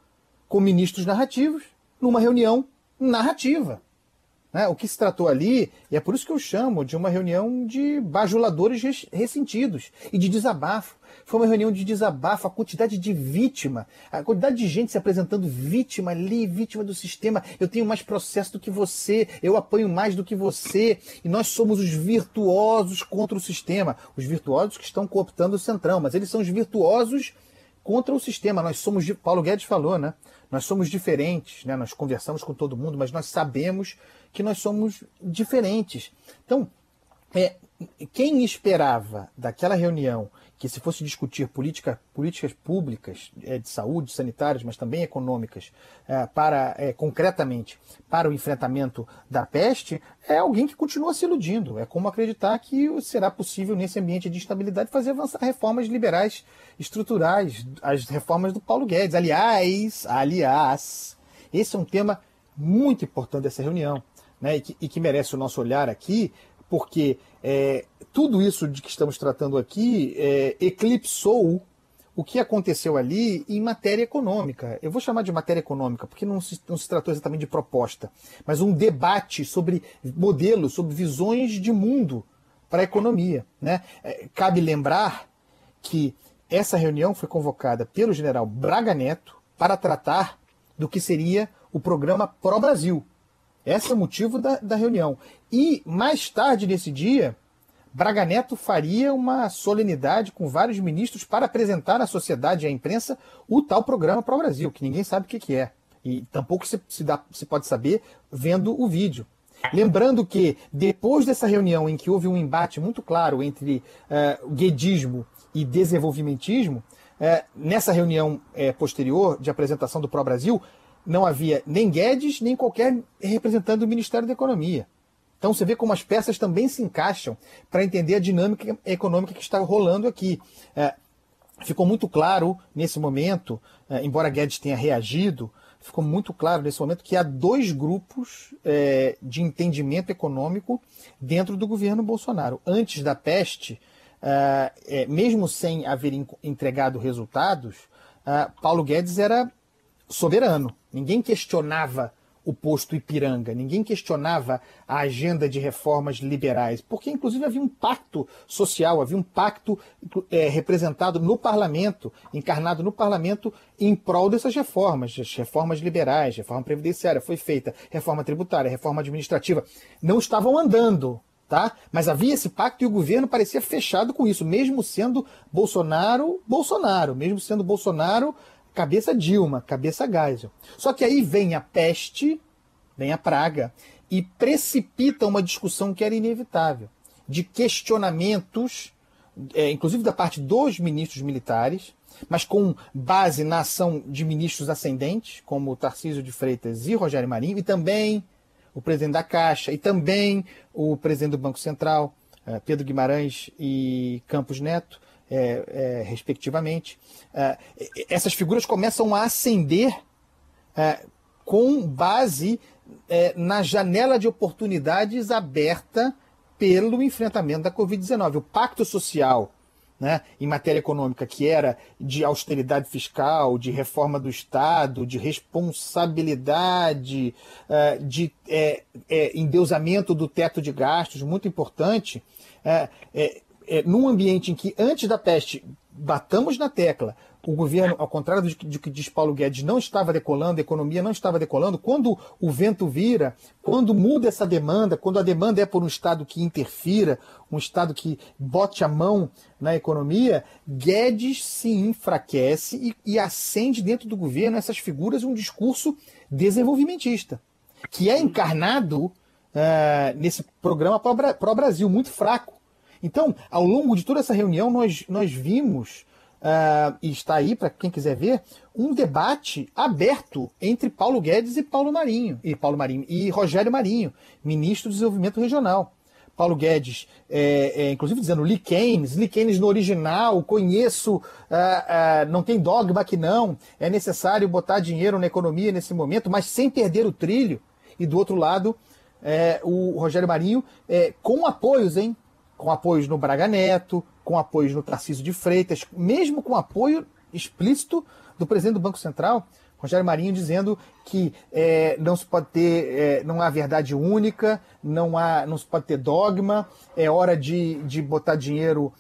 com 0.48 0.60
ministros 0.60 1.06
narrativos, 1.06 1.64
numa 2.00 2.20
reunião 2.20 2.66
narrativa. 3.00 3.82
Né? 4.54 4.68
O 4.68 4.76
que 4.76 4.88
se 4.88 4.96
tratou 4.96 5.28
ali, 5.28 5.72
e 5.90 5.98
é 5.98 6.00
por 6.00 6.14
isso 6.14 6.28
que 6.28 6.32
eu 6.32 6.38
chamo 6.38 6.86
de 6.86 6.96
uma 6.96 7.10
reunião 7.10 7.66
de 7.66 8.00
bajuladores 8.00 8.84
ressentidos 9.12 9.92
e 10.12 10.18
de 10.20 10.30
desabafo. 10.30 10.96
Foi 11.26 11.40
uma 11.40 11.48
reunião 11.48 11.72
de 11.72 11.84
desabafo, 11.84 12.46
a 12.46 12.52
quantidade 12.52 13.00
de 13.00 13.14
vítima, 13.14 13.88
a 14.12 14.22
quantidade 14.22 14.56
de 14.58 14.68
gente 14.68 14.92
se 14.92 14.98
apresentando 14.98 15.48
vítima 15.48 16.12
ali, 16.12 16.46
vítima 16.46 16.84
do 16.84 16.94
sistema. 16.94 17.44
Eu 17.60 17.68
tenho 17.68 17.86
mais 17.86 18.04
processo 18.04 18.54
do 18.54 18.60
que 18.60 18.70
você, 18.70 19.28
eu 19.42 19.58
apanho 19.58 19.90
mais 19.90 20.14
do 20.14 20.24
que 20.24 20.36
você, 20.36 21.00
e 21.24 21.30
nós 21.30 21.48
somos 21.48 21.80
os 21.80 21.90
virtuosos 21.90 23.02
contra 23.02 23.36
o 23.36 23.42
sistema. 23.42 23.98
Os 24.16 24.26
virtuosos 24.26 24.78
que 24.78 24.86
estão 24.86 25.08
cooptando 25.08 25.56
o 25.56 25.60
centrão, 25.60 26.00
mas 26.00 26.14
eles 26.14 26.30
são 26.30 26.42
os 26.42 26.48
virtuosos 26.48 27.34
contra 27.84 28.14
o 28.14 28.20
sistema. 28.20 28.62
Nós 28.62 28.80
somos, 28.80 29.10
Paulo 29.24 29.42
Guedes 29.42 29.66
falou, 29.66 29.98
né? 29.98 30.14
Nós 30.50 30.66
somos 30.66 30.90
diferentes, 30.90 31.66
né? 31.66 31.76
Nós 31.76 31.94
conversamos 31.94 32.44
com 32.44 32.54
todo 32.54 32.78
mundo, 32.78 32.98
mas 32.98 33.12
nós 33.12 33.26
sabemos 33.26 33.98
que 34.32 34.42
nós 34.42 34.60
somos 34.60 35.04
diferentes. 35.22 36.12
Então, 36.46 36.70
é, 37.34 37.56
quem 38.14 38.44
esperava 38.44 39.30
daquela 39.38 39.76
reunião 39.76 40.30
que 40.64 40.70
se 40.70 40.80
fosse 40.80 41.04
discutir 41.04 41.50
política, 41.50 42.00
políticas 42.14 42.54
públicas 42.54 43.34
é, 43.44 43.60
de 43.60 43.68
saúde, 43.68 44.14
sanitárias, 44.14 44.64
mas 44.64 44.78
também 44.78 45.04
econômicas, 45.04 45.74
é, 46.08 46.26
para 46.26 46.74
é, 46.78 46.94
concretamente 46.94 47.78
para 48.10 48.30
o 48.30 48.34
enfrentamento 48.34 49.06
da 49.30 49.46
peste, 49.46 50.02
é 50.26 50.38
alguém 50.38 50.66
que 50.66 50.74
continua 50.74 51.14
se 51.14 51.26
iludindo. 51.26 51.78
É 51.78 51.86
como 51.86 52.08
acreditar 52.08 52.58
que 52.60 52.90
será 53.02 53.30
possível, 53.30 53.76
nesse 53.76 54.00
ambiente 54.00 54.30
de 54.30 54.38
instabilidade, 54.38 54.90
fazer 54.90 55.10
avançar 55.10 55.42
reformas 55.42 55.88
liberais 55.88 56.46
estruturais, 56.80 57.68
as 57.82 58.08
reformas 58.08 58.54
do 58.54 58.62
Paulo 58.62 58.86
Guedes. 58.86 59.16
Aliás, 59.16 60.06
aliás, 60.08 61.18
esse 61.54 61.76
é 61.76 61.80
um 61.80 61.84
tema 61.84 62.22
muito 62.56 63.04
importante 63.04 63.44
dessa 63.44 63.62
reunião, 63.62 64.02
né, 64.40 64.56
e 64.56 64.62
que, 64.62 64.78
e 64.80 64.88
que 64.88 65.02
merece 65.02 65.36
o 65.36 65.38
nosso 65.38 65.60
olhar 65.60 65.90
aqui, 65.90 66.32
porque 66.74 67.20
é, 67.44 67.86
tudo 68.12 68.42
isso 68.42 68.68
de 68.68 68.82
que 68.82 68.90
estamos 68.90 69.16
tratando 69.16 69.60
aqui 69.60 70.16
é, 70.18 70.58
eclipsou 70.60 71.62
o 72.16 72.24
que 72.24 72.40
aconteceu 72.40 72.98
ali 72.98 73.46
em 73.48 73.62
matéria 73.62 74.02
econômica. 74.02 74.80
Eu 74.82 74.90
vou 74.90 75.00
chamar 75.00 75.22
de 75.22 75.32
matéria 75.32 75.60
econômica, 75.60 76.08
porque 76.08 76.26
não 76.26 76.42
se, 76.42 76.60
não 76.68 76.76
se 76.76 76.90
tratou 76.90 77.12
exatamente 77.12 77.42
de 77.42 77.46
proposta, 77.46 78.12
mas 78.44 78.60
um 78.60 78.74
debate 78.74 79.46
sobre 79.46 79.84
modelos, 80.04 80.74
sobre 80.74 80.96
visões 80.96 81.52
de 81.52 81.72
mundo 81.72 82.26
para 82.72 82.82
a 82.82 82.86
economia. 82.86 83.46
Né? 83.62 83.84
É, 84.04 84.28
cabe 84.34 84.60
lembrar 84.60 85.30
que 85.80 86.16
essa 86.50 86.76
reunião 86.76 87.14
foi 87.14 87.30
convocada 87.30 87.86
pelo 87.86 88.14
general 88.14 88.48
Braga 88.48 88.96
Neto 88.96 89.38
para 89.60 89.78
tratar 89.78 90.40
do 90.76 90.90
que 90.90 91.00
seria 91.00 91.48
o 91.72 91.80
programa 91.80 92.28
Pro 92.28 92.60
Brasil, 92.60 93.06
esse 93.66 93.92
é 93.92 93.94
o 93.94 93.98
motivo 93.98 94.40
da, 94.40 94.58
da 94.62 94.76
reunião. 94.76 95.18
E 95.52 95.82
mais 95.86 96.30
tarde 96.30 96.68
nesse 96.68 96.92
dia, 96.92 97.36
Braga 97.94 98.26
Neto 98.26 98.56
faria 98.56 99.14
uma 99.14 99.50
solenidade 99.50 100.32
com 100.32 100.50
vários 100.50 100.80
ministros 100.80 101.24
para 101.24 101.46
apresentar 101.46 102.02
à 102.02 102.08
sociedade 102.08 102.66
e 102.66 102.68
à 102.68 102.72
imprensa 102.72 103.18
o 103.48 103.62
tal 103.62 103.84
programa 103.84 104.24
para 104.24 104.34
o 104.34 104.40
Brasil, 104.40 104.72
que 104.72 104.84
ninguém 104.84 105.04
sabe 105.04 105.26
o 105.26 105.30
que, 105.30 105.40
que 105.40 105.56
é. 105.56 105.72
E 106.04 106.22
tampouco 106.32 106.68
se, 106.68 106.82
se, 106.88 107.04
dá, 107.04 107.22
se 107.32 107.46
pode 107.46 107.68
saber 107.68 108.02
vendo 108.32 108.80
o 108.80 108.88
vídeo. 108.88 109.26
Lembrando 109.72 110.26
que, 110.26 110.58
depois 110.72 111.26
dessa 111.26 111.48
reunião 111.48 111.88
em 111.88 111.96
que 111.96 112.10
houve 112.10 112.28
um 112.28 112.36
embate 112.36 112.82
muito 112.82 113.02
claro 113.02 113.42
entre 113.42 113.82
uh, 114.10 114.50
guedismo 114.50 115.26
e 115.54 115.64
desenvolvimentismo, 115.64 116.84
uh, 117.22 117.46
nessa 117.56 117.94
reunião 117.94 118.42
uh, 118.56 118.74
posterior 118.74 119.40
de 119.40 119.50
apresentação 119.50 120.02
do 120.02 120.10
Pro 120.10 120.24
Brasil, 120.24 120.62
não 121.06 121.26
havia 121.26 121.62
nem 121.66 121.90
Guedes, 121.90 122.42
nem 122.42 122.56
qualquer 122.56 122.98
representante 123.22 123.80
do 123.80 123.88
Ministério 123.88 124.28
da 124.28 124.34
Economia. 124.34 124.88
Então 125.38 125.54
você 125.54 125.66
vê 125.66 125.76
como 125.76 125.92
as 125.92 126.02
peças 126.02 126.38
também 126.38 126.70
se 126.70 126.82
encaixam 126.82 127.38
para 127.70 127.84
entender 127.84 128.16
a 128.16 128.20
dinâmica 128.20 128.78
econômica 128.86 129.34
que 129.34 129.42
está 129.42 129.60
rolando 129.60 130.08
aqui. 130.08 130.40
É, 130.74 130.94
ficou 131.66 131.86
muito 131.86 132.08
claro 132.08 132.58
nesse 132.74 133.00
momento, 133.00 133.62
é, 133.90 134.06
embora 134.06 134.30
Guedes 134.30 134.58
tenha 134.58 134.76
reagido, 134.76 135.52
ficou 135.82 136.02
muito 136.02 136.34
claro 136.34 136.62
nesse 136.62 136.80
momento 136.80 137.04
que 137.04 137.18
há 137.18 137.24
dois 137.24 137.74
grupos 137.74 138.56
é, 138.64 139.18
de 139.22 139.42
entendimento 139.42 140.10
econômico 140.10 140.82
dentro 141.20 141.58
do 141.58 141.68
governo 141.68 142.02
Bolsonaro. 142.02 142.62
Antes 142.66 143.04
da 143.04 143.14
peste, 143.14 143.82
é, 144.22 144.72
é, 144.88 145.06
mesmo 145.08 145.48
sem 145.50 145.86
haver 145.86 146.14
entregado 146.42 146.98
resultados, 146.98 147.76
é, 148.26 148.48
Paulo 148.62 148.82
Guedes 148.82 149.20
era 149.20 149.52
soberano. 150.08 150.74
Ninguém 150.94 151.22
questionava 151.22 152.14
o 152.46 152.54
posto 152.54 152.96
Ipiranga, 152.96 153.54
ninguém 153.54 153.84
questionava 153.84 154.62
a 154.88 155.00
agenda 155.00 155.48
de 155.48 155.60
reformas 155.60 156.18
liberais, 156.18 156.82
porque 156.82 157.10
inclusive 157.10 157.46
havia 157.46 157.62
um 157.62 157.70
pacto 157.70 158.28
social, 158.46 159.02
havia 159.02 159.18
um 159.18 159.24
pacto 159.24 159.80
é, 160.30 160.50
representado 160.50 161.20
no 161.20 161.38
parlamento, 161.38 162.12
encarnado 162.34 162.84
no 162.84 162.92
parlamento 162.92 163.54
em 163.80 163.96
prol 163.96 164.30
dessas 164.30 164.54
reformas, 164.54 165.16
as 165.18 165.34
reformas 165.36 165.80
liberais, 165.80 166.36
reforma 166.36 166.64
previdenciária 166.64 167.22
foi 167.22 167.38
feita, 167.38 167.74
reforma 167.90 168.24
tributária, 168.24 168.70
reforma 168.70 169.02
administrativa, 169.02 169.64
não 170.02 170.20
estavam 170.20 170.58
andando. 170.58 171.20
Tá? 171.48 171.74
Mas 171.92 172.08
havia 172.08 172.34
esse 172.34 172.50
pacto 172.50 172.84
e 172.84 172.88
o 172.88 172.90
governo 172.90 173.28
parecia 173.28 173.62
fechado 173.62 174.12
com 174.12 174.26
isso, 174.26 174.44
mesmo 174.44 174.82
sendo 174.82 175.24
Bolsonaro, 175.52 176.42
Bolsonaro, 176.48 177.14
mesmo 177.14 177.40
sendo 177.40 177.64
Bolsonaro 177.64 178.34
cabeça 178.74 179.16
Dilma, 179.16 179.62
cabeça 179.62 180.06
Geisel. 180.06 180.52
Só 180.78 180.94
que 180.94 181.04
aí 181.04 181.22
vem 181.22 181.56
a 181.56 181.62
peste, 181.62 182.40
vem 182.98 183.12
a 183.12 183.18
praga, 183.18 183.74
e 184.10 184.22
precipita 184.22 185.26
uma 185.26 185.42
discussão 185.42 185.94
que 185.94 186.04
era 186.04 186.14
inevitável, 186.14 186.90
de 187.28 187.44
questionamentos, 187.44 188.94
é, 189.54 189.72
inclusive 189.72 190.04
da 190.04 190.14
parte 190.14 190.40
dos 190.40 190.80
ministros 190.80 191.22
militares, 191.22 191.94
mas 192.30 192.46
com 192.46 192.76
base 192.94 193.44
na 193.44 193.60
ação 193.60 194.04
de 194.06 194.24
ministros 194.24 194.70
ascendentes, 194.70 195.42
como 195.46 195.76
Tarcísio 195.76 196.22
de 196.22 196.32
Freitas 196.32 196.88
e 196.88 196.96
Rogério 196.96 197.28
Marinho, 197.28 197.58
e 197.58 197.64
também 197.64 198.24
o 198.74 198.82
presidente 198.82 199.14
da 199.14 199.24
Caixa 199.24 199.72
e 199.72 199.78
também 199.78 200.46
o 200.74 200.98
presidente 200.98 201.32
do 201.32 201.38
Banco 201.38 201.60
Central, 201.60 202.14
eh, 202.46 202.62
Pedro 202.66 202.86
Guimarães 202.86 203.50
e 203.60 204.22
Campos 204.28 204.60
Neto, 204.60 205.00
é, 205.34 205.64
é, 205.68 206.04
respectivamente. 206.04 207.00
É, 207.34 207.58
essas 208.10 208.34
figuras 208.34 208.66
começam 208.66 209.16
a 209.16 209.24
ascender 209.24 209.98
com 211.46 211.86
base 211.86 212.60
na 213.36 213.62
janela 213.62 214.18
de 214.18 214.28
oportunidades 214.28 215.30
aberta 215.30 216.16
pelo 216.58 217.04
enfrentamento 217.04 217.64
da 217.64 217.72
Covid-19. 217.72 218.38
O 218.38 218.42
pacto 218.42 218.84
social 218.84 219.52
né, 220.04 220.22
em 220.40 220.46
matéria 220.46 220.78
econômica, 220.80 221.26
que 221.26 221.48
era 221.48 221.78
de 221.98 222.26
austeridade 222.26 222.90
fiscal, 222.90 223.58
de 223.58 223.72
reforma 223.72 224.20
do 224.20 224.30
Estado, 224.30 225.06
de 225.06 225.18
responsabilidade, 225.18 227.34
de 228.02 228.30
é, 228.50 228.84
é, 229.10 229.38
endeusamento 229.38 230.14
do 230.14 230.28
teto 230.28 230.62
de 230.62 230.74
gastos, 230.74 231.22
muito 231.22 231.48
importante, 231.48 232.22
é, 232.66 232.90
num 233.86 234.08
ambiente 234.08 234.52
em 234.52 234.56
que, 234.56 234.74
antes 234.78 235.08
da 235.08 235.18
peste, 235.18 235.64
batamos 235.92 236.58
na 236.58 236.70
tecla, 236.70 237.16
o 237.46 237.56
governo, 237.56 237.96
ao 237.98 238.08
contrário 238.08 238.42
do 238.42 238.80
que 238.80 238.90
diz 238.90 239.10
Paulo 239.10 239.34
Guedes, 239.34 239.64
não 239.64 239.78
estava 239.78 240.14
decolando, 240.14 240.60
a 240.60 240.62
economia 240.62 241.04
não 241.04 241.12
estava 241.12 241.38
decolando. 241.38 241.78
Quando 241.78 242.18
o 242.40 242.50
vento 242.50 242.88
vira, 242.88 243.36
quando 243.62 243.94
muda 243.94 244.30
essa 244.30 244.48
demanda, 244.48 244.96
quando 244.96 245.20
a 245.20 245.24
demanda 245.24 245.62
é 245.62 245.66
por 245.66 245.84
um 245.84 245.88
Estado 245.88 246.26
que 246.26 246.42
interfira, 246.42 247.20
um 247.52 247.58
Estado 247.58 247.94
que 247.94 248.18
bote 248.40 248.84
a 248.84 248.88
mão 248.88 249.30
na 249.60 249.76
economia, 249.76 250.46
Guedes 250.66 251.44
se 251.44 251.70
enfraquece 251.70 252.78
e, 253.06 253.12
e 253.14 253.20
acende 253.20 253.82
dentro 253.82 254.08
do 254.08 254.16
governo 254.16 254.58
essas 254.58 254.78
figuras 254.78 255.24
um 255.24 255.34
discurso 255.34 255.98
desenvolvimentista, 256.32 257.42
que 257.92 258.10
é 258.10 258.18
encarnado 258.18 259.06
uh, 259.06 259.12
nesse 260.16 260.46
programa 260.62 260.98
pró-Brasil, 260.98 261.90
muito 261.90 262.10
fraco. 262.10 262.54
Então, 263.04 263.36
ao 263.52 263.66
longo 263.66 263.96
de 263.98 264.06
toda 264.06 264.22
essa 264.22 264.34
reunião, 264.34 264.72
nós, 264.72 265.04
nós 265.10 265.32
vimos 265.32 266.06
uh, 266.44 266.98
e 267.02 267.12
está 267.12 267.36
aí 267.36 267.56
para 267.56 267.70
quem 267.70 267.92
quiser 267.92 268.16
ver, 268.16 268.42
um 268.74 268.94
debate 268.94 269.70
aberto 269.76 270.50
entre 270.62 270.90
Paulo 270.90 271.20
Guedes 271.22 271.58
e 271.58 271.64
Paulo 271.64 271.92
Marinho, 271.92 272.40
e 272.44 272.56
Paulo 272.56 272.78
Marinho 272.78 273.06
e 273.08 273.30
Rogério 273.30 273.72
Marinho, 273.72 274.14
ministro 274.44 274.90
do 274.90 274.94
Desenvolvimento 274.94 275.40
Regional. 275.40 275.94
Paulo 276.36 276.56
Guedes, 276.56 277.08
é, 277.30 277.74
é, 277.76 277.92
inclusive 277.92 278.20
dizendo 278.20 278.42
Lee 278.42 278.58
Keynes, 278.58 279.16
Lee 279.16 279.28
Keynes 279.28 279.60
no 279.60 279.68
original, 279.68 280.42
conheço, 280.42 281.18
uh, 281.18 281.20
uh, 281.20 282.32
não 282.32 282.42
tem 282.42 282.60
dogma 282.60 283.06
que 283.06 283.16
não, 283.16 283.56
é 283.80 283.88
necessário 283.88 284.48
botar 284.48 284.80
dinheiro 284.80 285.20
na 285.20 285.28
economia 285.28 285.72
nesse 285.72 285.94
momento, 285.94 286.32
mas 286.32 286.46
sem 286.46 286.72
perder 286.72 287.06
o 287.06 287.12
trilho. 287.12 287.62
E 288.00 288.08
do 288.08 288.18
outro 288.18 288.36
lado, 288.36 288.76
é, 289.22 289.60
o 289.64 290.00
Rogério 290.00 290.28
Marinho, 290.28 290.64
com 291.22 291.46
apoios, 291.46 291.96
hein? 291.96 292.18
Com 292.64 292.72
apoios 292.72 293.10
no 293.10 293.18
Braga 293.18 293.46
Neto, 293.46 294.02
com 294.24 294.38
apoio 294.38 294.74
no 294.74 294.82
Tarcísio 294.82 295.22
de 295.22 295.34
Freitas, 295.34 295.86
mesmo 295.92 296.42
com 296.42 296.56
apoio 296.56 297.06
explícito 297.34 298.06
do 298.40 298.48
presidente 298.48 298.76
do 298.76 298.80
Banco 298.80 298.98
Central, 298.98 299.46
Rogério 299.78 300.06
Marinho, 300.06 300.32
dizendo 300.32 300.80
que 301.04 301.34
é, 301.52 301.98
não 302.00 302.16
se 302.16 302.26
pode 302.26 302.46
ter, 302.54 302.86
é, 302.98 303.24
não 303.26 303.42
há 303.42 303.50
verdade 303.50 303.94
única, 303.94 304.62
não, 304.82 305.18
há, 305.18 305.46
não 305.46 305.58
se 305.58 305.66
pode 305.66 305.84
ter 305.84 305.98
dogma, 305.98 306.66
é 306.96 307.12
hora 307.12 307.36
de, 307.36 307.84
de 307.84 308.02
botar 308.02 308.38
dinheiro 308.38 308.94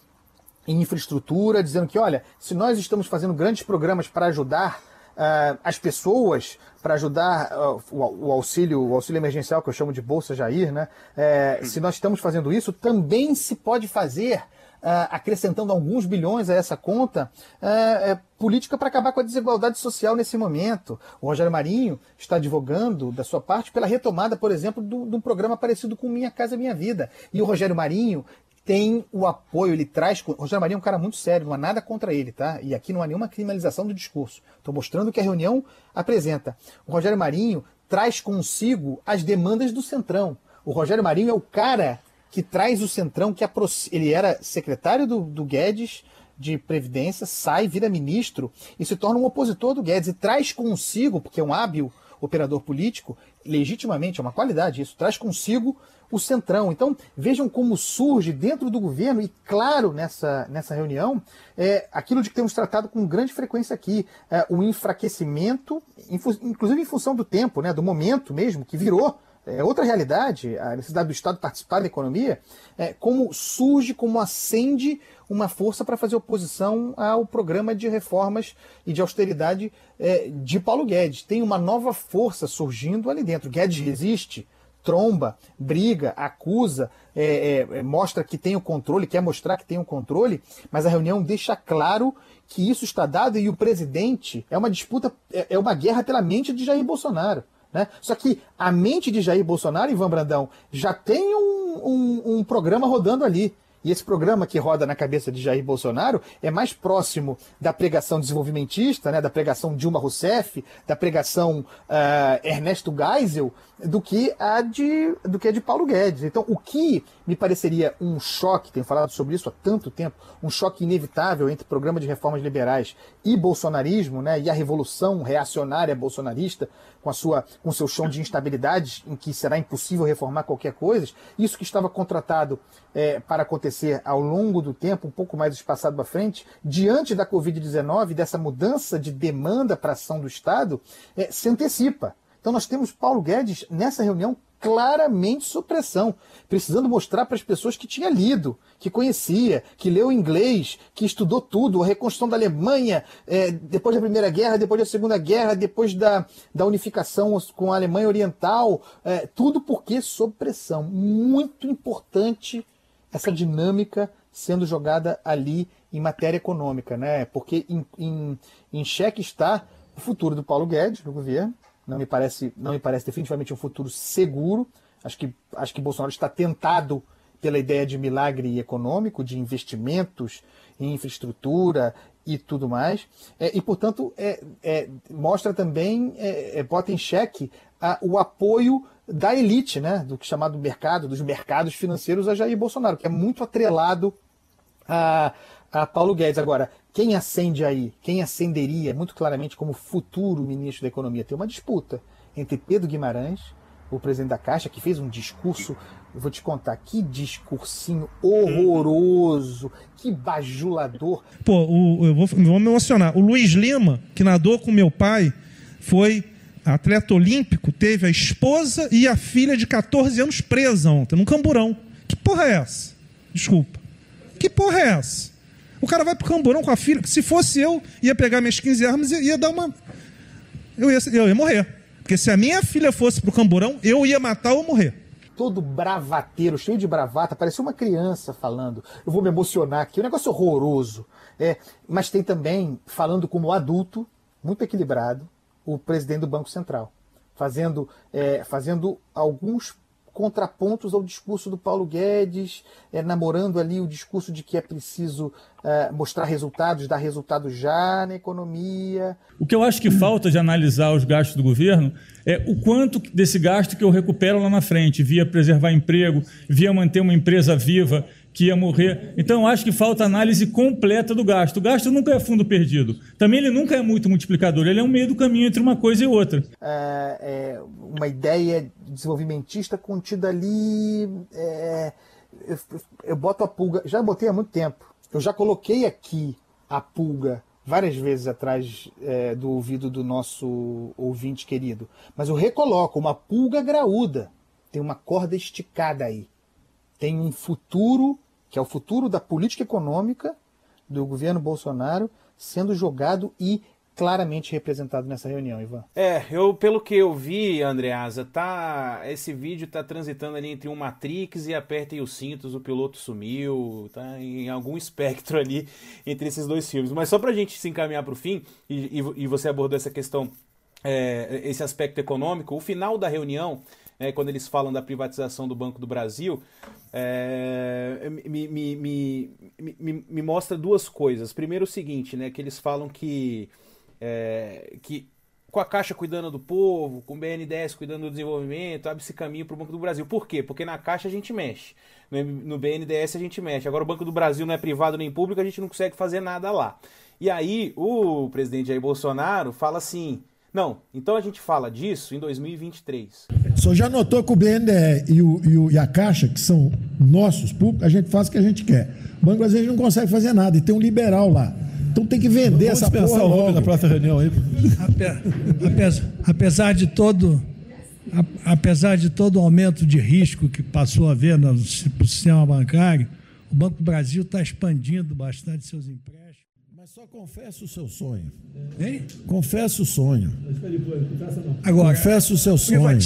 em 0.68 0.82
infraestrutura, 0.82 1.64
dizendo 1.64 1.88
que, 1.88 1.97
olha, 1.97 2.22
se 2.38 2.53
nós 2.53 2.78
estamos 2.78 3.07
fazendo 3.07 3.34
grandes 3.34 3.64
programas 3.64 4.09
para 4.09 4.26
ajudar 4.26 4.82
uh, 5.18 5.57
as 5.64 5.78
pessoas, 5.78 6.57
para 6.82 6.95
ajudar 6.95 7.51
uh, 7.51 7.82
o, 7.91 8.28
o, 8.28 8.32
auxílio, 8.32 8.82
o 8.82 8.93
auxílio 8.93 9.20
emergencial, 9.20 9.61
que 9.61 9.70
eu 9.70 9.74
chamo 9.74 9.93
de 9.93 10.01
Bolsa 10.01 10.36
Jair, 10.36 10.72
né? 10.72 10.88
É, 11.16 11.61
se 11.64 11.80
nós 11.80 11.95
estamos 11.95 12.20
fazendo 12.20 12.51
isso, 12.51 12.74
também 12.74 13.34
se 13.36 13.55
pode 13.55 13.88
fazer 13.88 14.43
uh, 14.84 15.07
acrescentando 15.09 15.72
alguns 15.72 16.05
bilhões 16.05 16.49
a 16.49 16.53
essa 16.53 16.76
conta, 16.76 17.32
uh, 17.61 18.20
política 18.38 18.78
para 18.78 18.89
acabar 18.89 19.14
com 19.14 19.22
a 19.22 19.24
desigualdade 19.24 19.80
social 19.80 20.16
nesse 20.16 20.38
momento. 20.38 20.99
O 21.22 21.28
Rogério 21.28 21.51
Marinho 21.51 21.97
está 22.18 22.36
advogando, 22.36 23.09
da 23.11 23.24
sua 23.24 23.39
parte, 23.39 23.72
pela 23.72 23.88
retomada, 23.88 24.36
por 24.36 24.51
exemplo, 24.51 24.84
de 24.84 25.16
um 25.16 25.22
programa 25.22 25.55
parecido 25.55 25.95
com 25.95 26.09
Minha 26.09 26.30
Casa 26.30 26.57
Minha 26.57 26.76
Vida. 26.76 27.09
E 27.34 27.41
o 27.41 27.45
Rogério 27.45 27.76
Marinho 27.76 28.26
tem 28.66 29.03
o 29.11 29.26
apoio, 29.28 29.74
ele 29.74 29.86
traz. 29.86 30.24
O 30.26 30.32
Rogério 30.34 30.61
Marinho 30.61 30.76
é 30.76 30.80
um 30.80 30.82
cara 30.82 30.97
muito 30.97 31.18
sério, 31.18 31.45
não 31.45 31.53
há 31.53 31.57
nada 31.57 31.82
contra 31.82 32.14
ele, 32.14 32.32
tá? 32.32 32.61
E 32.61 32.74
aqui 32.74 32.93
não 32.93 33.01
há 33.01 33.07
nenhuma 33.07 33.28
criminalização 33.28 33.86
do 33.86 33.93
discurso. 33.93 34.41
Estou 34.57 34.74
mostrando 34.74 35.09
o 35.09 35.11
que 35.11 35.20
a 35.20 35.24
reunião 35.24 35.64
apresenta. 35.93 36.57
O 36.88 36.91
Rogério 36.91 37.18
Marinho 37.18 37.64
traz 37.89 38.22
consigo 38.22 39.01
as 39.05 39.24
demandas 39.24 39.72
do 39.72 39.82
Centrão. 39.82 40.38
O 40.66 40.72
Rogério 40.72 41.03
Marinho 41.03 41.30
é 41.30 41.34
o 41.34 41.41
cara 41.41 41.99
que 42.32 42.41
traz 42.41 42.82
o 42.82 42.88
Centrão, 42.88 43.34
que 43.34 43.43
ele 43.91 44.11
era 44.11 44.41
secretário 44.41 45.05
do, 45.05 45.22
do 45.22 45.45
Guedes 45.45 46.03
de 46.38 46.57
Previdência, 46.57 47.28
sai, 47.28 47.68
vira 47.68 47.88
ministro 47.89 48.51
e 48.80 48.86
se 48.86 48.95
torna 48.95 49.20
um 49.20 49.26
opositor 49.26 49.76
do 49.76 49.84
Guedes 49.84 50.09
e 50.09 50.14
traz 50.14 50.51
consigo, 50.51 51.22
porque 51.22 51.39
é 51.39 51.43
um 51.43 51.53
hábil 51.53 51.93
operador 52.20 52.61
político, 52.61 53.18
legitimamente, 53.45 54.20
é 54.20 54.24
uma 54.24 54.32
qualidade 54.32 54.82
isso, 54.82 54.95
traz 54.97 55.18
consigo 55.18 55.78
o 56.14 56.20
Centrão. 56.20 56.72
Então, 56.72 56.95
vejam 57.18 57.49
como 57.49 57.76
surge 57.76 58.32
dentro 58.32 58.70
do 58.70 58.80
governo, 58.80 59.20
e 59.20 59.34
claro, 59.45 59.91
nessa, 59.91 60.47
nessa 60.47 60.76
reunião, 60.76 61.20
é, 61.57 61.88
aquilo 61.91 62.22
de 62.22 62.30
que 62.30 62.36
temos 62.36 62.53
tratado 62.53 62.88
com 62.88 63.05
grande 63.07 63.34
frequência 63.34 63.74
aqui, 63.74 64.05
é, 64.30 64.45
o 64.47 64.61
enfraquecimento, 64.61 65.82
inclusive 66.09 66.80
em 66.80 66.86
função 66.86 67.16
do 67.16 67.26
tempo, 67.26 67.61
né, 67.61 67.74
do 67.74 67.82
momento 67.82 68.34
mesmo, 68.34 68.64
que 68.64 68.78
virou 68.78 69.18
é 69.45 69.61
outra 69.61 69.84
realidade, 69.84 70.57
a 70.57 70.74
necessidade 70.74 71.07
do 71.07 71.11
Estado 71.11 71.38
participar 71.38 71.82
da 71.82 71.86
economia, 71.86 72.39
é, 72.78 72.93
como 72.93 73.34
surge, 73.34 73.93
como 73.93 74.18
acende 74.18 75.01
uma 75.30 75.49
força 75.49 75.84
para 75.84 75.97
fazer 75.97 76.16
oposição 76.16 76.93
ao 76.95 77.26
programa 77.26 77.76
de 77.76 77.89
reformas 77.89 78.55
e 78.86 78.93
de 78.93 79.01
austeridade 79.01 79.74
é, 79.99 80.30
de 80.30 80.61
Paulo 80.61 80.86
Guedes. 80.86 81.24
Tem 81.24 81.41
uma 81.41 81.57
nova 81.57 81.91
força 81.91 82.47
surgindo 82.47 83.09
ali 83.09 83.22
dentro. 83.22 83.49
Guedes 83.49 83.84
resiste, 83.84 84.47
tromba, 84.84 85.38
briga, 85.58 86.14
acusa, 86.16 86.92
é, 87.16 87.68
é, 87.72 87.84
mostra 87.84 88.24
que 88.24 88.38
tem 88.38 88.56
o 88.56 88.62
controle, 88.62 89.08
quer 89.08 89.22
mostrar 89.22 89.58
que 89.58 89.66
tem 89.66 89.78
o 89.78 89.86
controle, 89.86 90.42
mas 90.72 90.86
a 90.86 90.90
reunião 90.90 91.22
deixa 91.22 91.56
claro 91.56 92.14
que 92.48 92.70
isso 92.70 92.84
está 92.84 93.06
dado 93.06 93.38
e 93.38 93.48
o 93.50 93.56
presidente 93.56 94.46
é 94.52 94.58
uma 94.58 94.70
disputa, 94.70 95.12
é, 95.32 95.48
é 95.52 95.60
uma 95.60 95.74
guerra 95.74 96.04
pela 96.04 96.22
mente 96.22 96.54
de 96.54 96.66
Jair 96.66 96.84
Bolsonaro. 96.84 97.44
Né? 97.72 97.88
Só 98.02 98.14
que 98.14 98.40
a 98.58 98.72
mente 98.72 99.10
de 99.10 99.22
Jair 99.22 99.44
Bolsonaro, 99.44 99.92
Ivan 99.92 100.10
Brandão, 100.10 100.50
já 100.72 100.94
tem 100.94 101.36
um, 101.36 101.82
um, 101.84 102.38
um 102.38 102.44
programa 102.44 102.86
rodando 102.86 103.26
ali. 103.26 103.54
E 103.84 103.92
esse 103.92 104.04
programa 104.04 104.48
que 104.48 104.58
roda 104.58 104.86
na 104.86 104.96
cabeça 104.96 105.32
de 105.32 105.42
Jair 105.42 105.64
Bolsonaro 105.64 106.22
é 106.42 106.50
mais 106.50 106.74
próximo 106.74 107.38
da 107.60 107.74
pregação 107.74 108.20
desenvolvimentista, 108.20 109.12
né, 109.12 109.22
da 109.22 109.30
pregação 109.30 109.76
Dilma 109.76 110.00
Rousseff, 110.00 110.64
da 110.88 110.96
pregação 110.96 111.60
uh, 111.60 112.40
Ernesto 112.44 112.94
Geisel, 112.96 113.52
do 113.84 114.02
que 114.02 114.34
a 114.40 114.62
de 114.62 115.16
do 115.24 115.38
que 115.38 115.48
a 115.48 115.52
de 115.52 115.60
Paulo 115.60 115.86
Guedes. 115.86 116.24
Então, 116.24 116.46
o 116.48 116.58
que 116.58 117.04
me 117.28 117.36
pareceria 117.36 117.94
um 118.00 118.20
choque, 118.20 118.72
tenho 118.72 118.86
falado 118.86 119.12
sobre 119.12 119.36
isso 119.36 119.50
há 119.50 119.52
tanto 119.64 119.92
tempo, 119.92 120.16
um 120.42 120.50
choque 120.50 120.84
inevitável 120.84 121.50
entre 121.50 121.66
programa 121.66 122.00
de 122.00 122.08
reformas 122.08 122.42
liberais 122.42 122.96
e 123.24 123.38
bolsonarismo, 123.38 124.21
né, 124.21 124.39
e 124.39 124.49
a 124.49 124.53
revolução 124.53 125.21
reacionária 125.21 125.95
bolsonarista 125.95 126.69
com 127.01 127.09
a 127.09 127.13
sua 127.13 127.45
com 127.61 127.71
seu 127.71 127.88
chão 127.88 128.07
de 128.07 128.21
instabilidade 128.21 129.03
em 129.07 129.15
que 129.15 129.34
será 129.34 129.57
impossível 129.57 130.05
reformar 130.05 130.43
qualquer 130.43 130.74
coisa, 130.74 131.07
isso 131.38 131.57
que 131.57 131.63
estava 131.63 131.89
contratado 131.89 132.59
é, 132.93 133.19
para 133.19 133.43
acontecer 133.43 134.01
ao 134.05 134.19
longo 134.19 134.61
do 134.61 134.74
tempo, 134.74 135.07
um 135.07 135.11
pouco 135.11 135.36
mais 135.36 135.53
espaçado 135.53 135.95
para 135.95 136.05
frente, 136.05 136.45
diante 136.63 137.15
da 137.15 137.26
Covid-19, 137.26 138.13
dessa 138.13 138.38
mudança 138.38 138.99
de 138.99 139.11
demanda 139.11 139.76
para 139.76 139.93
ação 139.93 140.19
do 140.19 140.28
Estado, 140.28 140.80
é, 141.15 141.32
se 141.32 141.49
antecipa. 141.49 142.15
Então 142.39 142.51
nós 142.51 142.65
temos 142.65 142.91
Paulo 142.91 143.21
Guedes 143.21 143.65
nessa 143.69 144.03
reunião 144.03 144.36
claramente 144.64 145.43
supressão, 145.43 146.16
precisando 146.47 146.88
mostrar 146.88 147.26
para 147.26 147.36
as 147.36 147.43
pessoas 147.43 147.76
que 147.76 147.86
tinha 147.86 148.09
lido, 148.09 148.57
que 148.80 148.89
conhecia, 148.89 149.61
que 149.76 149.89
leu 149.89 150.09
inglês, 150.09 150.80
que 150.95 151.03
estudou 151.03 151.41
tudo, 151.41 151.84
a 151.84 151.86
reconstrução 151.86 152.30
da 152.30 152.38
Alemanha, 152.38 153.03
é, 153.28 153.51
depois 153.51 153.93
da 153.93 154.01
Primeira 154.01 154.30
Guerra, 154.30 154.55
depois 154.55 154.80
da 154.80 154.86
Segunda 154.86 155.18
Guerra, 155.18 155.53
depois 155.53 155.93
da, 155.93 156.26
da 156.55 156.66
unificação 156.66 157.38
com 157.53 157.74
a 157.74 157.76
Alemanha 157.76 158.07
Oriental, 158.07 158.82
é, 159.03 159.28
tudo 159.28 159.59
porque 159.59 160.01
sob 160.01 160.34
pressão. 160.39 160.82
Muito 160.82 161.68
importante 161.68 162.66
essa 163.11 163.34
dinâmica 163.34 164.09
sendo 164.32 164.66
jogada 164.66 165.20
ali 165.26 165.68
em 165.91 165.99
matéria 165.99 166.38
econômica, 166.38 166.95
né? 166.95 167.26
Porque 167.26 167.66
em, 167.70 167.86
em, 167.99 168.39
em 168.72 168.86
xeque 168.86 169.20
está 169.20 169.68
o 169.95 169.99
futuro 169.99 170.34
do 170.34 170.41
Paulo 170.41 170.66
Guedes 170.66 171.03
no 171.03 171.11
governo, 171.11 171.53
não 171.88 171.98
me 171.98 172.06
parece, 172.06 172.54
não 172.56 172.72
me 172.72 172.80
parece 172.80 173.06
definitivamente 173.06 173.54
um 173.54 173.58
futuro 173.58 173.90
seguro. 173.90 174.68
Acho 175.04 175.18
que, 175.18 175.34
acho 175.56 175.74
que 175.74 175.82
Bolsonaro 175.82 176.12
está 176.12 176.30
tentado 176.30 177.04
pela 177.42 177.60
ideia 177.60 177.86
de 177.86 177.98
milagre 177.98 178.58
econômico, 178.58 179.24
de 179.24 179.38
investimentos 179.38 180.42
em 180.80 180.94
infraestrutura 180.94 181.94
e 182.26 182.38
tudo 182.38 182.70
mais. 182.70 183.06
É, 183.38 183.56
e, 183.56 183.62
portanto, 183.62 184.14
é, 184.18 184.42
é, 184.64 184.90
mostra 185.10 185.54
também, 185.54 186.14
é, 186.18 186.60
é 186.60 186.64
bota 186.64 186.92
em 186.92 186.98
xeque 186.98 187.52
a, 187.82 187.98
o 188.02 188.18
apoio 188.18 188.86
da 189.06 189.36
elite, 189.36 189.82
né, 189.82 190.00
do 190.08 190.18
que 190.18 190.26
chamado 190.26 190.58
mercado, 190.58 191.10
dos 191.10 191.22
mercados 191.22 191.76
financeiros 191.76 192.30
a 192.30 192.36
Jair 192.36 192.58
Bolsonaro, 192.58 192.96
que 192.96 193.06
é 193.06 193.10
muito 193.10 193.44
atrelado 193.44 194.14
a, 194.88 195.34
a 195.82 195.88
Paulo 195.88 196.13
Guedes. 196.13 196.38
Agora, 196.38 196.69
quem 196.93 197.15
acende 197.15 197.65
aí, 197.65 197.91
quem 198.01 198.21
acenderia 198.21 198.93
muito 198.93 199.15
claramente 199.15 199.57
como 199.57 199.74
futuro 199.74 200.43
ministro 200.43 200.84
da 200.84 200.88
Economia? 200.88 201.24
Tem 201.24 201.36
uma 201.36 201.47
disputa 201.47 202.01
entre 202.38 202.57
Pedro 202.57 202.88
Guimarães, 202.88 203.41
o 203.89 203.99
presidente 203.99 204.30
da 204.30 204.38
Caixa, 204.38 204.69
que 204.69 204.82
fez 204.82 204.99
um 204.99 205.07
discurso, 205.07 205.76
eu 206.13 206.21
vou 206.21 206.32
te 206.32 206.41
contar, 206.41 206.76
que 206.78 207.01
discursinho 207.01 208.09
horroroso, 208.21 209.71
que 209.97 210.11
bajulador. 210.11 211.24
Pô, 211.43 211.65
o, 211.65 212.05
eu 212.05 212.15
vou, 212.15 212.28
vou 212.28 212.59
me 212.59 212.67
emocionar. 212.67 213.17
O 213.17 213.21
Luiz 213.21 213.51
Lima, 213.51 213.99
que 214.15 214.24
nadou 214.24 214.59
com 214.59 214.71
meu 214.71 214.89
pai, 214.89 215.34
foi 215.80 216.24
atleta 216.65 217.13
olímpico, 217.13 217.71
teve 217.71 218.07
a 218.07 218.09
esposa 218.09 218.88
e 218.91 219.07
a 219.07 219.15
filha 219.15 219.57
de 219.57 219.67
14 219.67 220.21
anos 220.21 220.41
presa 220.41 220.89
ontem, 220.89 221.15
num 221.15 221.26
camburão. 221.26 221.76
Que 222.07 222.15
porra 222.15 222.45
é 222.45 222.51
essa? 222.53 222.93
Desculpa. 223.34 223.80
Que 224.39 224.49
porra 224.49 224.80
é 224.80 224.88
essa? 224.89 225.33
O 225.84 225.86
cara 225.86 226.06
vai 226.06 226.16
pro 226.16 226.26
camburão 226.26 226.62
com 226.62 226.72
a 226.72 226.78
filha. 226.78 227.02
Se 227.06 227.22
fosse 227.22 227.60
eu, 227.60 227.84
ia 228.02 228.16
pegar 228.16 228.40
minhas 228.40 228.58
15 228.58 228.86
armas 228.86 229.12
e 229.12 229.22
ia 229.24 229.38
dar 229.38 229.50
uma. 229.50 229.70
Eu 230.78 230.90
ia, 230.90 230.98
eu 231.12 231.28
ia 231.28 231.36
morrer. 231.36 231.68
Porque 231.98 232.18
se 232.18 232.32
a 232.32 232.38
minha 232.38 232.64
filha 232.64 232.90
fosse 232.90 233.22
pro 233.22 233.34
camburão, 233.34 233.78
eu 233.84 234.06
ia 234.06 234.18
matar 234.18 234.54
ou 234.54 234.64
morrer. 234.64 234.94
Todo 235.36 235.62
bravateiro, 235.62 236.58
cheio 236.58 236.78
de 236.78 236.88
bravata, 236.88 237.36
parecia 237.36 237.62
uma 237.62 237.74
criança 237.74 238.32
falando. 238.32 238.82
Eu 239.06 239.12
vou 239.12 239.22
me 239.22 239.28
emocionar 239.28 239.82
aqui, 239.82 240.00
um 240.00 240.04
negócio 240.04 240.32
horroroso. 240.32 241.06
É, 241.38 241.58
mas 241.86 242.10
tem 242.10 242.24
também, 242.24 242.80
falando 242.86 243.28
como 243.28 243.52
adulto, 243.52 244.08
muito 244.42 244.64
equilibrado, 244.64 245.28
o 245.66 245.78
presidente 245.78 246.22
do 246.22 246.28
Banco 246.28 246.50
Central, 246.50 246.94
fazendo, 247.36 247.90
é, 248.14 248.42
fazendo 248.46 248.98
alguns 249.14 249.76
contrapontos 250.14 250.93
ao 250.93 251.03
discurso 251.03 251.49
do 251.49 251.57
Paulo 251.57 251.86
Guedes, 251.86 252.64
é, 252.91 253.01
namorando 253.01 253.59
ali 253.59 253.82
o 253.82 253.88
discurso 253.88 254.32
de 254.32 254.43
que 254.43 254.55
é 254.55 254.61
preciso 254.61 255.34
é, 255.64 255.91
mostrar 255.91 256.26
resultados, 256.26 256.88
dar 256.88 256.97
resultados 256.97 257.55
já 257.55 258.05
na 258.07 258.16
economia. 258.16 259.18
O 259.39 259.45
que 259.45 259.55
eu 259.55 259.64
acho 259.64 259.82
que 259.82 259.89
falta 259.89 260.30
de 260.30 260.38
analisar 260.38 260.91
os 260.91 261.03
gastos 261.03 261.36
do 261.36 261.41
governo 261.41 261.91
é 262.26 262.43
o 262.47 262.55
quanto 262.61 262.99
desse 263.14 263.39
gasto 263.39 263.76
que 263.76 263.84
eu 263.84 263.89
recupero 263.89 264.39
lá 264.39 264.49
na 264.49 264.61
frente, 264.61 265.01
via 265.01 265.26
preservar 265.26 265.72
emprego, 265.72 266.22
via 266.47 266.72
manter 266.72 267.01
uma 267.01 267.14
empresa 267.14 267.55
viva, 267.55 268.05
que 268.34 268.48
ia 268.48 268.56
morrer. 268.56 269.14
Então, 269.18 269.48
acho 269.48 269.64
que 269.64 269.72
falta 269.72 270.04
análise 270.04 270.48
completa 270.48 271.14
do 271.14 271.24
gasto. 271.24 271.58
O 271.58 271.62
gasto 271.62 271.92
nunca 271.92 272.14
é 272.14 272.20
fundo 272.20 272.44
perdido. 272.44 272.96
Também 273.18 273.40
ele 273.40 273.52
nunca 273.52 273.76
é 273.76 273.82
muito 273.82 274.10
multiplicador, 274.10 274.68
ele 274.68 274.80
é 274.80 274.84
um 274.84 274.88
meio 274.88 275.08
do 275.08 275.16
caminho 275.16 275.48
entre 275.48 275.62
uma 275.62 275.76
coisa 275.76 276.04
e 276.04 276.08
outra. 276.08 276.44
É, 276.60 277.18
é 277.22 277.62
uma 277.80 278.08
ideia 278.08 278.72
desenvolvimentista 278.88 279.78
contida 279.78 280.30
ali. 280.30 281.10
É, 281.34 281.94
eu, 282.48 282.58
eu 283.04 283.16
boto 283.16 283.44
a 283.44 283.48
pulga, 283.48 283.82
já 283.86 284.02
botei 284.02 284.28
há 284.28 284.34
muito 284.34 284.50
tempo. 284.50 284.94
Eu 285.14 285.22
já 285.22 285.32
coloquei 285.32 285.86
aqui 285.86 286.36
a 286.68 286.82
pulga 286.82 287.44
várias 287.66 287.96
vezes 287.96 288.28
atrás 288.28 288.90
é, 289.02 289.36
do 289.36 289.50
ouvido 289.50 289.90
do 289.90 290.04
nosso 290.04 290.92
ouvinte 290.98 291.46
querido. 291.46 291.88
Mas 292.16 292.30
eu 292.30 292.36
recoloco 292.36 293.00
uma 293.00 293.14
pulga 293.14 293.62
graúda. 293.62 294.32
Tem 294.72 294.82
uma 294.82 294.96
corda 294.96 295.36
esticada 295.36 296.06
aí. 296.06 296.28
Tem 296.98 297.20
um 297.20 297.32
futuro 297.32 298.18
que 298.54 298.60
é 298.60 298.62
o 298.62 298.66
futuro 298.66 299.10
da 299.10 299.20
política 299.20 299.64
econômica 299.64 300.36
do 300.88 301.04
governo 301.08 301.39
Bolsonaro 301.39 302.08
sendo 302.38 302.76
jogado 302.76 303.34
e 303.39 303.64
claramente 303.95 304.51
representado 304.51 305.08
nessa 305.08 305.28
reunião, 305.28 305.60
Ivan. 305.60 305.84
É, 305.95 306.24
eu 306.30 306.54
pelo 306.54 306.80
que 306.80 306.93
eu 306.93 307.16
vi, 307.16 307.64
Andreasa, 307.64 308.24
tá 308.24 309.01
esse 309.06 309.34
vídeo 309.34 309.66
tá 309.66 309.84
transitando 309.84 310.38
ali 310.38 310.49
entre 310.49 310.70
um 310.70 310.76
Matrix 310.76 311.47
e 311.47 311.56
apertem 311.56 311.99
os 311.99 312.14
cintos, 312.14 312.54
o 312.54 312.60
piloto 312.60 312.99
sumiu, 312.99 313.89
tá 313.91 314.20
em 314.20 314.47
algum 314.49 314.78
espectro 314.78 315.39
ali 315.39 315.68
entre 316.06 316.28
esses 316.28 316.45
dois 316.45 316.70
filmes. 316.70 316.91
Mas 316.91 317.10
só 317.10 317.18
pra 317.18 317.34
gente 317.34 317.58
se 317.58 317.68
encaminhar 317.68 318.04
para 318.04 318.14
o 318.14 318.16
fim 318.16 318.43
e, 318.70 318.99
e, 318.99 319.24
e, 319.24 319.26
você 319.26 319.49
abordou 319.49 319.76
essa 319.76 319.89
questão, 319.89 320.30
é, 320.84 321.41
esse 321.43 321.64
aspecto 321.64 321.97
econômico, 321.97 322.56
o 322.56 322.60
final 322.60 322.99
da 322.99 323.08
reunião, 323.08 323.64
é, 324.00 324.12
quando 324.12 324.30
eles 324.30 324.48
falam 324.48 324.72
da 324.72 324.82
privatização 324.82 325.48
do 325.48 325.56
Banco 325.56 325.80
do 325.80 325.88
Brasil, 325.88 326.41
é, 326.91 328.10
me, 328.10 328.48
me, 328.48 328.76
me, 328.76 330.06
me, 330.10 330.22
mostra 330.22 330.58
duas 330.58 330.89
coisas. 330.89 331.34
Primeiro 331.34 331.64
o 331.64 331.68
seguinte, 331.68 332.18
né, 332.18 332.30
que 332.30 332.41
eles 332.41 332.60
falam 332.60 332.89
que, 332.89 333.50
é, 334.00 334.78
que 334.82 335.08
com 335.54 335.60
a 335.60 335.66
Caixa 335.66 335.94
cuidando 335.94 336.32
do 336.32 336.39
povo, 336.39 337.04
com 337.04 337.14
o 337.14 337.18
BNDES 337.18 337.76
cuidando 337.76 338.06
do 338.06 338.10
desenvolvimento, 338.10 338.88
abre-se 338.88 339.14
caminho 339.14 339.46
para 339.46 339.54
o 339.54 339.58
Banco 339.58 339.72
do 339.72 339.78
Brasil. 339.78 340.04
Por 340.04 340.28
quê? 340.28 340.41
Porque 340.41 340.66
na 340.66 340.80
Caixa 340.80 341.08
a 341.08 341.12
gente 341.12 341.32
mexe, 341.32 341.76
no 342.10 342.58
BNDES 342.58 343.16
a 343.16 343.20
gente 343.20 343.39
mexe. 343.39 343.68
Agora 343.68 343.84
o 343.84 343.88
Banco 343.88 344.04
do 344.04 344.12
Brasil 344.12 344.48
não 344.48 344.54
é 344.56 344.58
privado 344.58 344.98
nem 344.98 345.12
público, 345.12 345.39
a 345.39 345.44
gente 345.44 345.62
não 345.62 345.68
consegue 345.68 345.96
fazer 345.96 346.22
nada 346.22 346.50
lá. 346.52 346.80
E 347.22 347.30
aí 347.30 347.72
o 347.76 348.30
presidente 348.32 348.70
Jair 348.70 348.82
Bolsonaro 348.82 349.54
fala 349.54 349.78
assim, 349.78 350.24
não, 350.54 350.78
então 350.93 351.16
a 351.16 351.22
gente 351.22 351.39
fala 351.39 351.72
disso 351.72 352.14
em 352.14 352.20
2023. 352.20 353.28
O 353.58 353.62
senhor 353.62 353.76
já 353.76 353.89
notou 353.89 354.24
que 354.24 354.32
o 354.32 354.36
BNDE 354.36 355.06
e, 355.08 355.22
o, 355.22 355.41
e, 355.43 355.58
o, 355.58 355.72
e 355.72 355.78
a 355.78 355.88
Caixa, 355.88 356.28
que 356.28 356.39
são 356.39 356.72
nossos 356.99 357.51
públicos, 357.51 357.84
a 357.84 357.89
gente 357.89 358.10
faz 358.10 358.28
o 358.28 358.32
que 358.32 358.38
a 358.38 358.41
gente 358.41 358.64
quer. 358.64 358.95
O 359.22 359.26
Banco 359.26 359.39
Brasileiro 359.39 359.72
não 359.72 359.78
consegue 359.78 360.12
fazer 360.12 360.32
nada 360.32 360.56
e 360.56 360.62
tem 360.62 360.76
um 360.76 360.80
liberal 360.80 361.30
lá. 361.30 361.51
Então 361.91 362.06
tem 362.06 362.20
que 362.20 362.30
vender 362.30 362.66
Vamos 362.66 362.82
essa 362.82 362.91
porra 362.91 363.24
logo. 363.24 363.51
na 363.51 363.62
próxima 363.62 363.89
reunião 363.89 364.20
aí. 364.20 364.32
Apesar, 365.66 366.04
apesar 366.24 366.74
de 366.74 366.88
todo 366.88 367.41
apesar 368.45 368.97
de 368.97 369.10
todo 369.10 369.38
o 369.38 369.39
aumento 369.39 369.86
de 369.86 369.99
risco 369.99 370.49
que 370.49 370.62
passou 370.62 371.08
a 371.08 371.14
haver 371.14 371.38
no 371.38 371.58
sistema 371.58 372.45
bancário, 372.45 373.08
o 373.51 373.56
Banco 373.56 373.78
do 373.78 373.84
Brasil 373.84 374.24
está 374.24 374.41
expandindo 374.41 375.16
bastante 375.16 375.66
seus 375.66 375.88
empréstimos. 375.88 376.22
Mas 376.84 376.90
só 376.90 377.08
confessa 377.08 377.64
o 377.64 377.68
seu 377.70 377.88
sonho. 377.88 378.30
Hein? 378.78 379.08
Confessa 379.26 379.82
o 379.82 379.86
sonho. 379.86 380.30
Agora, 381.64 381.96
confessa 381.96 382.34
o 382.34 382.38
seu 382.38 382.58
sonho. 382.58 383.00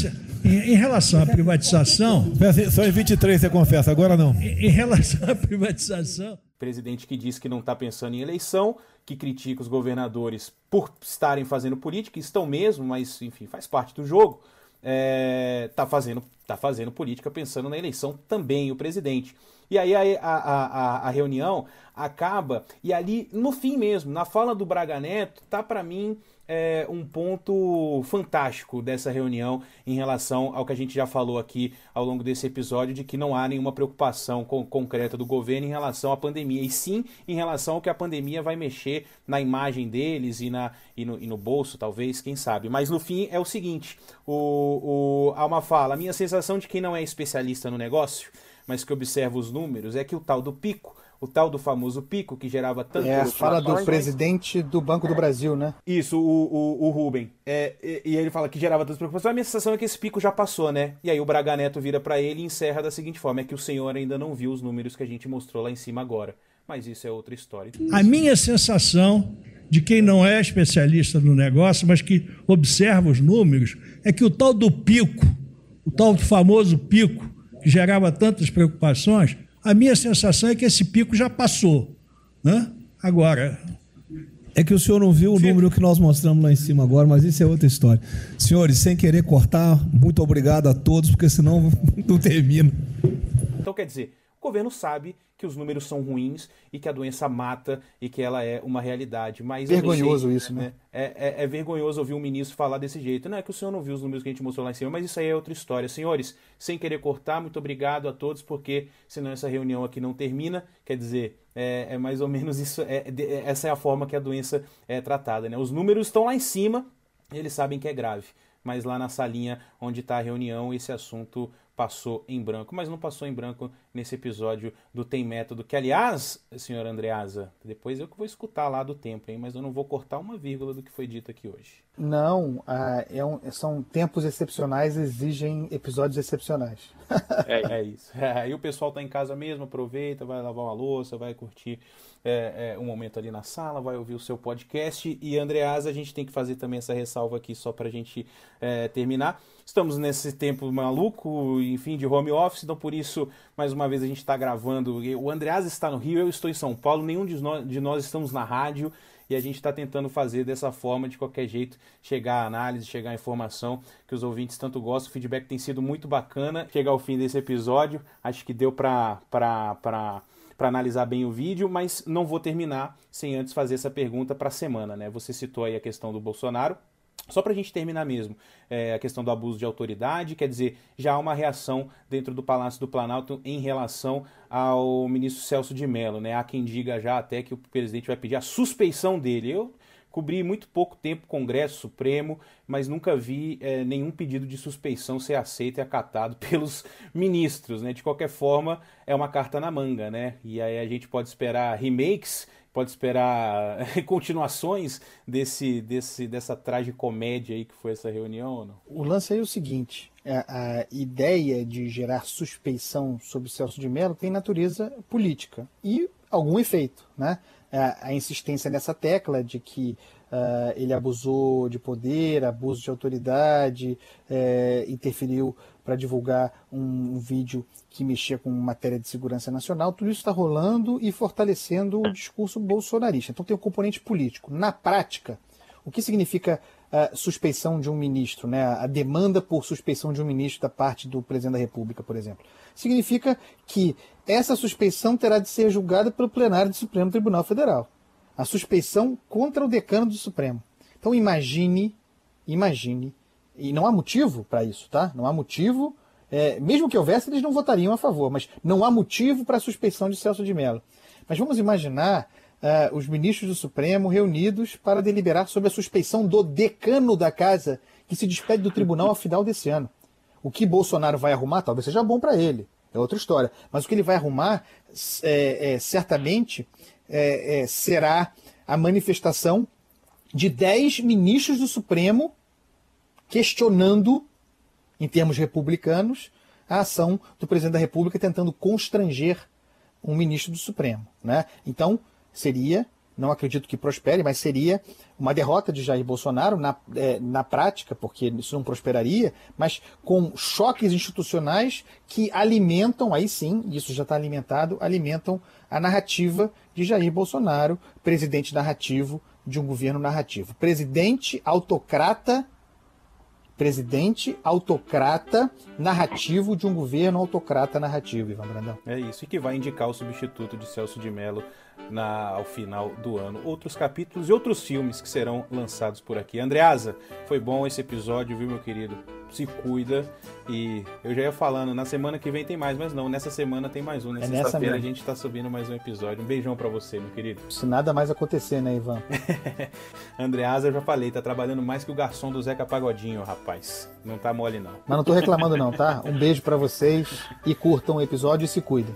Em, 0.44 0.72
em, 0.72 0.76
relação 0.76 1.22
à 1.22 1.28
privatização. 1.28 2.26
Só 2.74 2.84
em 2.84 2.90
23 2.90 3.40
você 3.40 3.50
confessa, 3.52 3.92
agora 3.92 4.18
não. 4.18 4.34
Em, 4.42 4.66
em 4.66 4.70
relação 4.70 5.30
à 5.30 5.36
privatização. 5.36 6.40
Presidente 6.58 7.06
que 7.06 7.16
diz 7.16 7.38
que 7.38 7.48
não 7.48 7.60
está 7.60 7.76
pensando 7.76 8.16
em 8.16 8.22
eleição, 8.22 8.78
que 9.06 9.16
critica 9.16 9.62
os 9.62 9.68
governadores 9.68 10.52
por 10.72 10.92
estarem 11.00 11.46
fazendo 11.46 11.78
política, 11.78 12.18
estão 12.18 12.48
mesmo, 12.48 12.84
mas 12.84 13.22
enfim, 13.22 13.46
faz 13.46 13.68
parte 13.68 13.94
do 13.94 14.04
jogo. 14.04 14.42
É, 14.82 15.70
tá 15.76 15.86
fazendo, 15.86 16.24
tá 16.48 16.58
fazendo 16.58 16.92
política 16.92 17.30
pensando 17.30 17.70
na 17.70 17.78
eleição 17.78 18.18
também, 18.28 18.72
o 18.72 18.76
presidente. 18.76 19.36
E 19.70 19.78
aí 19.78 19.94
a, 20.16 20.20
a, 20.22 20.66
a, 20.66 21.08
a 21.08 21.10
reunião 21.12 21.66
acaba, 21.98 22.64
e 22.84 22.94
ali 22.94 23.28
no 23.34 23.52
fim 23.52 23.76
mesmo, 23.76 24.12
na 24.12 24.24
fala 24.24 24.54
do 24.54 24.66
Braga 24.66 25.00
Neto, 25.00 25.42
tá 25.50 25.64
para 25.64 25.84
mim 25.84 26.18
é, 26.48 26.86
um 26.90 27.06
ponto 27.06 28.02
fantástico 28.06 28.82
dessa 28.82 29.12
reunião 29.12 29.62
em 29.86 29.96
relação 29.96 30.56
ao 30.56 30.66
que 30.66 30.72
a 30.72 30.76
gente 30.76 30.94
já 30.94 31.06
falou 31.06 31.38
aqui 31.38 31.74
ao 31.94 32.06
longo 32.06 32.24
desse 32.24 32.48
episódio, 32.48 32.94
de 32.94 33.04
que 33.04 33.18
não 33.18 33.36
há 33.36 33.48
nenhuma 33.48 33.72
preocupação 33.72 34.46
concreta 34.46 35.18
do 35.18 35.26
governo 35.26 35.68
em 35.68 35.70
relação 35.70 36.12
à 36.12 36.18
pandemia, 36.18 36.62
e 36.62 36.70
sim 36.70 37.04
em 37.28 37.36
relação 37.36 37.76
ao 37.76 37.82
que 37.82 37.90
a 37.90 37.94
pandemia 37.94 38.42
vai 38.42 38.56
mexer 38.56 39.06
na 39.28 39.42
imagem 39.42 39.90
deles 39.90 40.40
e, 40.40 40.50
na, 40.50 40.72
e, 40.96 41.04
no, 41.04 41.20
e 41.20 41.28
no 41.28 41.38
bolso, 41.38 41.78
talvez, 41.78 42.22
quem 42.22 42.36
sabe. 42.36 42.70
Mas 42.70 42.90
no 42.90 43.00
fim 43.00 43.28
é 43.30 43.40
o 43.40 43.46
seguinte: 43.46 44.00
o, 44.26 45.32
o, 45.32 45.34
há 45.36 45.46
uma 45.46 45.62
fala, 45.62 45.96
a 45.96 45.98
minha 45.98 46.14
sensação 46.14 46.58
de 46.58 46.68
quem 46.68 46.80
não 46.80 46.96
é 46.96 47.04
especialista 47.04 47.70
no 47.70 47.78
negócio 47.78 48.32
mas 48.68 48.84
que 48.84 48.92
observa 48.92 49.40
os 49.40 49.50
números, 49.50 49.96
é 49.96 50.04
que 50.04 50.14
o 50.14 50.20
tal 50.20 50.42
do 50.42 50.52
pico, 50.52 50.97
o 51.20 51.28
tal 51.28 51.50
do 51.50 51.58
famoso 51.58 52.02
pico 52.02 52.38
que 52.38 52.48
gerava 52.48 52.84
tanto. 52.84 53.08
É 53.08 53.22
a 53.22 53.26
fala 53.26 53.62
do 53.62 53.84
presidente 53.84 54.62
do 54.62 54.80
Banco 54.80 55.08
do 55.08 55.16
Brasil, 55.16 55.56
né? 55.56 55.74
Isso, 55.86 56.20
o, 56.20 56.80
o, 56.82 56.88
o 56.88 56.90
Rubem. 56.90 57.32
É, 57.46 57.76
e, 57.82 58.02
e, 58.12 58.16
ele 58.16 58.30
fala 58.30 58.48
que 58.48 58.60
gerava 58.60 58.84
tantas 58.84 58.98
preocupações. 58.98 59.32
A 59.32 59.34
minha 59.34 59.44
sensação 59.44 59.74
é 59.74 59.78
que 59.78 59.86
esse 59.86 59.98
pico 59.98 60.20
já 60.20 60.32
passou, 60.32 60.72
né? 60.72 60.94
E 61.04 61.10
aí 61.10 61.20
o 61.20 61.26
Braga 61.26 61.58
Neto 61.58 61.82
vira 61.82 62.00
para 62.00 62.22
ele 62.22 62.42
e 62.42 62.46
encerra 62.46 62.82
da 62.82 62.92
seguinte 62.92 63.20
forma: 63.20 63.42
é 63.42 63.44
que 63.44 63.56
o 63.56 63.58
senhor 63.58 63.96
ainda 63.96 64.18
não 64.18 64.36
viu 64.36 64.52
os 64.52 64.62
números 64.62 64.96
que 64.96 65.04
a 65.04 65.08
gente 65.08 65.28
mostrou 65.28 65.64
lá 65.64 65.72
em 65.72 65.76
cima 65.76 66.02
agora. 66.02 66.36
Mas 66.68 66.86
isso 66.86 67.08
é 67.08 67.12
outra 67.12 67.34
história. 67.34 67.72
A 67.94 68.04
minha 68.04 68.36
sensação 68.36 69.38
de 69.70 69.82
quem 69.82 70.02
não 70.02 70.26
é 70.26 70.40
especialista 70.40 71.20
no 71.20 71.36
negócio, 71.36 71.88
mas 71.88 72.02
que 72.02 72.28
observa 72.46 73.10
os 73.10 73.20
números, 73.20 73.76
é 74.04 74.12
que 74.12 74.24
o 74.24 74.30
tal 74.30 74.54
do 74.54 74.72
pico, 74.72 75.26
o 75.86 75.92
tal 75.92 76.14
do 76.14 76.22
famoso 76.22 76.78
pico, 76.78 77.26
que 77.62 77.70
gerava 77.70 78.12
tantas 78.12 78.50
preocupações, 78.50 79.38
a 79.68 79.74
minha 79.74 79.96
sensação 79.96 80.50
é 80.50 80.56
que 80.56 80.64
esse 80.64 80.86
pico 80.86 81.14
já 81.14 81.30
passou. 81.30 81.94
Né? 82.44 82.72
Agora. 83.04 83.60
É 84.56 84.64
que 84.64 84.74
o 84.74 84.80
senhor 84.80 85.00
não 85.00 85.14
viu 85.14 85.36
o 85.36 85.40
número 85.40 85.70
que 85.70 85.80
nós 85.80 86.00
mostramos 86.00 86.44
lá 86.44 86.52
em 86.52 86.56
cima 86.56 86.84
agora, 86.84 87.08
mas 87.08 87.24
isso 87.24 87.44
é 87.44 87.46
outra 87.46 87.68
história. 87.68 88.02
Senhores, 88.40 88.80
sem 88.80 88.96
querer 88.96 89.22
cortar, 89.22 89.80
muito 89.94 90.24
obrigado 90.24 90.68
a 90.68 90.74
todos, 90.74 91.12
porque 91.12 91.30
senão 91.30 91.72
não 92.08 92.18
termina. 92.18 92.72
Então, 93.60 93.72
quer 93.72 93.86
dizer, 93.86 94.14
o 94.42 94.48
governo 94.48 94.72
sabe 94.72 95.16
que 95.38 95.46
os 95.46 95.56
números 95.56 95.86
são 95.86 96.02
ruins 96.02 96.50
e 96.74 96.80
que 96.80 96.90
a 96.90 96.92
doença 96.92 97.30
mata 97.30 97.80
e 98.02 98.10
que 98.10 98.22
ela 98.22 98.44
é 98.44 98.60
uma 98.64 98.82
realidade. 98.82 99.44
Mas 99.44 99.70
Vergonhoso 99.70 100.32
isso, 100.32 100.52
né? 100.54 100.74
É, 100.92 101.04
é- 101.40 101.44
é 101.44 101.48
vergonhoso 101.48 102.00
ouvir 102.00 102.14
um 102.16 102.20
ministro 102.20 102.58
falar 102.58 102.80
desse 102.80 103.00
jeito. 103.00 103.30
Não 103.30 103.38
é 103.38 103.42
que 103.44 103.52
o 103.52 103.54
senhor 103.54 103.72
não 103.72 103.82
viu 103.82 103.94
os 103.94 104.02
números 104.02 104.24
que 104.24 104.30
a 104.30 104.32
gente 104.32 104.42
mostrou 104.42 104.64
lá 104.66 104.72
em 104.72 104.74
cima, 104.74 104.90
mas 104.90 105.06
isso 105.06 105.20
aí 105.20 105.28
é 105.28 105.36
outra 105.36 105.54
história. 105.54 105.88
Senhores, 105.88 106.36
sem 106.58 106.78
querer 106.78 107.00
cortar, 107.00 107.40
muito 107.40 107.60
obrigado 107.60 108.10
a 108.10 108.14
todos, 108.14 108.42
porque 108.42 108.88
senão 109.08 109.30
essa 109.32 109.48
reunião 109.48 109.84
aqui 109.84 110.02
não 110.02 110.14
termina. 110.14 110.66
Quer 110.84 110.98
dizer, 110.98 111.40
é, 111.56 111.88
é 111.92 111.98
mais 112.00 112.20
ou 112.20 112.28
menos 112.28 112.58
isso. 112.60 112.82
é- 112.82 113.12
de- 113.12 113.32
essa 113.32 113.68
é 113.68 113.72
a 113.72 113.76
forma 113.76 114.08
que 114.08 114.16
a 114.16 114.20
doença 114.20 114.64
é 114.88 115.00
tratada. 115.02 115.48
Né? 115.48 115.58
Os 115.58 115.70
números 115.70 116.08
estão 116.08 116.26
lá 116.26 116.34
em 116.34 116.40
cima, 116.40 116.86
eles 117.32 117.54
sabem 117.54 117.78
que 117.78 117.88
é 117.88 117.94
grave. 117.94 118.26
Mas 118.64 118.84
lá 118.84 118.98
na 119.00 119.08
salinha 119.08 119.62
onde 119.80 120.02
está 120.02 120.18
a 120.18 120.22
reunião, 120.22 120.74
esse 120.74 120.92
assunto 120.92 121.50
passou 121.78 122.26
em 122.28 122.42
branco. 122.42 122.76
Mas 122.76 122.90
não 122.90 122.98
passou 122.98 123.28
em 123.28 123.34
branco 123.34 123.72
nesse 123.94 124.16
episódio 124.16 124.74
do 124.92 125.06
Tem 125.06 125.24
Método, 125.24 125.64
que 125.64 125.76
aliás, 125.76 126.44
senhor 126.58 126.86
Andreasa, 126.88 127.54
depois 127.64 128.00
eu 128.00 128.08
que 128.08 128.18
vou 128.18 128.26
escutar 128.26 128.68
lá 128.68 128.82
do 128.82 128.96
tempo, 128.96 129.30
hein? 129.30 129.38
Mas 129.38 129.54
eu 129.56 129.62
não 129.62 129.72
vou 129.72 129.86
cortar 129.86 130.18
uma 130.18 130.36
vírgula 130.36 130.74
do 130.74 130.82
que 130.82 130.92
foi 130.92 131.06
dito 131.06 131.30
aqui 131.30 131.48
hoje. 131.48 131.84
Não, 131.96 132.64
ah, 132.66 133.06
é 133.10 133.24
um- 133.24 133.40
são 133.52 133.82
tempos 133.84 134.26
excepcionais, 134.26 134.98
exigem 134.98 135.68
episódios 135.72 136.18
excepcionais. 136.18 136.80
É, 137.46 137.62
é 137.80 137.84
isso. 137.84 138.12
Aí 138.16 138.54
o 138.54 138.60
pessoal 138.60 138.92
tá 138.92 139.02
em 139.02 139.08
casa 139.08 139.36
mesmo, 139.36 139.66
aproveita, 139.66 140.26
vai 140.26 140.42
lavar 140.42 140.66
uma 140.66 140.74
louça, 140.74 141.16
vai 141.16 141.36
curtir 141.36 141.80
é, 142.28 142.74
é, 142.76 142.80
um 142.80 142.84
momento 142.84 143.18
ali 143.18 143.32
na 143.32 143.42
sala, 143.42 143.80
vai 143.80 143.96
ouvir 143.96 144.14
o 144.14 144.20
seu 144.20 144.38
podcast. 144.38 145.18
E 145.22 145.38
Andreasa, 145.38 145.90
a 145.90 145.94
gente 145.94 146.14
tem 146.14 146.26
que 146.26 146.32
fazer 146.32 146.56
também 146.56 146.80
essa 146.80 146.94
ressalva 146.94 147.38
aqui 147.38 147.56
só 147.56 147.72
pra 147.72 147.90
gente 147.90 148.26
é, 148.60 148.90
terminar. 148.90 149.42
Estamos 149.66 149.98
nesse 149.98 150.34
tempo 150.34 150.70
maluco, 150.72 151.62
enfim, 151.62 151.96
de 151.96 152.06
home 152.06 152.32
office, 152.32 152.64
então 152.64 152.76
por 152.76 152.94
isso, 152.94 153.30
mais 153.56 153.72
uma 153.72 153.88
vez, 153.88 154.04
a 154.04 154.08
gente 154.08 154.18
está 154.18 154.36
gravando. 154.36 155.02
O 155.20 155.32
Andreasa 155.32 155.68
está 155.68 155.90
no 155.90 155.98
Rio, 155.98 156.20
eu 156.20 156.28
estou 156.28 156.50
em 156.50 156.54
São 156.54 156.76
Paulo, 156.76 157.04
nenhum 157.04 157.26
de 157.26 157.40
nós, 157.42 157.68
de 157.68 157.80
nós 157.80 158.04
estamos 158.04 158.32
na 158.34 158.44
rádio 158.44 158.92
e 159.30 159.36
a 159.36 159.40
gente 159.40 159.56
está 159.56 159.72
tentando 159.72 160.10
fazer 160.10 160.44
dessa 160.44 160.72
forma, 160.72 161.08
de 161.08 161.18
qualquer 161.18 161.48
jeito, 161.48 161.78
chegar 162.02 162.44
à 162.44 162.46
análise, 162.48 162.86
chegar 162.86 163.12
à 163.12 163.14
informação 163.14 163.82
que 164.08 164.16
os 164.16 164.24
ouvintes 164.24 164.58
tanto 164.58 164.80
gostam. 164.82 165.10
O 165.10 165.14
feedback 165.14 165.46
tem 165.46 165.58
sido 165.58 165.82
muito 165.82 166.08
bacana. 166.08 166.68
Chegar 166.72 166.92
ao 166.92 167.00
fim 167.00 167.18
desse 167.18 167.38
episódio, 167.38 168.02
acho 168.24 168.46
que 168.46 168.54
deu 168.54 168.72
para 168.72 169.22
para 170.58 170.68
analisar 170.68 171.06
bem 171.06 171.24
o 171.24 171.32
vídeo, 171.32 171.70
mas 171.70 172.04
não 172.08 172.26
vou 172.26 172.40
terminar 172.40 172.98
sem 173.12 173.36
antes 173.36 173.54
fazer 173.54 173.76
essa 173.76 173.92
pergunta 173.92 174.34
para 174.34 174.48
a 174.48 174.52
semana, 174.52 174.98
né? 174.98 175.10
Você 175.10 175.32
citou 175.32 175.64
aí 175.64 175.76
a 175.76 175.80
questão 175.80 176.12
do 176.12 176.20
Bolsonaro. 176.20 176.76
Só 177.30 177.42
para 177.42 177.52
a 177.52 177.56
gente 177.56 177.74
terminar 177.74 178.06
mesmo, 178.06 178.38
é, 178.70 178.94
a 178.94 179.00
questão 179.00 179.22
do 179.22 179.30
abuso 179.30 179.60
de 179.60 179.66
autoridade, 179.66 180.34
quer 180.34 180.48
dizer, 180.48 180.78
já 180.98 181.14
há 181.14 181.18
uma 181.20 181.34
reação 181.34 181.90
dentro 182.10 182.34
do 182.34 182.42
Palácio 182.42 182.80
do 182.80 182.88
Planalto 182.88 183.42
em 183.44 183.60
relação 183.60 184.24
ao 184.50 185.08
ministro 185.10 185.44
Celso 185.44 185.74
de 185.74 185.86
Mello, 185.86 186.22
né? 186.22 186.36
Há 186.36 186.44
quem 186.44 186.64
diga 186.64 187.02
já 187.02 187.18
até 187.18 187.44
que 187.44 187.54
o 187.54 187.58
presidente 187.58 188.08
vai 188.08 188.16
pedir 188.16 188.38
a 188.38 188.42
suspeição 188.42 189.20
dele. 189.20 189.52
Eu 189.52 189.74
cobri 190.18 190.42
muito 190.42 190.68
pouco 190.70 190.96
tempo 190.96 191.28
Congresso 191.28 191.78
Supremo, 191.78 192.40
mas 192.66 192.88
nunca 192.88 193.16
vi 193.16 193.60
é, 193.62 193.84
nenhum 193.84 194.10
pedido 194.10 194.48
de 194.48 194.58
suspeição 194.58 195.20
ser 195.20 195.36
aceito 195.36 195.78
e 195.78 195.82
acatado 195.82 196.36
pelos 196.50 196.84
ministros, 197.14 197.84
né? 197.84 197.94
De 197.94 198.02
qualquer 198.02 198.28
forma, 198.28 198.82
é 199.06 199.14
uma 199.14 199.28
carta 199.28 199.60
na 199.60 199.70
manga, 199.70 200.10
né? 200.10 200.38
E 200.44 200.60
aí 200.60 200.80
a 200.80 200.88
gente 200.88 201.08
pode 201.08 201.28
esperar 201.28 201.78
remakes, 201.78 202.48
pode 202.74 202.90
esperar 202.90 203.78
continuações 204.08 205.00
desse, 205.28 205.82
desse, 205.82 206.28
dessa 206.28 206.56
tragicomédia 206.56 207.56
aí 207.56 207.64
que 207.64 207.76
foi 207.76 207.92
essa 207.92 208.10
reunião 208.10 208.66
não? 208.66 208.76
O 208.88 209.04
lance 209.04 209.34
aí 209.34 209.38
é 209.38 209.42
o 209.44 209.46
seguinte: 209.46 210.12
a, 210.26 210.80
a 210.82 210.88
ideia 210.92 211.64
de 211.64 211.88
gerar 211.90 212.26
suspeição 212.26 213.20
sobre 213.20 213.52
Celso 213.52 213.80
de 213.80 213.88
Mello 213.88 214.16
tem 214.16 214.32
natureza 214.32 214.92
política 215.08 215.70
e 215.84 216.10
algum 216.32 216.58
efeito, 216.58 217.08
né? 217.16 217.38
A, 217.72 218.14
insistência 218.14 218.70
nessa 218.72 218.94
tecla 218.94 219.44
de 219.44 219.60
que 219.60 219.98
ah, 220.32 220.74
ele 220.76 220.94
abusou 220.94 221.70
de 221.70 221.80
poder, 221.80 222.44
abuso 222.44 222.82
de 222.82 222.90
autoridade, 222.90 223.98
eh, 224.30 224.86
interferiu 224.88 225.56
para 225.86 225.96
divulgar 225.96 226.66
um, 226.72 227.16
um 227.16 227.20
vídeo 227.20 227.66
que 227.90 228.04
mexia 228.04 228.38
com 228.38 228.50
matéria 228.50 229.00
de 229.00 229.08
segurança 229.08 229.50
nacional, 229.50 229.94
tudo 229.94 230.12
isso 230.12 230.20
está 230.20 230.32
rolando 230.32 231.00
e 231.02 231.14
fortalecendo 231.14 232.02
o 232.02 232.12
discurso 232.12 232.60
bolsonarista. 232.60 233.32
Então 233.32 233.46
tem 233.46 233.56
um 233.56 233.60
componente 233.60 234.02
político. 234.02 234.54
Na 234.54 234.72
prática, 234.72 235.40
o 235.86 235.92
que 235.92 236.02
significa 236.02 236.60
a 236.92 237.16
suspeição 237.16 237.80
de 237.80 237.90
um 237.90 237.96
ministro, 237.96 238.48
né? 238.48 238.64
a 238.64 238.88
demanda 238.88 239.42
por 239.42 239.66
suspeição 239.66 240.14
de 240.14 240.22
um 240.22 240.26
ministro 240.26 240.62
da 240.62 240.70
parte 240.70 241.08
do 241.08 241.22
presidente 241.22 241.54
da 241.54 241.60
República, 241.60 242.02
por 242.02 242.16
exemplo? 242.16 242.46
Significa 242.74 243.38
que 243.66 243.96
essa 244.26 244.56
suspeição 244.56 245.18
terá 245.18 245.40
de 245.40 245.50
ser 245.50 245.70
julgada 245.70 246.12
pelo 246.12 246.30
plenário 246.30 246.70
do 246.72 246.76
Supremo 246.76 247.12
Tribunal 247.12 247.44
Federal. 247.44 247.90
A 248.38 248.46
suspeição 248.46 249.18
contra 249.28 249.66
o 249.66 249.68
decano 249.68 250.08
do 250.08 250.18
Supremo. 250.18 250.62
Então 251.00 251.14
imagine, 251.14 251.96
imagine, 252.46 253.14
e 253.58 253.74
não 253.74 253.86
há 253.86 253.92
motivo 253.92 254.46
para 254.50 254.64
isso, 254.64 254.90
tá? 254.90 255.12
Não 255.16 255.26
há 255.26 255.34
motivo, 255.34 255.96
é, 256.32 256.60
mesmo 256.60 256.88
que 256.88 256.98
houvesse, 256.98 257.30
eles 257.30 257.42
não 257.42 257.52
votariam 257.52 257.94
a 257.94 257.98
favor, 257.98 258.30
mas 258.30 258.48
não 258.64 258.84
há 258.84 258.92
motivo 258.92 259.44
para 259.44 259.58
a 259.58 259.60
suspeição 259.60 260.10
de 260.10 260.16
Celso 260.16 260.44
de 260.44 260.54
Mello. 260.54 260.82
Mas 261.28 261.40
vamos 261.40 261.58
imaginar 261.58 262.30
ah, 262.62 262.90
os 262.92 263.08
ministros 263.08 263.50
do 263.50 263.56
Supremo 263.56 264.08
reunidos 264.08 264.76
para 264.76 265.02
deliberar 265.02 265.48
sobre 265.48 265.68
a 265.68 265.72
suspeição 265.72 266.26
do 266.26 266.44
decano 266.44 267.16
da 267.16 267.32
casa, 267.32 267.80
que 268.08 268.16
se 268.16 268.26
despede 268.26 268.64
do 268.64 268.72
tribunal 268.72 269.10
ao 269.10 269.16
final 269.16 269.44
desse 269.44 269.70
ano. 269.70 269.90
O 270.42 270.50
que 270.50 270.66
Bolsonaro 270.66 271.18
vai 271.18 271.34
arrumar 271.34 271.62
talvez 271.62 271.86
seja 271.86 272.04
bom 272.04 272.20
para 272.20 272.36
ele, 272.36 272.68
é 272.94 273.00
outra 273.00 273.18
história. 273.18 273.52
Mas 273.72 273.86
o 273.86 273.88
que 273.88 273.96
ele 273.96 274.04
vai 274.04 274.16
arrumar, 274.16 274.66
é, 275.22 275.74
é, 275.74 275.80
certamente, 275.80 276.68
é, 277.10 277.62
é, 277.62 277.68
será 277.68 278.34
a 278.66 278.76
manifestação 278.76 279.68
de 280.34 280.50
10 280.50 281.02
ministros 281.02 281.60
do 281.60 281.68
Supremo 281.68 282.34
questionando, 283.30 284.26
em 285.00 285.08
termos 285.08 285.38
republicanos, 285.38 286.32
a 286.70 286.80
ação 286.80 287.20
do 287.40 287.48
presidente 287.48 287.74
da 287.74 287.80
República 287.80 288.20
tentando 288.20 288.52
constranger 288.52 289.48
um 290.04 290.16
ministro 290.16 290.52
do 290.52 290.58
Supremo. 290.58 291.06
Né? 291.24 291.46
Então, 291.66 292.00
seria, 292.38 292.86
não 293.18 293.32
acredito 293.32 293.68
que 293.68 293.76
prospere, 293.76 294.22
mas 294.22 294.38
seria 294.38 294.80
uma 295.18 295.34
derrota 295.34 295.74
de 295.74 295.82
Jair 295.82 296.04
Bolsonaro 296.04 296.56
na, 296.56 296.76
eh, 296.96 297.20
na 297.20 297.44
prática, 297.44 297.96
porque 297.96 298.28
isso 298.28 298.56
não 298.56 298.64
prosperaria, 298.64 299.34
mas 299.58 299.82
com 300.06 300.32
choques 300.36 300.94
institucionais 300.94 301.84
que 302.06 302.30
alimentam, 302.32 303.14
aí 303.14 303.28
sim, 303.28 303.64
isso 303.72 303.92
já 303.94 304.04
está 304.04 304.16
alimentado, 304.16 304.78
alimentam 304.80 305.42
a 305.70 305.80
narrativa 305.80 306.52
de 306.76 306.84
Jair 306.84 307.12
Bolsonaro, 307.12 307.80
presidente 308.04 308.54
narrativo 308.54 309.20
de 309.46 309.60
um 309.60 309.66
governo 309.66 310.00
narrativo. 310.00 310.54
Presidente 310.54 311.42
autocrata 311.44 312.46
presidente 313.58 314.38
autocrata 314.44 315.50
narrativo 315.80 316.56
de 316.56 316.68
um 316.68 316.76
governo 316.76 317.18
autocrata 317.18 317.80
narrativo, 317.80 318.30
Ivan 318.30 318.48
Brandão. 318.48 318.78
É 318.86 319.00
isso, 319.00 319.24
e 319.24 319.28
que 319.28 319.40
vai 319.40 319.56
indicar 319.56 319.90
o 319.90 319.94
substituto 319.94 320.56
de 320.56 320.68
Celso 320.68 321.00
de 321.00 321.10
Mello 321.10 321.44
na, 321.90 322.30
ao 322.30 322.44
final 322.44 322.90
do 323.02 323.18
ano. 323.18 323.40
Outros 323.44 323.76
capítulos 323.76 324.30
e 324.30 324.34
outros 324.34 324.64
filmes 324.64 325.02
que 325.02 325.10
serão 325.10 325.46
lançados 325.52 326.02
por 326.02 326.18
aqui. 326.18 326.40
Andreasa, 326.40 326.96
foi 327.26 327.40
bom 327.40 327.66
esse 327.66 327.82
episódio, 327.82 328.38
viu, 328.38 328.48
meu 328.48 328.60
querido? 328.60 328.96
Se 329.30 329.46
cuida. 329.46 330.06
E 330.50 330.86
eu 331.04 331.14
já 331.14 331.24
ia 331.24 331.32
falando, 331.32 331.74
na 331.74 331.84
semana 331.84 332.18
que 332.18 332.32
vem 332.32 332.46
tem 332.46 332.56
mais, 332.56 332.78
mas 332.78 332.94
não, 332.94 333.10
nessa 333.10 333.30
semana 333.30 333.68
tem 333.68 333.82
mais 333.82 334.06
um. 334.06 334.14
Na 334.14 334.20
É 334.20 334.28
nessa 334.28 334.44
sexta-feira 334.44 334.76
a 334.76 334.80
gente 334.80 335.04
tá 335.04 335.16
subindo 335.16 335.50
mais 335.50 335.70
um 335.70 335.76
episódio. 335.76 336.24
Um 336.24 336.26
beijão 336.26 336.56
pra 336.56 336.70
você, 336.70 337.00
meu 337.00 337.10
querido. 337.10 337.42
Se 337.50 337.66
nada 337.66 337.94
mais 337.94 338.10
acontecer, 338.10 338.62
né, 338.62 338.76
Ivan? 338.76 339.02
Andreasa, 340.18 340.70
eu 340.70 340.74
já 340.74 340.82
falei, 340.82 341.12
tá 341.12 341.22
trabalhando 341.22 341.62
mais 341.62 341.84
que 341.84 341.92
o 341.92 341.96
garçom 341.96 342.32
do 342.32 342.42
Zeca 342.42 342.66
Pagodinho, 342.66 343.24
rapaz. 343.24 343.90
Não 344.06 344.18
tá 344.18 344.34
mole, 344.34 344.60
não. 344.60 344.72
Mas 344.88 344.98
não 344.98 345.04
tô 345.04 345.14
reclamando 345.14 345.58
não, 345.58 345.72
tá? 345.72 346.02
Um 346.06 346.18
beijo 346.18 346.42
pra 346.42 346.56
vocês 346.56 347.22
e 347.46 347.54
curtam 347.54 347.98
o 347.98 348.02
episódio 348.02 348.46
e 348.46 348.48
se 348.48 348.62
cuidem. 348.62 348.96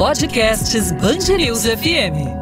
Podcasts 0.00 0.92
Bangerils 0.96 1.66
FM. 1.66 2.39